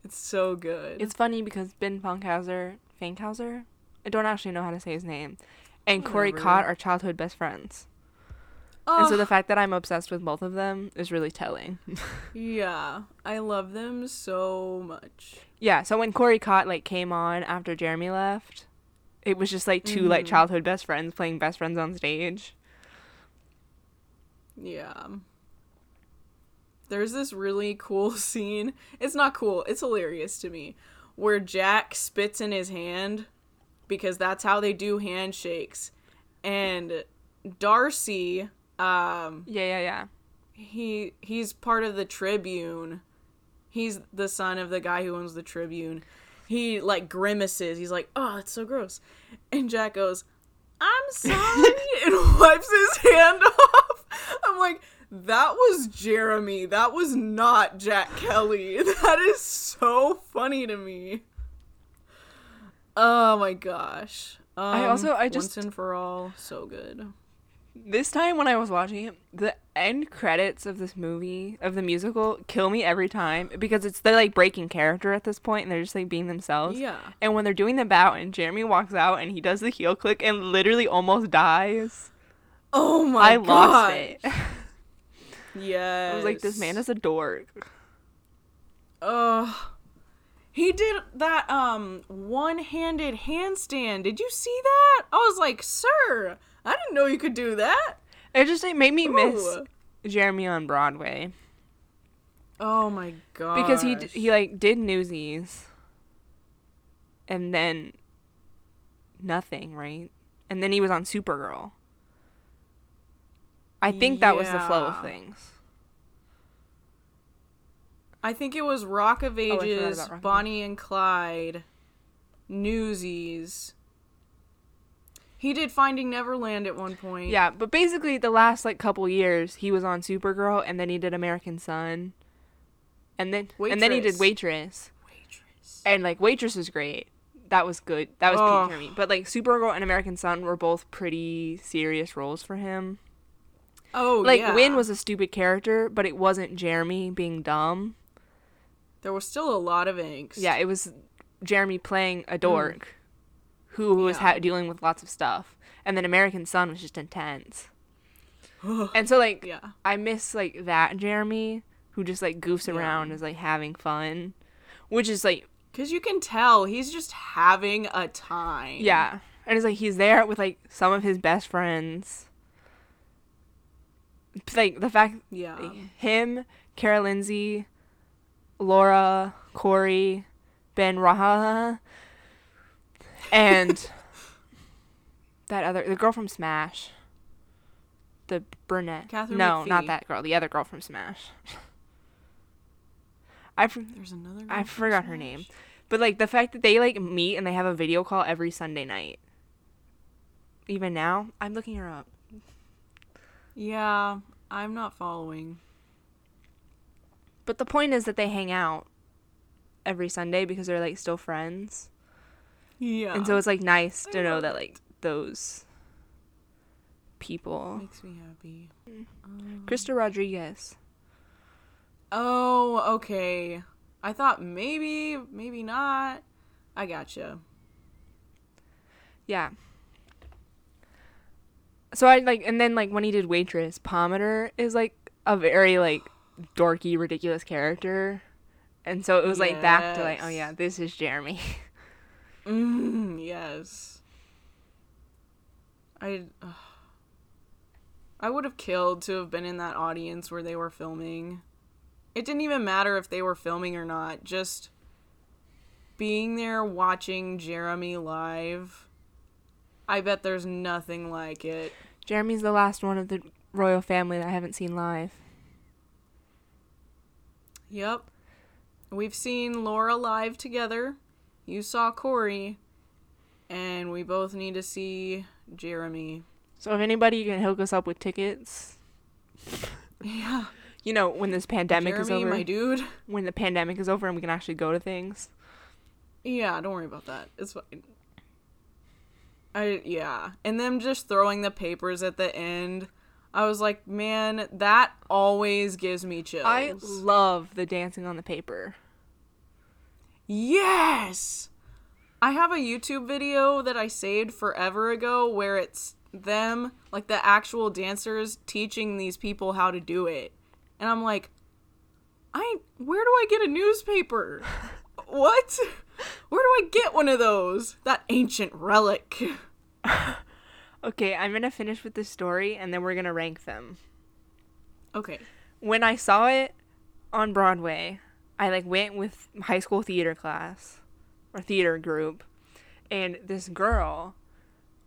It's 0.03 0.17
so 0.17 0.57
good. 0.57 1.01
It's 1.01 1.13
funny 1.13 1.41
because 1.41 1.71
Ben 1.73 2.01
Funkhauser, 2.01 2.79
Fankhauser, 3.01 3.63
I 4.05 4.09
don't 4.09 4.25
actually 4.25 4.51
know 4.51 4.63
how 4.63 4.71
to 4.71 4.79
say 4.79 4.91
his 4.91 5.05
name, 5.05 5.37
and 5.87 6.03
Corey. 6.05 6.31
Cott 6.31 6.65
are 6.65 6.75
childhood 6.75 7.17
best 7.17 7.35
friends. 7.35 7.87
And 8.87 9.07
so 9.07 9.15
the 9.15 9.25
fact 9.27 9.47
that 9.47 9.57
I'm 9.57 9.71
obsessed 9.73 10.11
with 10.11 10.21
both 10.25 10.41
of 10.41 10.51
them 10.53 10.91
is 10.95 11.11
really 11.13 11.31
telling. 11.31 11.77
yeah, 12.33 13.03
I 13.23 13.37
love 13.39 13.71
them 13.73 14.07
so 14.07 14.83
much. 14.85 15.37
yeah, 15.59 15.83
so 15.83 15.97
when 15.97 16.11
Corey 16.11 16.39
Cott 16.39 16.67
like 16.67 16.83
came 16.83 17.13
on 17.13 17.43
after 17.43 17.73
Jeremy 17.75 18.09
left, 18.09 18.65
it 19.21 19.37
was 19.37 19.49
just 19.49 19.67
like 19.67 19.83
2 19.85 20.01
like 20.09 20.25
Mhm. 20.25 20.29
childhood 20.29 20.63
best 20.63 20.85
friends 20.85 21.13
playing 21.13 21.39
best 21.39 21.59
friends 21.59 21.77
on 21.77 21.95
stage. 21.95 22.53
Yeah. 24.61 25.07
There's 26.89 27.13
this 27.13 27.31
really 27.33 27.75
cool 27.79 28.11
scene. 28.17 28.73
It's 28.99 29.15
not 29.15 29.33
cool, 29.33 29.63
it's 29.67 29.79
hilarious 29.81 30.39
to 30.39 30.49
me. 30.49 30.75
Where 31.15 31.39
Jack 31.39 31.95
spits 31.95 32.41
in 32.41 32.51
his 32.51 32.69
hand 32.69 33.25
because 33.91 34.17
that's 34.17 34.43
how 34.43 34.59
they 34.59 34.73
do 34.73 34.97
handshakes. 34.97 35.91
And 36.43 37.03
Darcy, 37.59 38.49
um, 38.79 39.43
Yeah, 39.45 39.61
yeah, 39.63 39.79
yeah. 39.79 40.05
he 40.53 41.13
he's 41.21 41.53
part 41.53 41.83
of 41.83 41.95
the 41.95 42.05
Tribune. 42.05 43.01
He's 43.69 43.99
the 44.11 44.27
son 44.27 44.57
of 44.57 44.69
the 44.71 44.79
guy 44.79 45.03
who 45.03 45.15
owns 45.15 45.33
the 45.35 45.43
Tribune. 45.43 46.03
He 46.47 46.81
like 46.81 47.07
grimaces. 47.09 47.77
He's 47.77 47.91
like, 47.91 48.09
"Oh, 48.15 48.37
it's 48.37 48.51
so 48.51 48.65
gross." 48.65 48.99
And 49.51 49.69
Jack 49.69 49.93
goes, 49.93 50.23
"I'm 50.81 51.03
sorry," 51.11 51.73
and 52.05 52.39
wipes 52.39 52.69
his 52.71 52.97
hand 53.11 53.43
off. 53.43 54.05
I'm 54.45 54.57
like, 54.59 54.81
"That 55.11 55.53
was 55.53 55.87
Jeremy. 55.87 56.65
That 56.65 56.91
was 56.93 57.15
not 57.15 57.77
Jack 57.77 58.15
Kelly." 58.17 58.77
That 59.01 59.19
is 59.19 59.41
so 59.41 60.15
funny 60.33 60.65
to 60.67 60.75
me. 60.77 61.23
Oh 62.97 63.37
my 63.37 63.53
gosh. 63.53 64.37
Um, 64.57 64.63
I 64.65 64.87
also- 64.87 65.13
I 65.13 65.29
just- 65.29 65.55
once 65.55 65.65
and 65.65 65.73
for 65.73 65.93
all, 65.93 66.33
so 66.37 66.65
good. 66.65 67.13
This 67.73 68.11
time 68.11 68.35
when 68.35 68.49
I 68.49 68.57
was 68.57 68.69
watching 68.69 69.05
it, 69.05 69.17
the 69.31 69.55
end 69.77 70.11
credits 70.11 70.65
of 70.65 70.77
this 70.77 70.97
movie, 70.97 71.57
of 71.61 71.73
the 71.73 71.81
musical, 71.81 72.39
kill 72.47 72.69
me 72.69 72.83
every 72.83 73.07
time 73.07 73.49
because 73.57 73.85
it's 73.85 74.01
they're 74.01 74.13
like 74.13 74.35
breaking 74.35 74.67
character 74.67 75.13
at 75.13 75.23
this 75.23 75.39
point 75.39 75.63
and 75.63 75.71
they're 75.71 75.81
just 75.81 75.95
like 75.95 76.09
being 76.09 76.27
themselves. 76.27 76.77
Yeah. 76.77 76.97
And 77.21 77.33
when 77.33 77.45
they're 77.45 77.53
doing 77.53 77.77
the 77.77 77.85
bow 77.85 78.11
and 78.13 78.33
Jeremy 78.33 78.65
walks 78.65 78.93
out 78.93 79.19
and 79.21 79.31
he 79.31 79.39
does 79.39 79.61
the 79.61 79.69
heel 79.69 79.95
click 79.95 80.21
and 80.21 80.51
literally 80.51 80.85
almost 80.85 81.31
dies, 81.31 82.11
Oh 82.73 83.05
my 83.05 83.21
I 83.31 83.35
god. 83.37 83.47
lost 83.47 83.95
it. 83.95 84.21
Yeah. 85.55 86.09
I 86.11 86.15
was 86.17 86.25
like, 86.25 86.41
this 86.41 86.59
man 86.59 86.75
is 86.77 86.89
a 86.89 86.93
dork. 86.95 87.47
Ugh. 89.01 89.55
He 90.51 90.71
did 90.71 91.01
that 91.15 91.49
um 91.49 92.01
one-handed 92.07 93.15
handstand. 93.19 94.03
Did 94.03 94.19
you 94.19 94.29
see 94.29 94.59
that? 94.63 95.03
I 95.13 95.17
was 95.17 95.37
like, 95.37 95.63
"Sir, 95.63 96.37
I 96.65 96.71
didn't 96.75 96.93
know 96.93 97.05
you 97.05 97.17
could 97.17 97.33
do 97.33 97.55
that." 97.55 97.95
It 98.35 98.45
just 98.45 98.63
it 98.63 98.75
made 98.75 98.93
me 98.93 99.07
miss 99.07 99.57
Jeremy 100.05 100.47
on 100.47 100.67
Broadway 100.67 101.31
Oh 102.59 102.89
my 102.89 103.13
god. 103.33 103.55
because 103.55 103.81
he 103.81 103.95
d- 103.95 104.07
he 104.07 104.29
like 104.31 104.59
did 104.59 104.77
Newsies, 104.77 105.65
and 107.27 107.53
then 107.53 107.93
nothing, 109.21 109.75
right? 109.75 110.09
And 110.49 110.61
then 110.61 110.71
he 110.71 110.81
was 110.81 110.91
on 110.91 111.03
Supergirl. 111.03 111.71
I 113.81 113.91
think 113.91 114.19
that 114.19 114.35
was 114.35 114.49
the 114.51 114.59
flow 114.59 114.85
of 114.87 115.01
things. 115.01 115.50
I 118.23 118.33
think 118.33 118.55
it 118.55 118.63
was 118.63 118.85
Rock 118.85 119.23
of 119.23 119.37
Oh, 119.37 119.41
Ages, 119.41 119.97
about 119.97 120.11
Rock 120.11 120.21
Bonnie 120.21 120.61
and 120.61 120.77
Clyde, 120.77 121.63
Newsies. 122.47 123.73
He 125.37 125.53
did 125.53 125.71
Finding 125.71 126.11
Neverland 126.11 126.67
at 126.67 126.75
one 126.75 126.95
point. 126.95 127.29
Yeah, 127.29 127.49
but 127.49 127.71
basically 127.71 128.17
the 128.19 128.29
last 128.29 128.63
like 128.63 128.77
couple 128.77 129.09
years 129.09 129.55
he 129.55 129.71
was 129.71 129.83
on 129.83 130.01
Supergirl 130.01 130.63
and 130.65 130.79
then 130.79 130.89
he 130.89 130.99
did 130.99 131.13
American 131.15 131.57
Son. 131.57 132.13
And 133.17 133.33
then 133.33 133.49
and 133.59 133.81
then 133.81 133.91
he 133.91 133.99
did 134.01 134.19
Waitress. 134.19 134.91
Waitress. 135.07 135.41
Waitress. 135.41 135.81
And 135.85 136.03
like 136.03 136.19
Waitress 136.21 136.55
was 136.55 136.69
great. 136.69 137.07
That 137.49 137.65
was 137.65 137.79
good. 137.79 138.09
That 138.19 138.31
was 138.33 138.39
Oh. 138.39 138.67
peak 138.67 138.73
for 138.75 138.79
me. 138.79 138.91
But 138.95 139.09
like 139.09 139.25
Supergirl 139.25 139.73
and 139.73 139.83
American 139.83 140.15
Son 140.15 140.41
were 140.45 140.55
both 140.55 140.89
pretty 140.91 141.57
serious 141.63 142.15
roles 142.15 142.43
for 142.43 142.57
him. 142.57 142.99
Oh, 143.95 144.21
Like 144.23 144.41
yeah. 144.41 144.53
Winn 144.53 144.75
was 144.75 144.89
a 144.89 144.95
stupid 144.95 145.31
character, 145.31 145.89
but 145.89 146.05
it 146.05 146.15
wasn't 146.17 146.55
Jeremy 146.55 147.09
being 147.09 147.41
dumb. 147.41 147.95
There 149.01 149.13
was 149.13 149.27
still 149.27 149.53
a 149.55 149.57
lot 149.57 149.87
of 149.87 149.97
angst. 149.97 150.33
Yeah, 150.37 150.55
it 150.57 150.65
was 150.65 150.91
Jeremy 151.43 151.77
playing 151.77 152.25
a 152.27 152.37
dork 152.37 152.95
who 153.75 153.95
was 153.95 154.17
Mm. 154.17 154.21
Yeah. 154.21 154.33
ha- 154.33 154.39
dealing 154.39 154.67
with 154.67 154.81
lots 154.83 155.01
of 155.01 155.09
stuff. 155.09 155.55
And 155.85 155.97
then 155.97 156.05
American 156.05 156.45
Son 156.45 156.69
was 156.69 156.81
just 156.81 156.97
intense. 156.97 157.69
and 158.63 159.09
so 159.09 159.17
like 159.17 159.43
Yeah. 159.45 159.59
I 159.83 159.97
miss 159.97 160.35
like 160.35 160.65
that 160.65 160.97
Jeremy 160.97 161.63
who 161.91 162.03
just 162.03 162.21
like 162.21 162.39
goofs 162.39 162.67
Yeah. 162.67 162.75
around 162.75 163.11
is 163.11 163.21
like 163.21 163.37
having 163.37 163.73
fun, 163.75 164.33
which 164.89 165.09
is 165.09 165.23
like 165.23 165.47
Cause 165.73 165.89
you 165.91 166.01
can 166.01 166.19
tell 166.19 166.65
he's 166.65 166.91
just 166.91 167.11
having 167.13 167.87
a 167.93 168.07
time. 168.09 168.81
yeah, 168.81 169.19
and 169.47 169.55
it's 169.57 169.63
like 169.63 169.77
he's 169.77 169.95
there 169.95 170.25
with 170.25 170.37
like 170.37 170.59
some 170.69 170.91
of 170.91 171.01
his 171.01 171.17
best 171.17 171.47
friends. 171.47 172.25
Like 174.55 174.79
the 174.79 174.89
fact 174.89 175.15
Yeah. 175.29 175.57
him, 175.97 176.45
Kara 176.75 177.01
Lindsay, 177.01 177.67
Laura, 178.61 179.33
Corey, 179.53 180.25
Ben 180.75 180.97
Raha, 180.97 181.79
and 183.31 183.89
that 185.47 185.63
other 185.63 185.83
the 185.87 185.95
girl 185.95 186.11
from 186.11 186.27
Smash. 186.27 186.91
The 188.27 188.43
brunette. 188.67 189.09
Katharine 189.09 189.37
no, 189.39 189.65
not 189.65 189.87
that 189.87 190.07
girl. 190.07 190.21
The 190.21 190.35
other 190.35 190.47
girl 190.47 190.63
from 190.63 190.79
Smash. 190.79 191.29
I 193.57 193.67
for- 193.67 193.81
There's 193.81 194.11
another. 194.11 194.45
I 194.47 194.63
forgot 194.63 195.05
her 195.05 195.17
name, 195.17 195.45
but 195.89 195.99
like 195.99 196.17
the 196.17 196.27
fact 196.27 196.53
that 196.53 196.61
they 196.61 196.79
like 196.79 197.01
meet 197.01 197.35
and 197.35 197.45
they 197.45 197.53
have 197.53 197.65
a 197.65 197.73
video 197.73 198.03
call 198.03 198.23
every 198.23 198.51
Sunday 198.51 198.85
night. 198.85 199.19
Even 200.67 200.93
now, 200.93 201.27
I'm 201.41 201.53
looking 201.53 201.75
her 201.75 201.89
up. 201.89 202.07
Yeah, 203.55 204.19
I'm 204.49 204.73
not 204.73 204.93
following. 204.93 205.57
But 207.45 207.57
the 207.57 207.65
point 207.65 207.93
is 207.93 208.05
that 208.05 208.15
they 208.15 208.29
hang 208.29 208.51
out 208.51 208.87
every 209.85 210.09
Sunday 210.09 210.45
because 210.45 210.67
they're 210.67 210.79
like 210.79 210.97
still 210.97 211.17
friends. 211.17 211.89
Yeah. 212.79 213.13
And 213.13 213.25
so 213.25 213.37
it's 213.37 213.47
like 213.47 213.61
nice 213.61 214.07
I 214.07 214.11
to 214.11 214.23
know 214.23 214.41
that 214.41 214.55
like 214.55 214.77
those 215.01 215.65
people. 217.19 217.77
makes 217.77 218.03
me 218.03 218.19
happy. 218.27 218.69
Mm. 218.89 219.05
Um, 219.23 219.63
Krysta 219.65 219.95
Rodriguez. 219.95 220.75
Oh, 222.11 222.95
okay. 222.95 223.63
I 224.03 224.13
thought 224.13 224.41
maybe, 224.41 225.17
maybe 225.31 225.63
not. 225.63 226.23
I 226.75 226.85
gotcha. 226.85 227.39
Yeah. 229.27 229.51
So 231.93 232.07
I 232.07 232.19
like 232.19 232.43
and 232.45 232.59
then 232.59 232.75
like 232.75 232.89
when 232.89 233.03
he 233.03 233.11
did 233.11 233.25
waitress, 233.25 233.77
Pomatter 233.77 234.51
is 234.57 234.73
like 234.73 235.11
a 235.25 235.37
very 235.37 235.77
like 235.77 236.03
dorky, 236.55 236.97
ridiculous 236.97 237.43
character. 237.43 238.21
And 238.85 239.05
so 239.05 239.19
it 239.19 239.25
was 239.25 239.39
like 239.39 239.61
back 239.61 239.95
to 239.95 240.03
like, 240.03 240.23
oh 240.23 240.27
yeah, 240.27 240.51
this 240.51 240.79
is 240.79 240.95
Jeremy. 240.95 241.39
Mm, 242.45 243.23
yes. 243.23 244.01
I. 246.01 246.23
ugh. 246.41 246.55
I 248.21 248.29
would 248.29 248.43
have 248.43 248.57
killed 248.57 249.01
to 249.03 249.13
have 249.13 249.31
been 249.31 249.45
in 249.45 249.57
that 249.57 249.75
audience 249.75 250.29
where 250.29 250.43
they 250.43 250.55
were 250.55 250.69
filming. 250.69 251.41
It 252.13 252.23
didn't 252.23 252.41
even 252.41 252.63
matter 252.63 252.97
if 252.97 253.09
they 253.09 253.21
were 253.21 253.35
filming 253.35 253.75
or 253.75 253.85
not. 253.85 254.23
Just 254.23 254.69
being 255.97 256.35
there 256.35 256.63
watching 256.63 257.39
Jeremy 257.39 257.97
live. 257.97 258.87
I 259.87 260.01
bet 260.01 260.21
there's 260.21 260.45
nothing 260.45 261.09
like 261.09 261.43
it. 261.43 261.73
Jeremy's 262.05 262.41
the 262.41 262.51
last 262.51 262.83
one 262.83 262.97
of 262.97 263.07
the 263.07 263.21
royal 263.53 263.81
family 263.81 264.19
that 264.19 264.27
I 264.27 264.31
haven't 264.31 264.55
seen 264.55 264.75
live. 264.75 265.11
Yep. 267.71 268.01
We've 268.89 269.15
seen 269.15 269.63
Laura 269.63 269.95
live 269.95 270.37
together. 270.37 270.95
You 271.45 271.61
saw 271.61 271.91
Corey. 271.91 272.59
And 273.49 273.91
we 273.91 274.03
both 274.03 274.33
need 274.33 274.53
to 274.53 274.63
see 274.63 275.25
Jeremy. 275.55 276.23
So 276.57 276.73
if 276.73 276.79
anybody 276.79 277.25
can 277.25 277.41
hook 277.41 277.59
us 277.59 277.73
up 277.73 277.87
with 277.87 277.99
tickets, 277.99 278.77
Yeah. 280.03 280.45
you 280.83 280.93
know, 280.93 281.09
when 281.09 281.31
this 281.31 281.45
pandemic 281.45 281.95
Jeremy, 281.95 282.03
is 282.03 282.11
over, 282.23 282.29
my 282.29 282.43
dude. 282.43 282.81
when 283.07 283.25
the 283.25 283.31
pandemic 283.31 283.77
is 283.79 283.89
over 283.89 284.07
and 284.07 284.15
we 284.15 284.21
can 284.21 284.29
actually 284.29 284.53
go 284.53 284.71
to 284.71 284.79
things. 284.79 285.29
Yeah, 286.23 286.59
don't 286.61 286.71
worry 286.73 286.85
about 286.85 287.05
that. 287.07 287.29
It's 287.37 287.53
fine. 287.53 287.83
I 289.53 289.81
yeah, 289.83 290.31
and 290.45 290.59
them 290.59 290.79
just 290.79 291.09
throwing 291.09 291.41
the 291.41 291.51
papers 291.51 292.03
at 292.03 292.15
the 292.15 292.33
end. 292.35 292.87
I 293.33 293.45
was 293.47 293.61
like, 293.61 293.87
man, 293.87 294.47
that 294.51 294.91
always 295.09 295.75
gives 295.75 296.05
me 296.05 296.21
chills. 296.21 296.45
I 296.45 296.73
love 296.81 297.55
the 297.55 297.65
dancing 297.65 298.05
on 298.05 298.17
the 298.17 298.23
paper. 298.23 298.75
yes. 300.27 301.49
I 302.23 302.31
have 302.31 302.51
a 302.51 302.57
YouTube 302.57 303.07
video 303.07 303.63
that 303.63 303.75
I 303.75 303.87
saved 303.87 304.31
forever 304.31 304.91
ago 304.91 305.27
where 305.27 305.57
it's 305.57 305.95
them, 306.13 306.71
like 306.91 307.07
the 307.07 307.25
actual 307.25 307.71
dancers, 307.71 308.37
teaching 308.45 308.97
these 308.97 309.17
people 309.17 309.53
how 309.53 309.71
to 309.71 309.79
do 309.79 310.05
it, 310.05 310.31
and 310.79 310.89
I'm 310.89 311.03
like, 311.03 311.31
I 312.33 312.57
where 312.77 313.03
do 313.03 313.09
I 313.09 313.25
get 313.29 313.41
a 313.41 313.47
newspaper? 313.47 314.43
what? 315.07 315.59
Where 316.29 316.41
do 316.41 316.65
I 316.65 316.69
get 316.71 316.93
one 316.93 317.09
of 317.09 317.19
those? 317.19 317.77
That 317.83 318.03
ancient 318.09 318.53
relic. 318.53 319.21
Okay, 320.83 321.15
I'm 321.15 321.31
gonna 321.31 321.51
finish 321.51 321.83
with 321.83 321.93
the 321.93 322.03
story 322.03 322.55
and 322.55 322.73
then 322.73 322.81
we're 322.81 322.95
gonna 322.95 323.13
rank 323.13 323.45
them. 323.45 323.77
Okay. 324.95 325.19
When 325.59 325.83
I 325.83 325.95
saw 325.95 326.27
it 326.27 326.53
on 327.13 327.33
Broadway, 327.33 327.99
I 328.39 328.49
like 328.49 328.65
went 328.65 328.95
with 328.95 329.29
high 329.43 329.59
school 329.59 329.83
theater 329.83 330.15
class 330.15 330.79
or 331.33 331.41
theater 331.41 331.77
group, 331.77 332.23
and 332.89 333.19
this 333.23 333.47
girl 333.47 334.15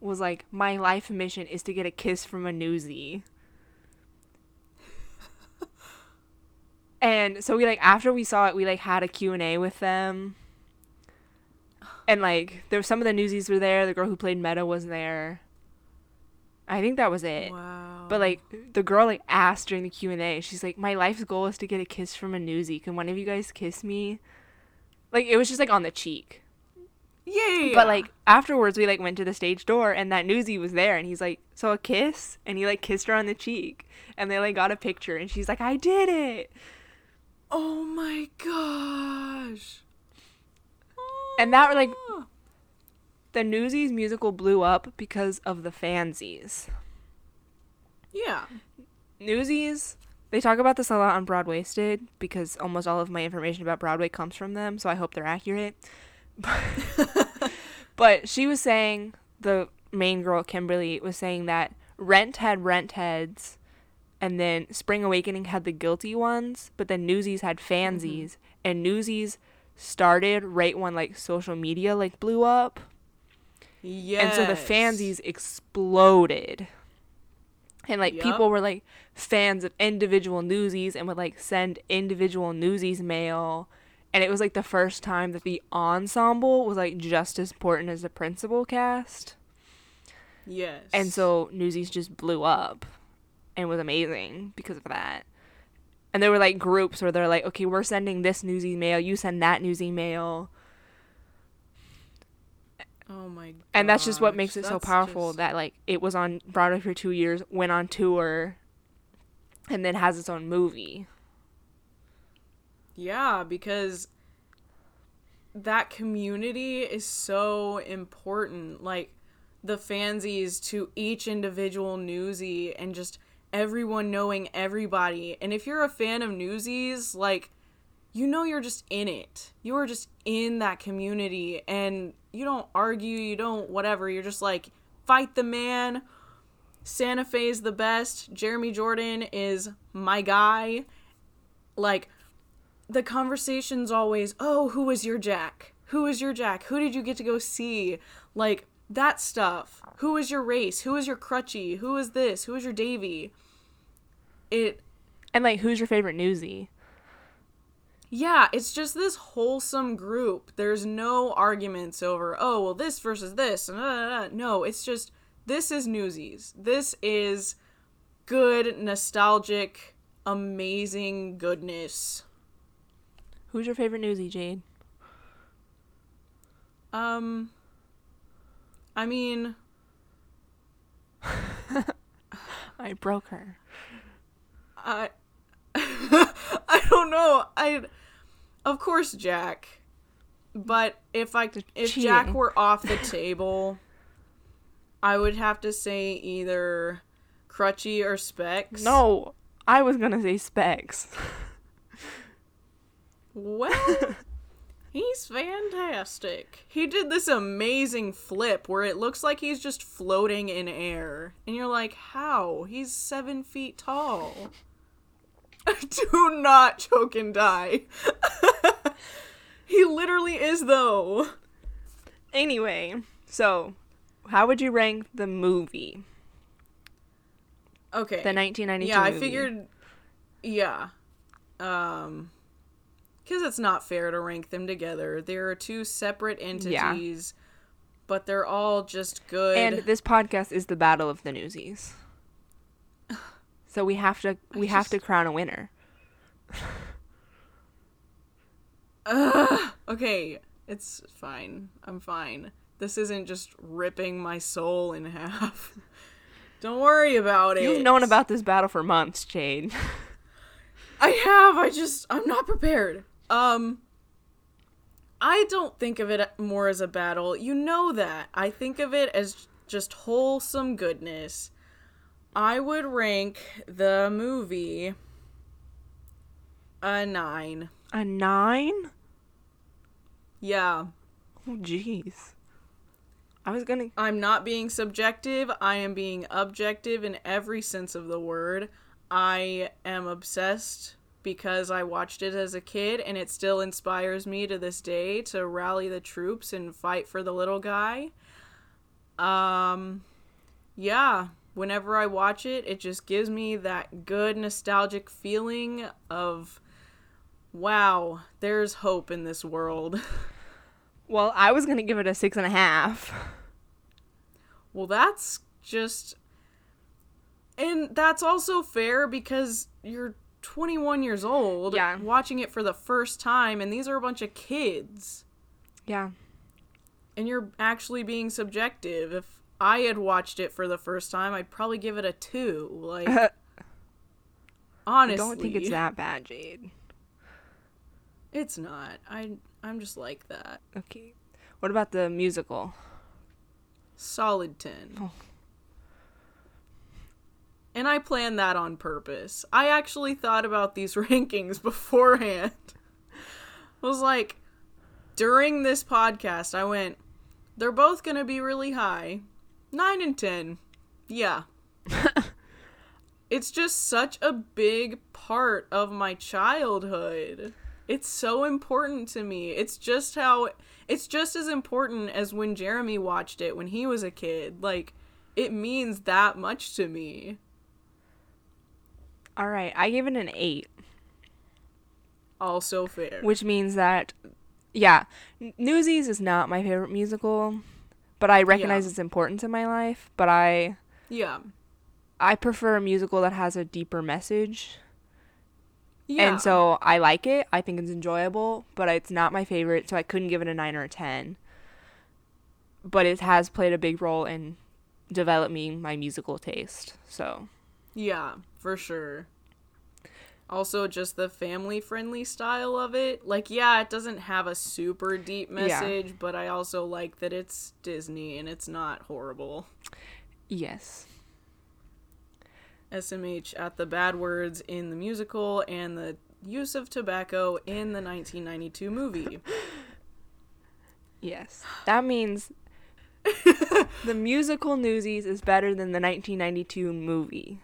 was 0.00 0.20
like, 0.20 0.44
"My 0.50 0.76
life 0.76 1.08
mission 1.10 1.46
is 1.46 1.62
to 1.62 1.72
get 1.72 1.86
a 1.86 1.92
kiss 1.92 2.24
from 2.24 2.46
a 2.46 2.50
newsie." 2.50 3.22
and 7.00 7.44
so 7.44 7.56
we 7.56 7.64
like 7.64 7.78
after 7.80 8.12
we 8.12 8.24
saw 8.24 8.48
it, 8.48 8.56
we 8.56 8.66
like 8.66 8.80
had 8.80 9.04
a 9.04 9.08
Q&A 9.08 9.58
with 9.58 9.78
them. 9.78 10.34
And 12.08 12.20
like 12.20 12.64
there 12.68 12.80
were 12.80 12.82
some 12.82 13.00
of 13.00 13.04
the 13.04 13.12
newsies 13.12 13.48
were 13.48 13.60
there, 13.60 13.86
the 13.86 13.94
girl 13.94 14.08
who 14.08 14.16
played 14.16 14.42
Medda 14.42 14.66
was 14.66 14.86
there. 14.86 15.40
I 16.66 16.80
think 16.80 16.96
that 16.96 17.10
was 17.10 17.24
it. 17.24 17.52
Wow. 17.52 18.06
But 18.08 18.20
like 18.20 18.40
the 18.72 18.82
girl 18.82 19.06
like 19.06 19.22
asked 19.28 19.68
during 19.68 19.84
the 19.84 19.90
Q 19.90 20.10
and 20.10 20.20
A, 20.20 20.40
she's 20.40 20.62
like, 20.62 20.78
"My 20.78 20.94
life's 20.94 21.24
goal 21.24 21.46
is 21.46 21.58
to 21.58 21.66
get 21.66 21.80
a 21.80 21.84
kiss 21.84 22.14
from 22.14 22.34
a 22.34 22.38
newsie. 22.38 22.82
Can 22.82 22.96
one 22.96 23.08
of 23.08 23.18
you 23.18 23.24
guys 23.24 23.52
kiss 23.52 23.82
me?" 23.84 24.20
Like 25.12 25.26
it 25.26 25.36
was 25.36 25.48
just 25.48 25.60
like 25.60 25.70
on 25.70 25.82
the 25.82 25.90
cheek. 25.90 26.42
Yay! 27.26 27.72
But 27.74 27.86
like 27.86 28.12
afterwards, 28.26 28.76
we 28.76 28.86
like 28.86 29.00
went 29.00 29.16
to 29.16 29.24
the 29.24 29.32
stage 29.34 29.64
door, 29.64 29.92
and 29.92 30.12
that 30.12 30.26
newsie 30.26 30.60
was 30.60 30.72
there, 30.72 30.96
and 30.96 31.06
he's 31.06 31.20
like, 31.20 31.40
"So 31.54 31.72
a 31.72 31.78
kiss?" 31.78 32.38
And 32.44 32.58
he 32.58 32.66
like 32.66 32.82
kissed 32.82 33.06
her 33.06 33.14
on 33.14 33.26
the 33.26 33.34
cheek, 33.34 33.86
and 34.16 34.30
they 34.30 34.38
like 34.38 34.54
got 34.54 34.70
a 34.70 34.76
picture, 34.76 35.16
and 35.16 35.30
she's 35.30 35.48
like, 35.48 35.60
"I 35.60 35.76
did 35.76 36.08
it." 36.08 36.50
oh 37.50 37.84
my 37.84 38.28
gosh. 38.38 39.82
And 41.38 41.52
that 41.52 41.74
like 41.74 41.90
Ah. 42.10 42.26
The 43.34 43.42
Newsies 43.44 43.90
musical 43.90 44.30
blew 44.30 44.62
up 44.62 44.92
because 44.96 45.40
of 45.40 45.64
the 45.64 45.70
fansies. 45.70 46.68
Yeah. 48.12 48.44
Newsies, 49.18 49.96
they 50.30 50.40
talk 50.40 50.60
about 50.60 50.76
this 50.76 50.88
a 50.88 50.96
lot 50.96 51.16
on 51.16 51.26
Broadwaysted 51.26 52.06
because 52.20 52.56
almost 52.58 52.86
all 52.86 53.00
of 53.00 53.10
my 53.10 53.24
information 53.24 53.62
about 53.62 53.80
Broadway 53.80 54.08
comes 54.08 54.36
from 54.36 54.54
them, 54.54 54.78
so 54.78 54.88
I 54.88 54.94
hope 54.94 55.14
they're 55.14 55.26
accurate. 55.26 55.74
but 57.96 58.28
she 58.28 58.46
was 58.46 58.60
saying, 58.60 59.14
the 59.40 59.68
main 59.90 60.22
girl, 60.22 60.44
Kimberly, 60.44 61.00
was 61.00 61.16
saying 61.16 61.46
that 61.46 61.74
Rent 61.96 62.36
had 62.36 62.64
Rent 62.64 62.92
heads, 62.92 63.58
and 64.20 64.38
then 64.38 64.72
Spring 64.72 65.02
Awakening 65.02 65.46
had 65.46 65.64
the 65.64 65.72
guilty 65.72 66.14
ones, 66.14 66.70
but 66.76 66.86
then 66.86 67.04
Newsies 67.04 67.40
had 67.40 67.58
fansies, 67.58 68.32
mm-hmm. 68.32 68.60
and 68.64 68.82
Newsies 68.82 69.38
started 69.74 70.44
right 70.44 70.78
when 70.78 70.94
like 70.94 71.18
social 71.18 71.56
media 71.56 71.96
like 71.96 72.20
blew 72.20 72.44
up. 72.44 72.78
Yes. 73.86 74.24
And 74.24 74.32
so 74.32 74.46
the 74.46 74.56
fansies 74.56 75.20
exploded. 75.24 76.66
And 77.86 78.00
like 78.00 78.14
Yup. 78.14 78.22
people 78.22 78.48
were 78.48 78.60
like 78.60 78.82
fans 79.14 79.62
of 79.62 79.72
individual 79.78 80.40
newsies 80.40 80.96
and 80.96 81.06
would 81.06 81.18
like 81.18 81.38
send 81.38 81.78
individual 81.90 82.54
newsies 82.54 83.02
mail. 83.02 83.68
And 84.14 84.24
it 84.24 84.30
was 84.30 84.40
like 84.40 84.54
the 84.54 84.62
first 84.62 85.02
time 85.02 85.32
that 85.32 85.42
the 85.42 85.62
ensemble 85.70 86.64
was 86.64 86.78
like 86.78 86.96
just 86.96 87.38
as 87.38 87.52
important 87.52 87.90
as 87.90 88.00
the 88.00 88.08
principal 88.08 88.64
cast. 88.64 89.34
Yes. 90.46 90.84
And 90.94 91.12
so 91.12 91.50
newsies 91.52 91.90
just 91.90 92.16
blew 92.16 92.42
up 92.42 92.86
and 93.54 93.68
was 93.68 93.80
amazing 93.80 94.54
because 94.56 94.78
of 94.78 94.84
that. 94.84 95.24
And 96.14 96.22
there 96.22 96.30
were 96.30 96.38
like 96.38 96.58
groups 96.58 97.02
where 97.02 97.12
they're 97.12 97.28
like, 97.28 97.44
okay, 97.44 97.66
we're 97.66 97.82
sending 97.82 98.22
this 98.22 98.42
newsy 98.42 98.76
mail, 98.76 98.98
you 98.98 99.14
send 99.14 99.42
that 99.42 99.60
newsy 99.60 99.90
mail. 99.90 100.48
Oh 103.08 103.28
my 103.28 103.50
god. 103.52 103.62
and 103.74 103.88
that's 103.88 104.04
just 104.04 104.20
what 104.20 104.34
makes 104.34 104.56
it 104.56 104.64
so 104.64 104.78
powerful 104.78 105.34
that 105.34 105.54
like 105.54 105.74
it 105.86 106.00
was 106.00 106.14
on 106.14 106.40
Broadway 106.46 106.80
for 106.80 106.94
two 106.94 107.10
years, 107.10 107.42
went 107.50 107.70
on 107.70 107.86
tour, 107.86 108.56
and 109.68 109.84
then 109.84 109.94
has 109.94 110.18
its 110.18 110.28
own 110.28 110.48
movie. 110.48 111.06
Yeah, 112.96 113.44
because 113.44 114.08
that 115.54 115.90
community 115.90 116.80
is 116.80 117.04
so 117.04 117.78
important. 117.78 118.82
Like 118.82 119.10
the 119.62 119.76
fansies 119.76 120.60
to 120.68 120.90
each 120.96 121.26
individual 121.28 121.96
newsie 121.96 122.74
and 122.78 122.94
just 122.94 123.18
everyone 123.52 124.10
knowing 124.10 124.48
everybody. 124.52 125.36
And 125.40 125.52
if 125.52 125.66
you're 125.66 125.84
a 125.84 125.88
fan 125.88 126.22
of 126.22 126.30
Newsies, 126.30 127.14
like 127.14 127.50
you 128.12 128.26
know 128.26 128.44
you're 128.44 128.60
just 128.60 128.84
in 128.90 129.08
it. 129.08 129.52
You 129.62 129.76
are 129.76 129.86
just 129.86 130.08
in 130.24 130.58
that 130.58 130.80
community 130.80 131.62
and 131.66 132.12
you 132.34 132.44
don't 132.44 132.66
argue, 132.74 133.18
you 133.18 133.36
don't 133.36 133.70
whatever. 133.70 134.10
You're 134.10 134.22
just 134.22 134.42
like 134.42 134.70
fight 135.06 135.34
the 135.34 135.44
man. 135.44 136.02
Santa 136.82 137.24
Fe 137.24 137.48
is 137.48 137.62
the 137.62 137.72
best. 137.72 138.32
Jeremy 138.32 138.72
Jordan 138.72 139.22
is 139.32 139.70
my 139.92 140.20
guy. 140.20 140.84
Like 141.76 142.08
the 142.88 143.02
conversation's 143.02 143.90
always, 143.90 144.34
"Oh, 144.38 144.70
who 144.70 144.84
was 144.84 145.04
your 145.04 145.18
Jack? 145.18 145.72
Who 145.86 146.02
was 146.02 146.20
your 146.20 146.32
Jack? 146.32 146.64
Who 146.64 146.78
did 146.80 146.94
you 146.94 147.02
get 147.02 147.16
to 147.18 147.24
go 147.24 147.38
see?" 147.38 147.98
Like 148.34 148.66
that 148.90 149.20
stuff. 149.20 149.80
Who 149.96 150.16
is 150.16 150.30
your 150.30 150.42
race? 150.42 150.82
Who 150.82 150.96
is 150.96 151.06
your 151.06 151.16
crutchy? 151.16 151.78
Who 151.78 151.96
is 151.96 152.10
this? 152.10 152.44
Who 152.44 152.54
is 152.54 152.64
your 152.64 152.72
Davy? 152.72 153.32
It 154.50 154.80
And 155.32 155.42
like, 155.44 155.60
who's 155.60 155.80
your 155.80 155.86
favorite 155.86 156.16
newsie? 156.16 156.68
Yeah, 158.10 158.48
it's 158.52 158.72
just 158.72 158.94
this 158.94 159.16
wholesome 159.16 159.96
group. 159.96 160.52
There's 160.56 160.86
no 160.86 161.32
arguments 161.32 162.02
over, 162.02 162.36
oh, 162.38 162.62
well, 162.62 162.74
this 162.74 162.98
versus 162.98 163.34
this. 163.34 163.68
And, 163.68 163.78
uh. 163.78 164.28
No, 164.32 164.64
it's 164.64 164.84
just, 164.84 165.10
this 165.46 165.70
is 165.70 165.86
Newsies. 165.86 166.54
This 166.56 166.94
is 167.02 167.56
good, 168.26 168.78
nostalgic, 168.78 169.94
amazing 170.26 171.38
goodness. 171.38 172.22
Who's 173.48 173.66
your 173.66 173.74
favorite 173.74 174.02
newsie, 174.02 174.30
Jade? 174.30 174.62
Um, 176.92 177.50
I 178.96 179.06
mean, 179.06 179.54
I 182.78 182.92
broke 182.94 183.28
her. 183.28 183.58
I 184.76 185.10
don't 186.94 187.10
know. 187.10 187.44
I, 187.56 187.82
of 188.64 188.78
course, 188.78 189.12
Jack. 189.12 189.80
But 190.54 191.00
if 191.12 191.34
I 191.34 191.50
if 191.74 191.94
Jack 191.94 192.32
were 192.32 192.52
off 192.58 192.82
the 192.82 192.96
table, 192.98 193.78
I 195.02 195.18
would 195.18 195.34
have 195.36 195.60
to 195.62 195.72
say 195.72 196.12
either 196.12 197.02
Crutchy 197.48 198.04
or 198.04 198.16
Specs. 198.16 198.82
No, 198.82 199.34
I 199.66 199.82
was 199.82 199.96
gonna 199.96 200.22
say 200.22 200.38
Specs. 200.38 201.08
Well, 203.34 204.14
he's 204.92 205.26
fantastic. 205.26 206.64
He 206.68 206.86
did 206.86 207.10
this 207.10 207.26
amazing 207.26 208.12
flip 208.12 208.68
where 208.68 208.84
it 208.84 208.96
looks 208.96 209.24
like 209.24 209.40
he's 209.40 209.58
just 209.58 209.82
floating 209.82 210.48
in 210.48 210.68
air. 210.68 211.34
And 211.48 211.56
you're 211.56 211.66
like, 211.66 211.94
how? 211.94 212.62
He's 212.62 212.92
seven 212.92 213.42
feet 213.42 213.76
tall. 213.76 214.52
Do 215.88 216.30
not 216.42 216.78
choke 216.78 217.14
and 217.14 217.32
die. 217.32 217.82
he 219.64 219.84
literally 219.84 220.34
is, 220.34 220.66
though. 220.66 221.28
Anyway, 222.32 222.94
so 223.26 223.74
how 224.28 224.46
would 224.46 224.60
you 224.60 224.70
rank 224.70 225.06
the 225.14 225.26
movie, 225.26 226.02
Okay. 227.94 228.16
the 228.22 228.32
1992? 228.34 228.88
yeah, 228.88 229.00
I 229.00 229.10
movie? 229.10 229.20
figured. 229.20 229.66
Yeah. 230.42 230.88
Um. 231.60 232.30
Because 233.22 233.42
it's 233.42 233.58
not 233.58 233.88
fair 233.88 234.10
to 234.10 234.20
rank 234.20 234.50
them 234.50 234.66
together. 234.66 235.22
There 235.22 235.48
are 235.48 235.54
two 235.54 235.84
separate 235.86 236.36
entities, 236.42 237.32
but 238.06 238.26
they're 238.26 238.44
all 238.44 238.82
just 238.82 239.26
good. 239.28 239.56
And 239.56 239.78
this 239.86 240.02
podcast 240.02 240.52
is 240.52 240.66
the 240.66 240.76
battle 240.76 241.08
of 241.08 241.22
the 241.22 241.32
newsies. 241.32 241.94
So 243.74 243.84
we 243.84 243.96
have 243.96 244.20
to 244.20 244.36
we 244.54 244.68
have 244.68 244.84
just- 244.84 244.92
to 244.92 244.98
crown 245.00 245.26
a 245.26 245.32
winner. 245.32 245.70
Okay, 249.86 250.38
it's 250.66 251.02
fine. 251.14 251.68
I'm 251.84 252.00
fine. 252.00 252.52
This 252.78 252.96
isn't 252.96 253.26
just 253.26 253.50
ripping 253.60 254.18
my 254.18 254.38
soul 254.38 254.92
in 254.94 255.04
half. 255.04 255.76
Don't 256.60 256.80
worry 256.80 257.16
about 257.16 257.58
it. 257.58 257.64
You've 257.64 257.82
known 257.82 258.02
about 258.02 258.28
this 258.28 258.40
battle 258.40 258.68
for 258.68 258.82
months, 258.82 259.24
Jade. 259.26 259.72
I 261.00 261.10
have. 261.10 261.58
I 261.58 261.68
just 261.68 262.06
I'm 262.08 262.26
not 262.26 262.46
prepared. 262.46 263.04
Um 263.28 263.78
I 265.20 265.46
don't 265.48 265.78
think 265.78 265.98
of 265.98 266.10
it 266.10 266.30
more 266.38 266.68
as 266.68 266.80
a 266.80 266.88
battle. 266.88 267.34
You 267.36 267.54
know 267.54 267.92
that. 267.92 268.28
I 268.34 268.50
think 268.50 268.78
of 268.78 268.92
it 268.94 269.08
as 269.14 269.48
just 269.66 269.92
wholesome 269.92 270.76
goodness. 270.76 271.50
I 272.36 272.60
would 272.60 272.84
rank 272.84 273.38
the 273.66 274.10
movie 274.12 274.94
a 276.82 277.06
9. 277.06 277.70
A 277.94 278.04
nine? 278.04 278.90
Yeah. 280.40 280.86
Oh, 281.48 281.56
jeez. 281.56 282.32
I 283.46 283.52
was 283.52 283.64
gonna. 283.64 283.86
I'm 283.96 284.20
not 284.20 284.44
being 284.44 284.68
subjective. 284.68 285.50
I 285.60 285.76
am 285.76 285.94
being 285.94 286.26
objective 286.30 287.04
in 287.04 287.18
every 287.24 287.62
sense 287.62 287.94
of 287.94 288.08
the 288.08 288.20
word. 288.20 288.68
I 289.10 289.70
am 289.84 290.06
obsessed 290.06 290.96
because 291.22 291.70
I 291.70 291.84
watched 291.84 292.20
it 292.20 292.34
as 292.34 292.52
a 292.52 292.60
kid 292.60 293.00
and 293.00 293.16
it 293.16 293.30
still 293.30 293.60
inspires 293.60 294.26
me 294.26 294.46
to 294.46 294.58
this 294.58 294.80
day 294.80 295.22
to 295.22 295.46
rally 295.46 295.88
the 295.88 296.00
troops 296.00 296.52
and 296.52 296.76
fight 296.76 297.08
for 297.08 297.22
the 297.22 297.32
little 297.32 297.60
guy. 297.60 298.10
Um 299.18 300.04
yeah, 300.76 301.28
whenever 301.54 301.96
I 301.96 302.06
watch 302.06 302.44
it, 302.46 302.64
it 302.66 302.80
just 302.80 303.06
gives 303.06 303.30
me 303.30 303.56
that 303.56 304.04
good 304.04 304.36
nostalgic 304.36 305.08
feeling 305.08 305.86
of 306.10 306.60
wow, 307.52 308.20
there's 308.40 308.74
hope 308.74 309.10
in 309.10 309.24
this 309.24 309.44
world. 309.44 310.00
Well, 311.06 311.32
I 311.36 311.52
was 311.52 311.66
gonna 311.66 311.82
give 311.82 311.98
it 311.98 312.06
a 312.06 312.14
six 312.14 312.34
and 312.38 312.46
a 312.46 312.50
half. 312.50 313.12
Well, 314.72 314.86
that's 314.86 315.40
just. 315.62 316.14
And 317.58 317.94
that's 317.94 318.22
also 318.22 318.62
fair 318.62 319.06
because 319.06 319.68
you're 319.82 320.14
21 320.40 321.02
years 321.02 321.22
old, 321.22 321.74
Yeah. 321.74 321.96
watching 321.98 322.38
it 322.38 322.50
for 322.50 322.62
the 322.62 322.72
first 322.72 323.20
time, 323.20 323.60
and 323.60 323.70
these 323.70 323.86
are 323.86 323.96
a 323.96 324.00
bunch 324.00 324.22
of 324.22 324.32
kids. 324.32 325.26
Yeah. 325.86 326.10
And 327.18 327.28
you're 327.28 327.50
actually 327.58 328.02
being 328.02 328.30
subjective. 328.30 329.12
If 329.12 329.33
I 329.60 329.80
had 329.80 329.98
watched 329.98 330.40
it 330.40 330.52
for 330.52 330.68
the 330.68 330.78
first 330.78 331.10
time, 331.10 331.32
I'd 331.32 331.50
probably 331.50 331.78
give 331.78 331.96
it 331.98 332.04
a 332.04 332.12
two. 332.12 332.68
Like, 332.72 333.08
I 333.08 333.30
honestly. 334.86 335.16
don't 335.16 335.40
think 335.40 335.54
it's 335.54 335.70
that 335.70 335.96
bad, 335.96 336.24
Jade. 336.24 336.70
It's 338.32 338.58
not. 338.58 338.98
I, 339.08 339.32
I'm 339.62 339.78
just 339.80 339.96
like 339.96 340.26
that. 340.28 340.60
Okay. 340.76 341.14
What 341.60 341.70
about 341.70 341.92
the 341.92 342.10
musical? 342.10 342.74
Solid 343.96 344.58
10. 344.58 344.72
Oh. 345.00 345.10
And 347.76 347.88
I 347.88 347.98
planned 347.98 348.38
that 348.38 348.56
on 348.56 348.76
purpose. 348.76 349.44
I 349.52 349.68
actually 349.68 350.14
thought 350.14 350.44
about 350.44 350.74
these 350.74 350.94
rankings 350.96 351.62
beforehand. 351.62 352.52
I 353.82 353.86
was 353.86 354.00
like, 354.00 354.36
during 355.16 355.62
this 355.62 355.84
podcast, 355.84 356.54
I 356.54 356.64
went, 356.64 356.98
they're 357.56 357.72
both 357.72 358.02
going 358.02 358.16
to 358.16 358.24
be 358.24 358.40
really 358.40 358.72
high. 358.72 359.20
9 359.74 360.02
and 360.02 360.16
10. 360.16 360.58
Yeah. 361.08 361.42
it's 363.30 363.50
just 363.50 363.88
such 363.88 364.18
a 364.22 364.32
big 364.32 364.98
part 365.12 365.66
of 365.70 365.90
my 365.92 366.14
childhood. 366.14 367.52
It's 367.86 368.08
so 368.08 368.44
important 368.44 369.08
to 369.08 369.22
me. 369.22 369.50
It's 369.50 369.76
just 369.76 370.14
how 370.14 370.48
it's 370.88 371.06
just 371.06 371.36
as 371.36 371.48
important 371.48 372.10
as 372.10 372.32
when 372.32 372.54
Jeremy 372.54 372.96
watched 372.98 373.40
it 373.40 373.56
when 373.56 373.66
he 373.66 373.86
was 373.86 374.02
a 374.02 374.10
kid. 374.10 374.62
Like 374.62 374.94
it 375.36 375.52
means 375.52 376.00
that 376.00 376.38
much 376.38 376.76
to 376.76 376.88
me. 376.88 377.38
All 379.36 379.48
right, 379.48 379.72
I 379.74 379.90
gave 379.90 380.06
it 380.06 380.14
an 380.14 380.30
eight, 380.32 380.68
Also 382.40 382.86
fair. 382.86 383.18
which 383.22 383.42
means 383.42 383.74
that, 383.74 384.12
yeah, 384.72 385.04
Newsies 385.58 386.06
is 386.06 386.20
not 386.20 386.48
my 386.48 386.62
favorite 386.62 386.92
musical, 386.92 387.56
but 388.24 388.30
I 388.30 388.42
recognize 388.42 388.86
Yeah. 388.86 388.90
its 388.90 388.98
importance 388.98 389.44
in 389.44 389.50
my 389.50 389.66
life. 389.66 390.10
But 390.16 390.30
I, 390.30 390.78
yeah. 391.10 391.40
I 392.18 392.34
prefer 392.36 392.74
a 392.76 392.80
musical 392.80 393.20
that 393.20 393.34
has 393.34 393.54
a 393.54 393.66
deeper 393.66 394.00
message, 394.00 394.78
Yeah. 396.06 396.30
and 396.30 396.40
so 396.40 396.78
I 396.80 396.96
like 396.96 397.26
it. 397.26 397.46
I 397.52 397.60
think 397.60 397.78
it's 397.78 397.90
enjoyable, 397.90 398.64
but 398.76 398.88
it's 398.88 399.10
not 399.10 399.30
my 399.34 399.44
favorite, 399.44 399.90
so 399.90 399.96
I 399.98 400.02
couldn't 400.02 400.28
give 400.28 400.40
it 400.40 400.48
a 400.48 400.54
nine 400.54 400.74
or 400.74 400.84
a 400.84 400.88
ten. 400.88 401.36
But 402.82 403.04
it 403.04 403.20
has 403.20 403.50
played 403.50 403.74
a 403.74 403.78
big 403.78 404.00
role 404.00 404.24
in 404.24 404.56
developing 405.12 405.82
my 405.82 405.94
musical 405.94 406.38
taste. 406.38 406.94
So 407.06 407.48
Yeah, 407.94 408.36
for 408.56 408.74
sure. 408.78 409.26
Also, 410.50 410.86
just 410.86 411.16
the 411.16 411.28
family 411.28 411.80
friendly 411.80 412.22
style 412.22 412.76
of 412.76 412.94
it. 412.94 413.26
Like, 413.26 413.48
yeah, 413.50 413.80
it 413.80 413.88
doesn't 413.88 414.18
have 414.18 414.46
a 414.46 414.54
super 414.54 415.16
deep 415.16 415.50
message, 415.50 416.14
but 416.18 416.34
I 416.34 416.48
also 416.48 416.84
like 416.84 417.18
that 417.20 417.32
it's 417.32 417.72
Disney 417.82 418.38
and 418.38 418.48
it's 418.48 418.68
not 418.68 419.02
horrible. 419.02 419.66
yes. 420.48 421.06
SMH 422.92 423.54
at 423.58 423.76
the 423.76 423.86
bad 423.86 424.14
words 424.16 424.60
in 424.68 424.90
the 424.90 424.96
musical 424.96 425.64
and 425.66 425.98
the 425.98 426.16
use 426.46 426.74
of 426.76 426.88
tobacco 426.88 427.56
in 427.66 427.92
the 427.92 428.00
1992 428.02 428.90
movie. 428.90 429.40
Yes. 431.20 431.64
That 431.86 432.04
means 432.04 432.52
the 434.04 434.14
musical 434.14 434.76
Newsies 434.76 435.24
is 435.24 435.40
better 435.40 435.68
than 435.70 435.92
the 435.92 436.00
1992 436.00 436.92
movie. 436.92 437.62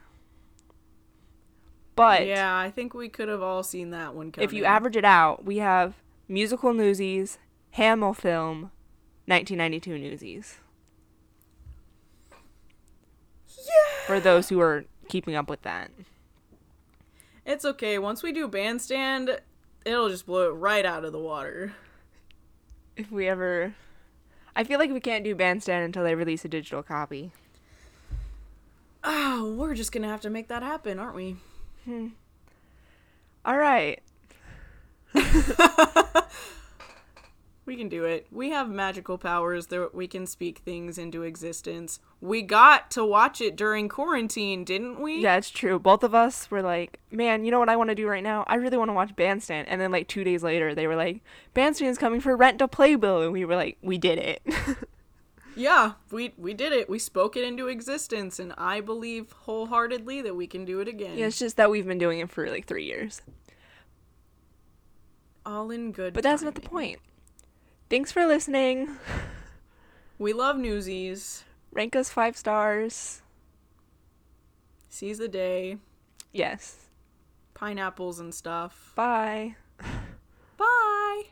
But 2.00 2.26
yeah, 2.26 2.56
I 2.56 2.70
think 2.70 2.94
we 2.94 3.10
could 3.10 3.28
have 3.28 3.42
all 3.42 3.62
seen 3.62 3.90
that 3.90 4.14
one 4.14 4.32
coming. 4.32 4.48
if 4.48 4.54
you 4.54 4.64
average 4.64 4.96
it 4.96 5.04
out, 5.04 5.44
we 5.44 5.58
have 5.58 5.96
musical 6.28 6.72
Newsies, 6.72 7.38
Hamill 7.72 8.14
film, 8.14 8.70
1992 9.26 9.98
Newsies. 9.98 10.58
Yeah. 13.48 14.06
For 14.06 14.18
those 14.18 14.48
who 14.48 14.60
are 14.60 14.86
keeping 15.08 15.34
up 15.34 15.50
with 15.50 15.60
that. 15.60 15.90
It's 17.44 17.66
okay. 17.66 17.98
Once 17.98 18.22
we 18.22 18.32
do 18.32 18.48
Bandstand, 18.48 19.38
it'll 19.84 20.08
just 20.08 20.24
blow 20.24 20.48
it 20.48 20.54
right 20.54 20.86
out 20.86 21.04
of 21.04 21.12
the 21.12 21.18
water. 21.18 21.74
If 22.96 23.12
we 23.12 23.28
ever. 23.28 23.74
I 24.56 24.64
feel 24.64 24.78
like 24.78 24.90
we 24.90 25.00
can't 25.00 25.22
do 25.22 25.34
Bandstand 25.34 25.84
until 25.84 26.04
they 26.04 26.14
release 26.14 26.46
a 26.46 26.48
digital 26.48 26.82
copy. 26.82 27.32
Oh, 29.04 29.54
we're 29.54 29.74
just 29.74 29.92
gonna 29.92 30.08
have 30.08 30.22
to 30.22 30.30
make 30.30 30.48
that 30.48 30.62
happen, 30.62 30.98
aren't 30.98 31.16
we? 31.16 31.36
Hmm. 31.84 32.08
All 33.44 33.56
right. 33.56 34.00
We 37.70 37.76
can 37.76 37.88
do 37.88 38.04
it. 38.04 38.26
We 38.32 38.50
have 38.50 38.68
magical 38.68 39.16
powers 39.16 39.68
that 39.68 39.94
we 39.94 40.08
can 40.08 40.26
speak 40.26 40.58
things 40.58 40.98
into 40.98 41.22
existence. 41.22 42.00
We 42.20 42.42
got 42.42 42.90
to 42.90 43.04
watch 43.04 43.40
it 43.40 43.54
during 43.54 43.88
quarantine, 43.88 44.64
didn't 44.64 44.98
we? 44.98 45.20
Yeah, 45.20 45.36
it's 45.36 45.50
true. 45.50 45.78
Both 45.78 46.02
of 46.02 46.12
us 46.12 46.50
were 46.50 46.62
like, 46.62 46.98
man, 47.12 47.44
you 47.44 47.52
know 47.52 47.60
what 47.60 47.68
I 47.68 47.76
want 47.76 47.90
to 47.90 47.94
do 47.94 48.08
right 48.08 48.24
now? 48.24 48.42
I 48.48 48.56
really 48.56 48.76
want 48.76 48.88
to 48.88 48.92
watch 48.92 49.14
Bandstand. 49.14 49.68
And 49.68 49.80
then, 49.80 49.92
like, 49.92 50.08
two 50.08 50.24
days 50.24 50.42
later, 50.42 50.74
they 50.74 50.88
were 50.88 50.96
like, 50.96 51.20
Bandstand 51.54 51.92
is 51.92 51.96
coming 51.96 52.20
for 52.20 52.36
rent 52.36 52.58
to 52.58 52.66
play 52.66 52.96
bill. 52.96 53.22
And 53.22 53.32
we 53.32 53.44
were 53.44 53.54
like, 53.54 53.78
we 53.82 53.98
did 53.98 54.18
it. 54.18 54.42
Yeah, 55.56 55.92
we 56.10 56.32
we 56.36 56.54
did 56.54 56.72
it. 56.72 56.88
We 56.88 56.98
spoke 56.98 57.36
it 57.36 57.44
into 57.44 57.68
existence, 57.68 58.38
and 58.38 58.52
I 58.56 58.80
believe 58.80 59.32
wholeheartedly 59.32 60.22
that 60.22 60.34
we 60.36 60.46
can 60.46 60.64
do 60.64 60.80
it 60.80 60.88
again. 60.88 61.18
yeah, 61.18 61.26
it's 61.26 61.38
just 61.38 61.56
that 61.56 61.70
we've 61.70 61.86
been 61.86 61.98
doing 61.98 62.20
it 62.20 62.30
for 62.30 62.48
like 62.50 62.66
three 62.66 62.84
years. 62.84 63.22
all 65.44 65.70
in 65.70 65.92
good. 65.92 66.12
But 66.14 66.22
that's 66.22 66.42
not 66.42 66.54
the 66.54 66.60
point. 66.60 66.98
Thanks 67.88 68.12
for 68.12 68.26
listening. 68.26 68.88
We 70.18 70.34
love 70.34 70.58
Newsies. 70.58 71.44
Rank 71.72 71.96
us 71.96 72.10
five 72.10 72.36
stars. 72.36 73.22
Seize 74.90 75.16
the 75.16 75.28
day. 75.28 75.78
Yes. 76.30 76.88
Pineapples 77.54 78.20
and 78.20 78.34
stuff. 78.34 78.92
Bye. 78.94 79.56
Bye. 80.58 81.22